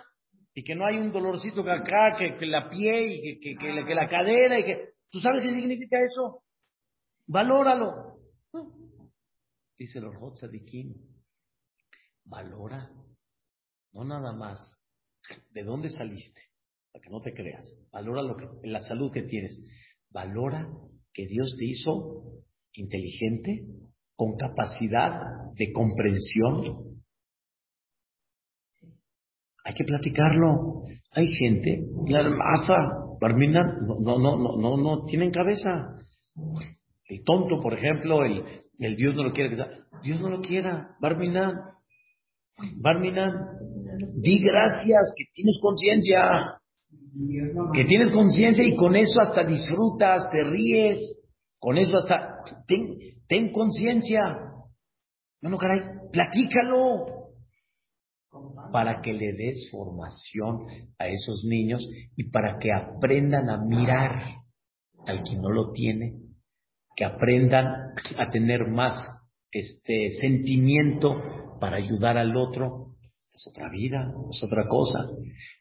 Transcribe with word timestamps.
Y 0.52 0.64
que 0.64 0.74
no 0.74 0.84
hay 0.84 0.96
un 0.96 1.12
dolorcito 1.12 1.62
acá, 1.62 2.16
que, 2.18 2.44
la 2.46 2.68
pie 2.68 3.06
y 3.06 3.40
que, 3.40 3.54
que, 3.54 3.72
la, 3.72 4.08
cadera 4.08 4.58
y 4.58 4.64
que... 4.64 4.88
¿Tú 5.10 5.20
sabes 5.20 5.42
qué 5.42 5.50
significa 5.50 5.98
eso? 6.00 6.42
Valóralo. 7.26 8.18
Dice 9.78 9.98
el 9.98 10.06
Orjot 10.06 10.36
Sadikim. 10.36 10.94
Valora. 12.24 12.90
No 13.92 14.04
nada 14.04 14.32
más 14.32 14.82
¿De 15.50 15.62
dónde 15.62 15.90
saliste? 15.90 16.42
Para 16.92 17.02
que 17.02 17.10
no 17.10 17.20
te 17.20 17.32
creas. 17.32 17.64
Valora 17.92 18.22
lo 18.22 18.36
que, 18.36 18.46
la 18.64 18.80
salud 18.80 19.12
que 19.12 19.22
tienes. 19.22 19.58
Valora 20.10 20.66
que 21.12 21.26
Dios 21.26 21.54
te 21.58 21.64
hizo 21.64 22.22
inteligente, 22.74 23.66
con 24.16 24.36
capacidad 24.36 25.20
de 25.54 25.72
comprensión. 25.72 27.02
Hay 29.64 29.74
que 29.74 29.84
platicarlo. 29.84 30.82
Hay 31.12 31.26
gente, 31.26 31.84
la 32.06 32.22
masa, 32.30 32.76
Barmina, 33.20 33.78
no, 33.86 34.18
no, 34.18 34.36
no, 34.36 34.56
no, 34.56 34.76
no, 34.76 35.04
tienen 35.04 35.30
cabeza. 35.30 35.96
El 37.06 37.22
tonto, 37.24 37.60
por 37.60 37.74
ejemplo, 37.74 38.24
el, 38.24 38.42
el 38.78 38.96
Dios 38.96 39.14
no 39.14 39.24
lo 39.24 39.32
quiere 39.32 39.50
que 39.50 39.56
sea. 39.56 39.68
Dios 40.02 40.20
no 40.20 40.30
lo 40.30 40.40
quiera. 40.40 40.96
Barminan. 41.00 41.52
Barminan. 42.76 43.32
Di 44.14 44.38
gracias, 44.42 45.12
que 45.16 45.24
tienes 45.32 45.58
conciencia. 45.60 46.61
Que 47.74 47.84
tienes 47.84 48.10
conciencia 48.10 48.64
y 48.66 48.74
con 48.74 48.96
eso 48.96 49.20
hasta 49.20 49.44
disfrutas, 49.44 50.28
te 50.30 50.44
ríes. 50.44 51.22
Con 51.58 51.76
eso 51.78 51.98
hasta. 51.98 52.38
Ten, 53.28 53.52
conciencia. 53.52 54.20
No, 55.42 55.50
no, 55.50 55.58
caray, 55.58 55.80
platícalo. 56.12 57.06
Para 58.72 59.02
que 59.02 59.12
le 59.12 59.34
des 59.34 59.68
formación 59.70 60.66
a 60.98 61.08
esos 61.08 61.44
niños 61.44 61.86
y 62.16 62.30
para 62.30 62.58
que 62.58 62.72
aprendan 62.72 63.50
a 63.50 63.58
mirar 63.58 64.36
al 65.06 65.22
que 65.22 65.36
no 65.36 65.50
lo 65.50 65.72
tiene, 65.72 66.14
que 66.96 67.04
aprendan 67.04 67.66
a 68.16 68.30
tener 68.30 68.68
más 68.68 68.94
este 69.50 70.12
sentimiento 70.18 71.58
para 71.60 71.76
ayudar 71.76 72.16
al 72.16 72.34
otro 72.36 72.81
es 73.34 73.46
otra 73.46 73.68
vida, 73.70 74.12
es 74.30 74.42
otra 74.44 74.66
cosa. 74.68 75.08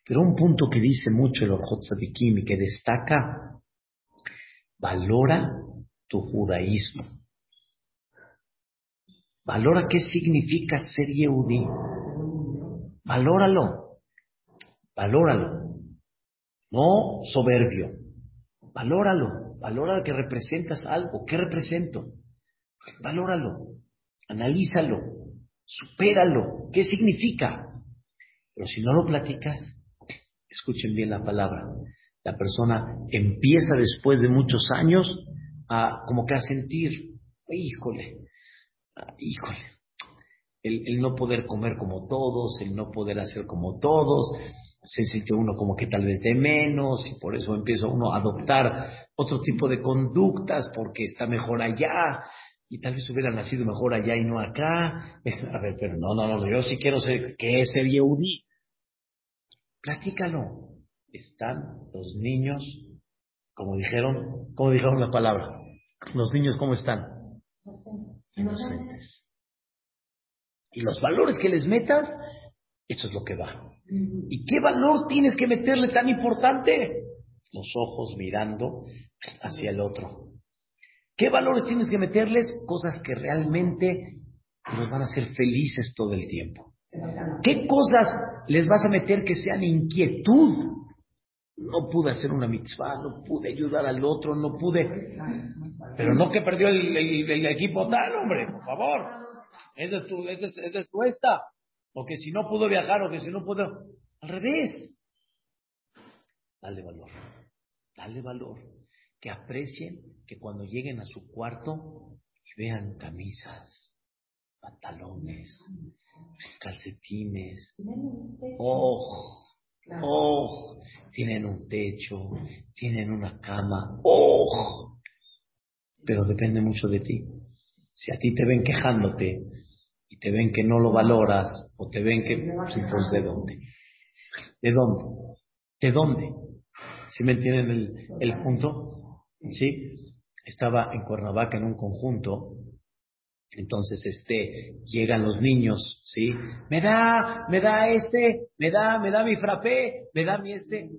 Pero 0.06 0.22
un 0.22 0.36
punto 0.36 0.68
que 0.70 0.80
dice 0.80 1.10
mucho 1.10 1.46
el 1.46 1.52
Orjot 1.52 1.84
Sadikim 1.84 2.40
y 2.40 2.46
que 2.46 2.58
destaca, 2.58 3.60
valora 4.78 5.52
tu 6.08 6.20
judaísmo. 6.20 7.04
Valora 9.46 9.88
qué 9.90 10.00
significa 10.00 10.78
ser 10.78 11.08
Yehudi. 11.08 11.66
Valóralo. 13.04 14.00
Valóralo. 14.96 15.76
No 16.72 17.22
soberbio. 17.24 17.98
Valóralo. 18.74 19.58
Valora 19.60 20.04
que 20.04 20.14
representas 20.14 20.86
algo. 20.86 21.26
¿Qué 21.26 21.38
represento? 21.38 22.06
Valóralo. 23.02 23.78
Analízalo 24.30 25.11
supéralo. 25.72 26.70
¿Qué 26.74 26.84
significa? 26.84 27.66
Pero 28.54 28.68
si 28.68 28.82
no 28.82 28.94
lo 28.94 29.06
platicas, 29.06 29.58
escuchen 30.50 30.94
bien 30.94 31.10
la 31.10 31.24
palabra. 31.24 31.64
La 32.24 32.38
persona 32.38 32.86
empieza 33.10 33.76
después 33.78 34.22
de 34.22 34.30
muchos 34.30 34.68
años 34.76 35.26
a 35.70 36.02
como 36.06 36.26
que 36.26 36.36
a 36.36 36.40
sentir, 36.40 36.92
híjole, 37.50 38.18
híjole, 39.18 39.58
el, 40.62 41.00
no 41.00 41.16
poder 41.16 41.46
comer 41.46 41.78
como 41.78 42.06
todos, 42.08 42.60
el 42.62 42.76
no 42.76 42.92
poder 42.92 43.20
hacer 43.20 43.46
como 43.48 43.80
todos, 43.80 44.34
se 44.84 45.04
siente 45.06 45.34
uno 45.34 45.56
como 45.56 45.76
que 45.76 45.88
tal 45.88 46.06
vez 46.06 46.20
de 46.20 46.36
menos 46.36 47.06
y 47.08 47.18
por 47.20 47.36
eso 47.36 47.56
empieza 47.56 47.88
uno 47.88 48.14
a 48.14 48.18
adoptar 48.18 49.08
otro 49.16 49.40
tipo 49.40 49.68
de 49.68 49.82
conductas 49.82 50.70
porque 50.76 51.06
está 51.06 51.26
mejor 51.28 51.62
allá 51.62 52.24
y 52.72 52.80
tal 52.80 52.94
vez 52.94 53.08
hubiera 53.10 53.30
nacido 53.32 53.66
mejor 53.66 53.94
allá 53.94 54.16
y 54.16 54.24
no 54.24 54.40
acá. 54.40 55.20
A 55.26 55.60
ver, 55.62 55.76
pero 55.78 55.98
no, 55.98 56.16
no, 56.16 56.26
no, 56.26 56.50
yo 56.50 56.62
sí 56.62 56.78
quiero 56.78 57.02
ser, 57.02 57.36
que 57.36 57.60
es 57.60 57.70
el 57.76 57.92
Yehudi. 57.92 58.46
Platícalo. 59.82 60.70
Están 61.12 61.58
los 61.94 62.16
niños, 62.16 62.64
como 63.54 63.76
dijeron, 63.76 64.54
como 64.56 64.72
dijeron 64.72 65.02
la 65.02 65.12
palabra. 65.12 65.50
Los 66.16 66.32
niños, 66.32 66.56
¿cómo 66.58 66.74
están? 66.74 67.04
Inocentes. 68.38 69.28
Y 70.72 70.80
los 70.80 71.02
valores 71.02 71.38
que 71.42 71.50
les 71.50 71.66
metas, 71.68 72.08
eso 72.88 73.08
es 73.10 73.14
lo 73.14 73.26
que 73.26 73.36
va. 73.36 73.70
¿Y 74.30 74.46
qué 74.46 74.62
valor 74.62 75.08
tienes 75.10 75.36
que 75.36 75.46
meterle 75.46 75.90
tan 75.90 76.08
importante? 76.08 77.04
Los 77.52 77.70
ojos 77.76 78.16
mirando 78.18 78.86
hacia 79.42 79.72
el 79.72 79.82
otro. 79.82 80.31
¿Qué 81.22 81.30
valores 81.30 81.66
tienes 81.66 81.88
que 81.88 82.00
meterles? 82.00 82.52
Cosas 82.66 83.00
que 83.04 83.14
realmente 83.14 84.18
los 84.76 84.90
van 84.90 85.04
a 85.04 85.06
hacer 85.06 85.36
felices 85.36 85.94
todo 85.96 86.14
el 86.14 86.28
tiempo. 86.28 86.74
¿Qué 87.44 87.68
cosas 87.68 88.12
les 88.48 88.68
vas 88.68 88.84
a 88.84 88.90
meter 88.90 89.24
que 89.24 89.36
sean 89.36 89.64
inquietud? 89.64 90.66
No 91.58 91.90
pude 91.92 92.10
hacer 92.10 92.32
una 92.32 92.48
mitzvah, 92.48 92.96
no 93.04 93.24
pude 93.24 93.50
ayudar 93.50 93.86
al 93.86 94.04
otro, 94.04 94.36
no 94.36 94.58
pude. 94.58 95.16
Pero 95.96 96.16
no 96.16 96.32
que 96.32 96.42
perdió 96.42 96.70
el, 96.70 97.46
equipo 97.46 97.88
tal, 97.88 98.16
hombre, 98.16 98.48
por 98.52 98.66
favor. 98.66 99.02
Esa 99.76 99.98
es 99.98 100.08
tu, 100.08 100.28
esa 100.28 100.48
es, 100.48 100.58
esa 100.58 100.80
es 100.80 100.90
tu 100.90 101.04
esta. 101.04 101.44
O 101.94 102.04
que 102.04 102.18
si 102.18 102.32
no 102.32 102.50
pudo 102.50 102.68
viajar, 102.68 103.00
o 103.04 103.12
que 103.12 103.20
si 103.20 103.30
no 103.30 103.46
pudo. 103.46 103.64
Al 104.22 104.28
revés. 104.28 104.92
Dale 106.60 106.82
valor. 106.82 107.10
Dale 107.96 108.24
valor 108.24 108.58
que 109.20 109.30
aprecien 109.30 110.11
que 110.28 110.38
cuando 110.38 110.64
lleguen 110.64 111.00
a 111.00 111.06
su 111.06 111.30
cuarto 111.32 112.20
vean 112.58 112.98
camisas, 112.98 113.96
pantalones, 114.60 115.58
calcetines, 116.60 117.74
oh, 118.60 119.48
oh, 120.04 120.82
tienen 121.12 121.46
un 121.46 121.68
techo, 121.68 122.30
tienen 122.74 123.12
una 123.12 123.40
cama, 123.40 124.00
oh, 124.04 124.98
pero 126.06 126.24
depende 126.26 126.62
mucho 126.62 126.88
de 126.88 127.00
ti. 127.00 127.26
Si 127.94 128.12
a 128.12 128.18
ti 128.18 128.34
te 128.34 128.46
ven 128.46 128.64
quejándote 128.64 129.44
y 130.10 130.18
te 130.18 130.32
ven 130.32 130.52
que 130.52 130.64
no 130.64 130.80
lo 130.80 130.92
valoras 130.92 131.48
o 131.78 131.90
te 131.90 132.02
ven 132.02 132.24
que, 132.24 132.52
pues, 132.56 133.12
¿de 133.12 133.22
dónde? 133.22 133.60
¿De 134.62 134.72
dónde? 134.72 135.04
¿De 135.80 135.92
dónde? 135.92 136.30
¿Sí 137.10 137.24
me 137.24 137.34
entienden 137.34 137.70
el, 137.70 138.08
el 138.20 138.44
punto? 138.44 138.92
¿sí? 139.50 140.11
Estaba 140.46 140.92
en 140.94 141.02
Cuernavaca 141.04 141.58
en 141.58 141.66
un 141.66 141.76
conjunto, 141.76 142.56
entonces 143.54 144.02
este, 144.06 144.76
llegan 144.86 145.24
los 145.24 145.42
niños, 145.42 146.02
¿sí? 146.06 146.34
Me 146.70 146.80
da, 146.80 147.46
me 147.50 147.60
da 147.60 147.90
este, 147.90 148.48
me 148.58 148.72
da, 148.72 148.98
me 148.98 149.12
da 149.12 149.24
mi 149.24 149.36
frappé, 149.36 150.08
me 150.14 150.24
da 150.24 150.38
mi 150.38 150.54
este. 150.54 150.90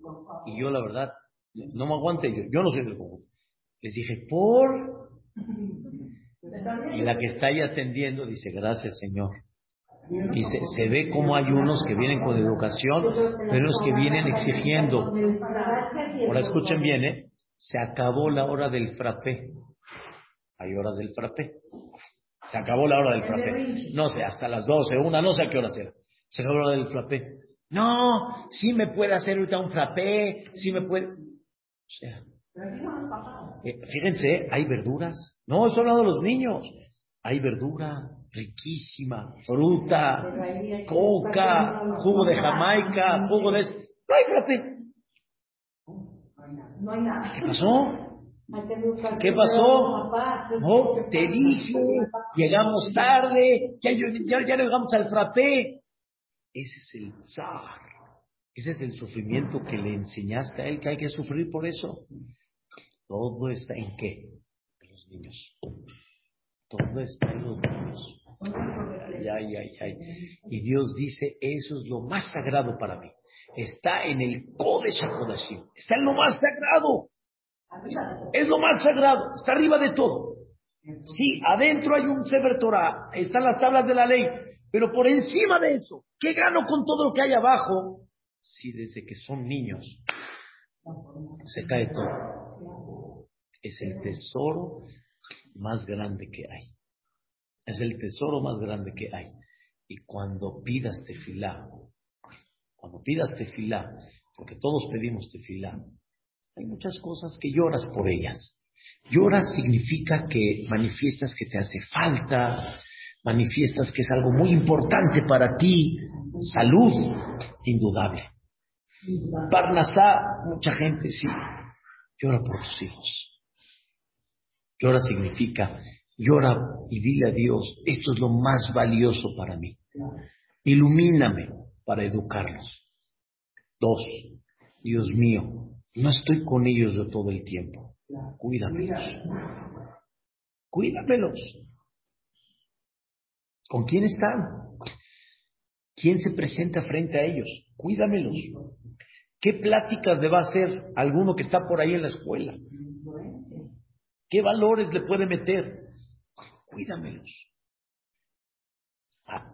Y 0.46 0.60
yo 0.60 0.70
la 0.70 0.80
verdad, 0.82 1.12
no 1.54 1.86
me 1.86 1.94
aguante, 1.94 2.30
yo, 2.30 2.42
yo 2.52 2.62
no 2.62 2.70
soy 2.70 2.84
del 2.84 2.98
conjunto. 2.98 3.26
Les 3.80 3.94
dije, 3.94 4.26
por... 4.28 5.10
Y 6.94 7.02
la 7.02 7.16
que 7.16 7.26
está 7.26 7.46
ahí 7.46 7.60
atendiendo 7.60 8.26
dice, 8.26 8.50
gracias 8.50 8.98
Señor. 8.98 9.30
Y 10.34 10.42
se, 10.44 10.60
se, 10.76 10.88
ve 10.88 11.08
como 11.08 11.36
hay 11.36 11.44
unos 11.44 11.82
que 11.86 11.94
vienen 11.94 12.22
con 12.22 12.36
educación, 12.36 13.04
pero 13.48 13.60
los 13.60 13.80
que 13.82 13.94
vienen 13.94 14.26
exigiendo. 14.26 15.12
Ahora 16.26 16.40
escuchen 16.40 16.82
bien, 16.82 17.04
¿eh? 17.04 17.31
Se 17.62 17.78
acabó 17.78 18.28
la 18.28 18.44
hora 18.44 18.68
del 18.68 18.96
frappé. 18.96 19.52
Hay 20.58 20.74
horas 20.74 20.96
del 20.96 21.14
frappé. 21.14 21.52
Se 22.50 22.58
acabó 22.58 22.88
la 22.88 22.98
hora 22.98 23.12
del 23.12 23.22
frappé. 23.22 23.94
No 23.94 24.08
sé, 24.08 24.24
hasta 24.24 24.48
las 24.48 24.66
12, 24.66 24.96
una, 24.96 25.22
no 25.22 25.32
sé 25.32 25.44
a 25.44 25.48
qué 25.48 25.58
hora 25.58 25.68
será. 25.70 25.92
Se 26.28 26.42
acabó 26.42 26.58
la 26.58 26.66
hora 26.66 26.76
del 26.76 26.88
frappé. 26.88 27.22
No, 27.70 28.48
sí 28.50 28.72
me 28.72 28.88
puede 28.88 29.14
hacer 29.14 29.38
ahorita 29.38 29.58
un 29.58 29.70
frappé, 29.70 30.44
sí 30.54 30.72
me 30.72 30.82
puede. 30.82 31.06
O 31.06 31.86
sea, 31.86 32.20
eh, 33.64 33.80
fíjense, 33.92 34.48
hay 34.50 34.64
verduras. 34.64 35.14
No, 35.46 35.68
estoy 35.68 35.82
hablando 35.82 36.00
de 36.02 36.08
los 36.08 36.22
niños. 36.22 36.68
Hay 37.22 37.38
verdura 37.38 38.10
riquísima, 38.32 39.34
fruta, 39.46 40.24
coca, 40.88 41.80
jugo 41.98 42.24
de 42.24 42.34
Jamaica, 42.34 43.28
jugo 43.28 43.52
de... 43.52 43.62
No 43.62 44.14
hay 44.16 44.24
frappé. 44.26 44.71
No 46.82 46.92
hay 46.92 47.00
nada. 47.00 47.32
¿Qué 47.32 47.46
pasó? 47.46 48.12
¿Qué 49.20 49.32
pasó? 49.32 50.10
No, 50.60 51.08
te 51.10 51.28
dije, 51.28 51.78
llegamos 52.34 52.92
tarde, 52.92 53.78
ya, 53.80 53.92
ya, 53.92 54.40
ya 54.46 54.56
llegamos 54.56 54.92
al 54.92 55.08
frappé. 55.08 55.80
Ese 56.52 56.76
es 56.76 56.90
el 56.94 57.12
zar. 57.34 57.80
Ese 58.54 58.70
es 58.72 58.80
el 58.80 58.92
sufrimiento 58.94 59.62
que 59.62 59.78
le 59.78 59.94
enseñaste 59.94 60.60
a 60.60 60.66
él, 60.66 60.80
que 60.80 60.88
hay 60.90 60.96
que 60.96 61.08
sufrir 61.08 61.50
por 61.50 61.66
eso. 61.66 62.06
Todo 63.06 63.48
está 63.48 63.74
en 63.74 63.96
qué? 63.96 64.28
En 64.80 64.90
los 64.90 65.08
niños. 65.08 65.58
Todo 66.68 67.00
está 67.00 67.30
en 67.30 67.42
los 67.44 67.60
niños. 67.60 68.22
Ay, 68.40 69.28
ay, 69.28 69.56
ay, 69.56 69.76
ay. 69.80 69.96
Y 70.50 70.60
Dios 70.62 70.94
dice, 70.96 71.36
eso 71.40 71.76
es 71.76 71.88
lo 71.88 72.00
más 72.00 72.24
sagrado 72.26 72.76
para 72.76 72.98
mí. 72.98 73.08
Está 73.56 74.04
en 74.04 74.20
el 74.20 74.44
Kodesh 74.56 75.02
HaKodashim. 75.02 75.64
Está 75.74 75.96
en 75.96 76.04
lo 76.04 76.14
más 76.14 76.36
sagrado. 76.36 77.08
Es 78.32 78.48
lo 78.48 78.58
más 78.58 78.82
sagrado. 78.82 79.34
Está 79.34 79.52
arriba 79.52 79.78
de 79.78 79.92
todo. 79.94 80.36
Sí, 80.82 81.40
adentro 81.46 81.94
hay 81.94 82.02
un 82.02 82.24
Sefer 82.24 82.58
Torah. 82.58 83.10
Están 83.12 83.44
las 83.44 83.60
tablas 83.60 83.86
de 83.86 83.94
la 83.94 84.06
ley. 84.06 84.26
Pero 84.70 84.90
por 84.92 85.06
encima 85.06 85.58
de 85.60 85.74
eso, 85.74 86.04
¿qué 86.18 86.32
gano 86.32 86.64
con 86.66 86.84
todo 86.84 87.04
lo 87.04 87.12
que 87.12 87.22
hay 87.22 87.34
abajo? 87.34 88.00
Si 88.40 88.72
desde 88.72 89.04
que 89.04 89.14
son 89.14 89.46
niños 89.46 90.02
se 91.46 91.66
cae 91.66 91.88
todo. 91.88 93.26
Es 93.62 93.80
el 93.82 94.00
tesoro 94.02 94.86
más 95.54 95.84
grande 95.86 96.28
que 96.30 96.42
hay. 96.50 96.64
Es 97.64 97.80
el 97.80 97.98
tesoro 97.98 98.40
más 98.40 98.58
grande 98.58 98.92
que 98.96 99.08
hay. 99.14 99.30
Y 99.86 99.98
cuando 100.04 100.62
pidas 100.64 101.04
tefilá, 101.06 101.68
cuando 102.82 103.00
pidas 103.00 103.36
tefilá, 103.36 103.88
porque 104.36 104.56
todos 104.56 104.88
pedimos 104.90 105.30
tefilá, 105.30 105.78
hay 106.56 106.64
muchas 106.66 106.98
cosas 106.98 107.38
que 107.40 107.52
lloras 107.52 107.86
por 107.94 108.08
ellas. 108.10 108.58
Lloras 109.08 109.54
significa 109.54 110.26
que 110.28 110.64
manifiestas 110.68 111.32
que 111.38 111.46
te 111.46 111.58
hace 111.58 111.78
falta, 111.92 112.80
manifiestas 113.22 113.92
que 113.92 114.02
es 114.02 114.10
algo 114.10 114.32
muy 114.32 114.50
importante 114.50 115.22
para 115.28 115.56
ti, 115.56 115.96
salud, 116.52 117.16
indudable. 117.64 118.24
Parnasá, 119.48 120.20
mucha 120.52 120.72
gente 120.72 121.08
sí, 121.08 121.28
llora 122.20 122.40
por 122.40 122.58
tus 122.58 122.82
hijos. 122.82 123.40
Llora 124.80 124.98
significa, 124.98 125.80
llora 126.18 126.56
y 126.90 127.00
dile 127.00 127.30
a 127.30 127.32
Dios, 127.32 127.76
esto 127.86 128.10
es 128.10 128.18
lo 128.18 128.28
más 128.28 128.72
valioso 128.74 129.28
para 129.36 129.56
mí. 129.56 129.76
Ilumíname 130.64 131.61
para 131.84 132.04
educarlos. 132.04 132.88
Dos, 133.80 134.00
Dios 134.82 135.08
mío, 135.14 135.42
no 135.94 136.08
estoy 136.08 136.44
con 136.44 136.66
ellos 136.66 136.94
de 136.94 137.10
todo 137.10 137.30
el 137.30 137.44
tiempo. 137.44 137.96
Cuídamelos. 138.38 139.00
Cuídamelos. 140.70 141.40
¿Con 143.68 143.84
quién 143.84 144.04
están? 144.04 144.68
¿Quién 145.94 146.18
se 146.18 146.30
presenta 146.30 146.82
frente 146.82 147.18
a 147.18 147.24
ellos? 147.24 147.48
Cuídamelos. 147.76 148.36
¿Qué 149.40 149.54
pláticas 149.54 150.20
le 150.20 150.28
va 150.28 150.38
a 150.38 150.48
hacer 150.48 150.92
alguno 150.96 151.34
que 151.34 151.42
está 151.42 151.58
por 151.68 151.80
ahí 151.80 151.94
en 151.94 152.02
la 152.02 152.08
escuela? 152.08 152.54
¿Qué 154.28 154.40
valores 154.40 154.92
le 154.92 155.02
puede 155.02 155.26
meter? 155.26 155.80
Cuídamelos. 156.66 157.30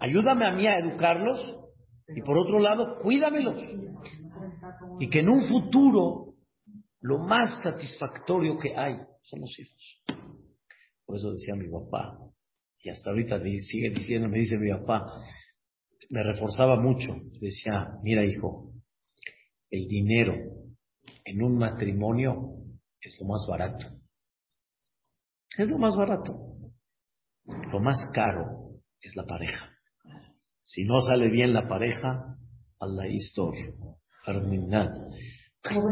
Ayúdame 0.00 0.46
a 0.46 0.52
mí 0.52 0.66
a 0.66 0.78
educarlos 0.78 1.67
y 2.08 2.22
por 2.22 2.38
otro 2.38 2.58
lado, 2.58 2.98
cuídamelos. 3.00 3.62
Y 5.00 5.10
que 5.10 5.20
en 5.20 5.28
un 5.28 5.42
futuro 5.48 6.34
lo 7.00 7.18
más 7.18 7.62
satisfactorio 7.62 8.58
que 8.58 8.76
hay 8.76 8.96
son 9.22 9.40
los 9.40 9.58
hijos. 9.58 10.02
Por 11.04 11.16
eso 11.16 11.32
decía 11.32 11.54
mi 11.54 11.68
papá, 11.68 12.18
y 12.80 12.90
hasta 12.90 13.10
ahorita 13.10 13.40
sigue 13.40 13.90
diciendo, 13.90 14.28
me 14.28 14.38
dice 14.38 14.56
mi 14.56 14.70
papá, 14.70 15.04
me 16.10 16.22
reforzaba 16.22 16.80
mucho, 16.80 17.14
decía, 17.40 17.88
mira 18.02 18.24
hijo, 18.24 18.72
el 19.70 19.86
dinero 19.88 20.34
en 21.24 21.42
un 21.42 21.58
matrimonio 21.58 22.54
es 23.00 23.16
lo 23.20 23.26
más 23.26 23.46
barato. 23.48 23.86
Es 25.56 25.68
lo 25.68 25.78
más 25.78 25.96
barato. 25.96 26.34
Lo 27.72 27.80
más 27.80 27.98
caro 28.14 28.80
es 29.00 29.14
la 29.16 29.24
pareja. 29.24 29.77
Si 30.68 30.82
no 30.84 31.00
sale 31.00 31.30
bien 31.30 31.54
la 31.54 31.66
pareja, 31.66 32.36
Allah 32.78 33.06
historia, 33.08 33.72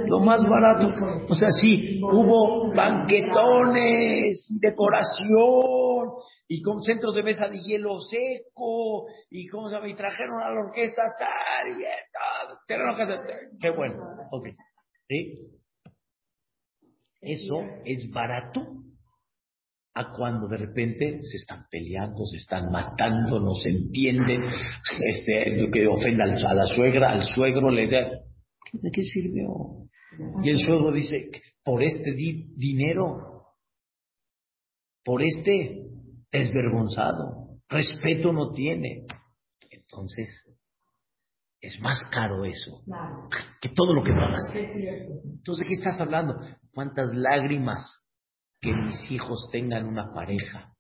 lo 0.07 0.21
más 0.21 0.43
barato. 0.43 0.89
O 1.31 1.35
sea, 1.35 1.49
sí, 1.49 1.99
hubo 2.03 2.71
banquetones, 2.75 4.47
decoración, 4.61 6.11
y 6.47 6.61
con 6.61 6.83
centros 6.83 7.15
de 7.15 7.23
mesa 7.23 7.49
de 7.49 7.59
hielo 7.63 7.99
seco, 8.01 9.07
y 9.31 9.47
cómo 9.49 9.71
se 9.71 9.77
llama, 9.77 9.89
y 9.89 9.97
trajeron 9.97 10.43
a 10.43 10.51
la 10.51 10.61
orquesta 10.61 11.05
tal, 11.19 11.69
y 11.69 11.83
tal. 12.13 12.59
Qué 13.59 13.71
bueno. 13.71 13.97
Ok. 14.31 14.49
¿Sí? 15.09 15.53
Eso 17.23 17.63
es 17.87 18.11
barato 18.13 18.61
a 19.97 20.13
cuando 20.13 20.47
de 20.47 20.59
repente 20.59 21.21
se 21.23 21.37
están 21.39 21.65
peleando, 21.71 22.27
se 22.27 22.37
están 22.37 22.71
matando, 22.71 23.41
no 23.41 23.55
se 23.55 23.71
entienden, 23.71 24.43
este, 24.45 25.71
que 25.73 25.87
ofenda 25.87 26.25
a 26.25 26.55
la 26.55 26.67
suegra, 26.67 27.13
al 27.13 27.23
suegro 27.23 27.71
le 27.71 27.89
da, 27.89 28.11
¿de 28.73 28.91
qué 28.93 29.03
sirvió? 29.03 29.49
Y 30.43 30.51
el 30.51 30.59
suegro 30.59 30.93
dice, 30.93 31.31
por 31.65 31.83
este 31.83 32.13
dinero, 32.13 33.47
por 35.03 35.23
este 35.23 35.87
desvergonzado, 36.31 37.61
respeto 37.67 38.35
no 38.35 38.53
tiene. 38.53 39.07
Entonces, 39.71 40.29
es 41.59 41.81
más 41.81 42.03
caro 42.13 42.45
eso 42.45 42.83
que 43.63 43.71
todo 43.71 43.95
lo 43.95 44.03
que 44.03 44.13
pagaste. 44.13 44.73
Entonces, 45.25 45.61
¿de 45.61 45.67
qué 45.67 45.73
estás 45.73 45.99
hablando? 45.99 46.35
¿Cuántas 46.75 47.09
lágrimas 47.15 48.06
que 48.61 48.73
mis 48.73 49.11
hijos 49.11 49.49
tengan 49.53 49.87
una 49.87 50.13
pareja 50.13 50.73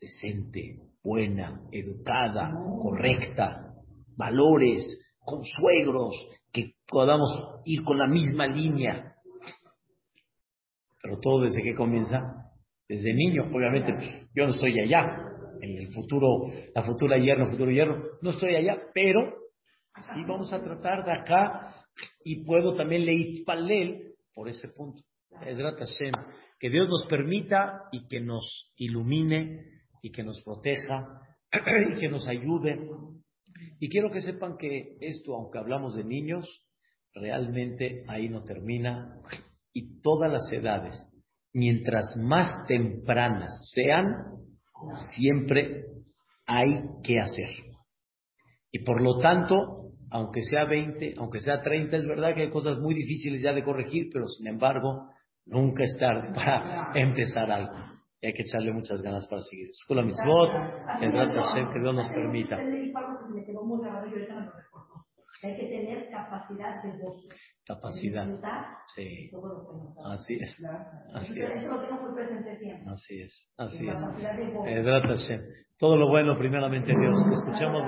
decente, 0.00 0.78
buena, 1.02 1.60
educada, 1.72 2.52
correcta, 2.82 3.74
valores, 4.16 5.00
con 5.18 5.42
suegros, 5.44 6.14
que 6.52 6.74
podamos 6.86 7.30
ir 7.64 7.82
con 7.82 7.98
la 7.98 8.06
misma 8.06 8.46
línea. 8.46 9.14
Pero 11.02 11.18
todo 11.20 11.42
desde 11.42 11.62
que 11.62 11.74
comienza, 11.74 12.20
desde 12.88 13.12
niño, 13.14 13.44
obviamente 13.52 13.92
pues, 13.94 14.30
yo 14.34 14.46
no 14.46 14.54
estoy 14.54 14.78
allá, 14.80 15.24
en 15.60 15.78
el 15.78 15.92
futuro, 15.92 16.50
la 16.74 16.82
futura 16.82 17.16
yerno, 17.18 17.50
futuro 17.50 17.70
yerno, 17.70 18.02
no 18.20 18.30
estoy 18.30 18.54
allá, 18.54 18.78
pero 18.92 19.34
sí 19.96 20.22
vamos 20.26 20.52
a 20.52 20.62
tratar 20.62 21.04
de 21.04 21.12
acá 21.12 21.74
y 22.24 22.44
puedo 22.44 22.74
también 22.74 23.04
leer 23.04 23.44
palel 23.46 24.14
por 24.34 24.48
ese 24.48 24.68
punto. 24.68 25.02
Que 26.64 26.70
Dios 26.70 26.88
nos 26.88 27.04
permita 27.10 27.82
y 27.92 28.06
que 28.06 28.20
nos 28.20 28.72
ilumine 28.76 29.66
y 30.00 30.10
que 30.10 30.22
nos 30.22 30.42
proteja 30.42 31.20
y 31.92 32.00
que 32.00 32.08
nos 32.08 32.26
ayude 32.26 32.88
y 33.78 33.90
quiero 33.90 34.10
que 34.10 34.22
sepan 34.22 34.56
que 34.56 34.96
esto, 34.98 35.34
aunque 35.34 35.58
hablamos 35.58 35.94
de 35.94 36.04
niños, 36.04 36.48
realmente 37.12 38.02
ahí 38.08 38.30
no 38.30 38.42
termina. 38.42 39.20
Y 39.74 40.00
todas 40.00 40.32
las 40.32 40.50
edades, 40.50 40.96
mientras 41.52 42.16
más 42.16 42.66
tempranas 42.66 43.52
sean, 43.74 44.06
siempre 45.14 45.84
hay 46.46 46.80
que 47.02 47.20
hacer. 47.20 47.50
Y 48.72 48.78
por 48.84 49.02
lo 49.02 49.18
tanto, 49.18 49.90
aunque 50.10 50.40
sea 50.40 50.64
20, 50.64 51.16
aunque 51.18 51.40
sea 51.40 51.60
30, 51.60 51.94
es 51.94 52.06
verdad 52.06 52.34
que 52.34 52.44
hay 52.44 52.50
cosas 52.50 52.78
muy 52.78 52.94
difíciles 52.94 53.42
ya 53.42 53.52
de 53.52 53.64
corregir, 53.64 54.08
pero 54.10 54.26
sin 54.28 54.46
embargo, 54.46 55.10
nunca 55.46 55.84
es 55.84 55.96
tarde 55.98 56.32
para 56.34 56.92
empezar 56.94 57.50
algo. 57.50 57.74
Y 58.20 58.26
hay 58.26 58.32
que 58.32 58.42
echarle 58.42 58.72
muchas 58.72 59.02
ganas 59.02 59.26
para 59.28 59.42
seguir. 59.42 59.68
Escuela 59.68 60.02
Mitzvot, 60.02 60.50
que 61.00 61.80
Dios 61.80 61.94
nos 61.94 62.08
permita. 62.08 62.56
Hay 65.42 65.56
que 65.56 65.66
tener 65.66 66.10
capacidad 66.10 66.82
de 66.82 66.98
gozo. 66.98 67.28
Capacidad. 67.66 68.26
Sí. 68.94 69.28
todo 69.30 69.48
lo 69.48 69.66
que 69.66 69.76
nos 69.76 69.94
da. 69.94 70.12
Así 70.14 70.34
es. 70.40 70.56
Así 71.14 71.40
es. 71.40 71.64
eso 71.64 71.76
lo 71.76 71.82
tengo 71.82 72.02
muy 72.02 72.14
presente 72.14 72.58
siempre. 72.58 72.92
Así 72.92 73.20
es. 73.20 73.52
Así 73.58 73.88
es. 73.88 74.02
Hashem. 74.02 75.40
Todo 75.78 75.96
lo 75.96 76.08
bueno, 76.08 76.36
primeramente 76.36 76.94
Dios. 76.98 77.24
Que 77.24 77.34
escuchemos. 77.34 77.82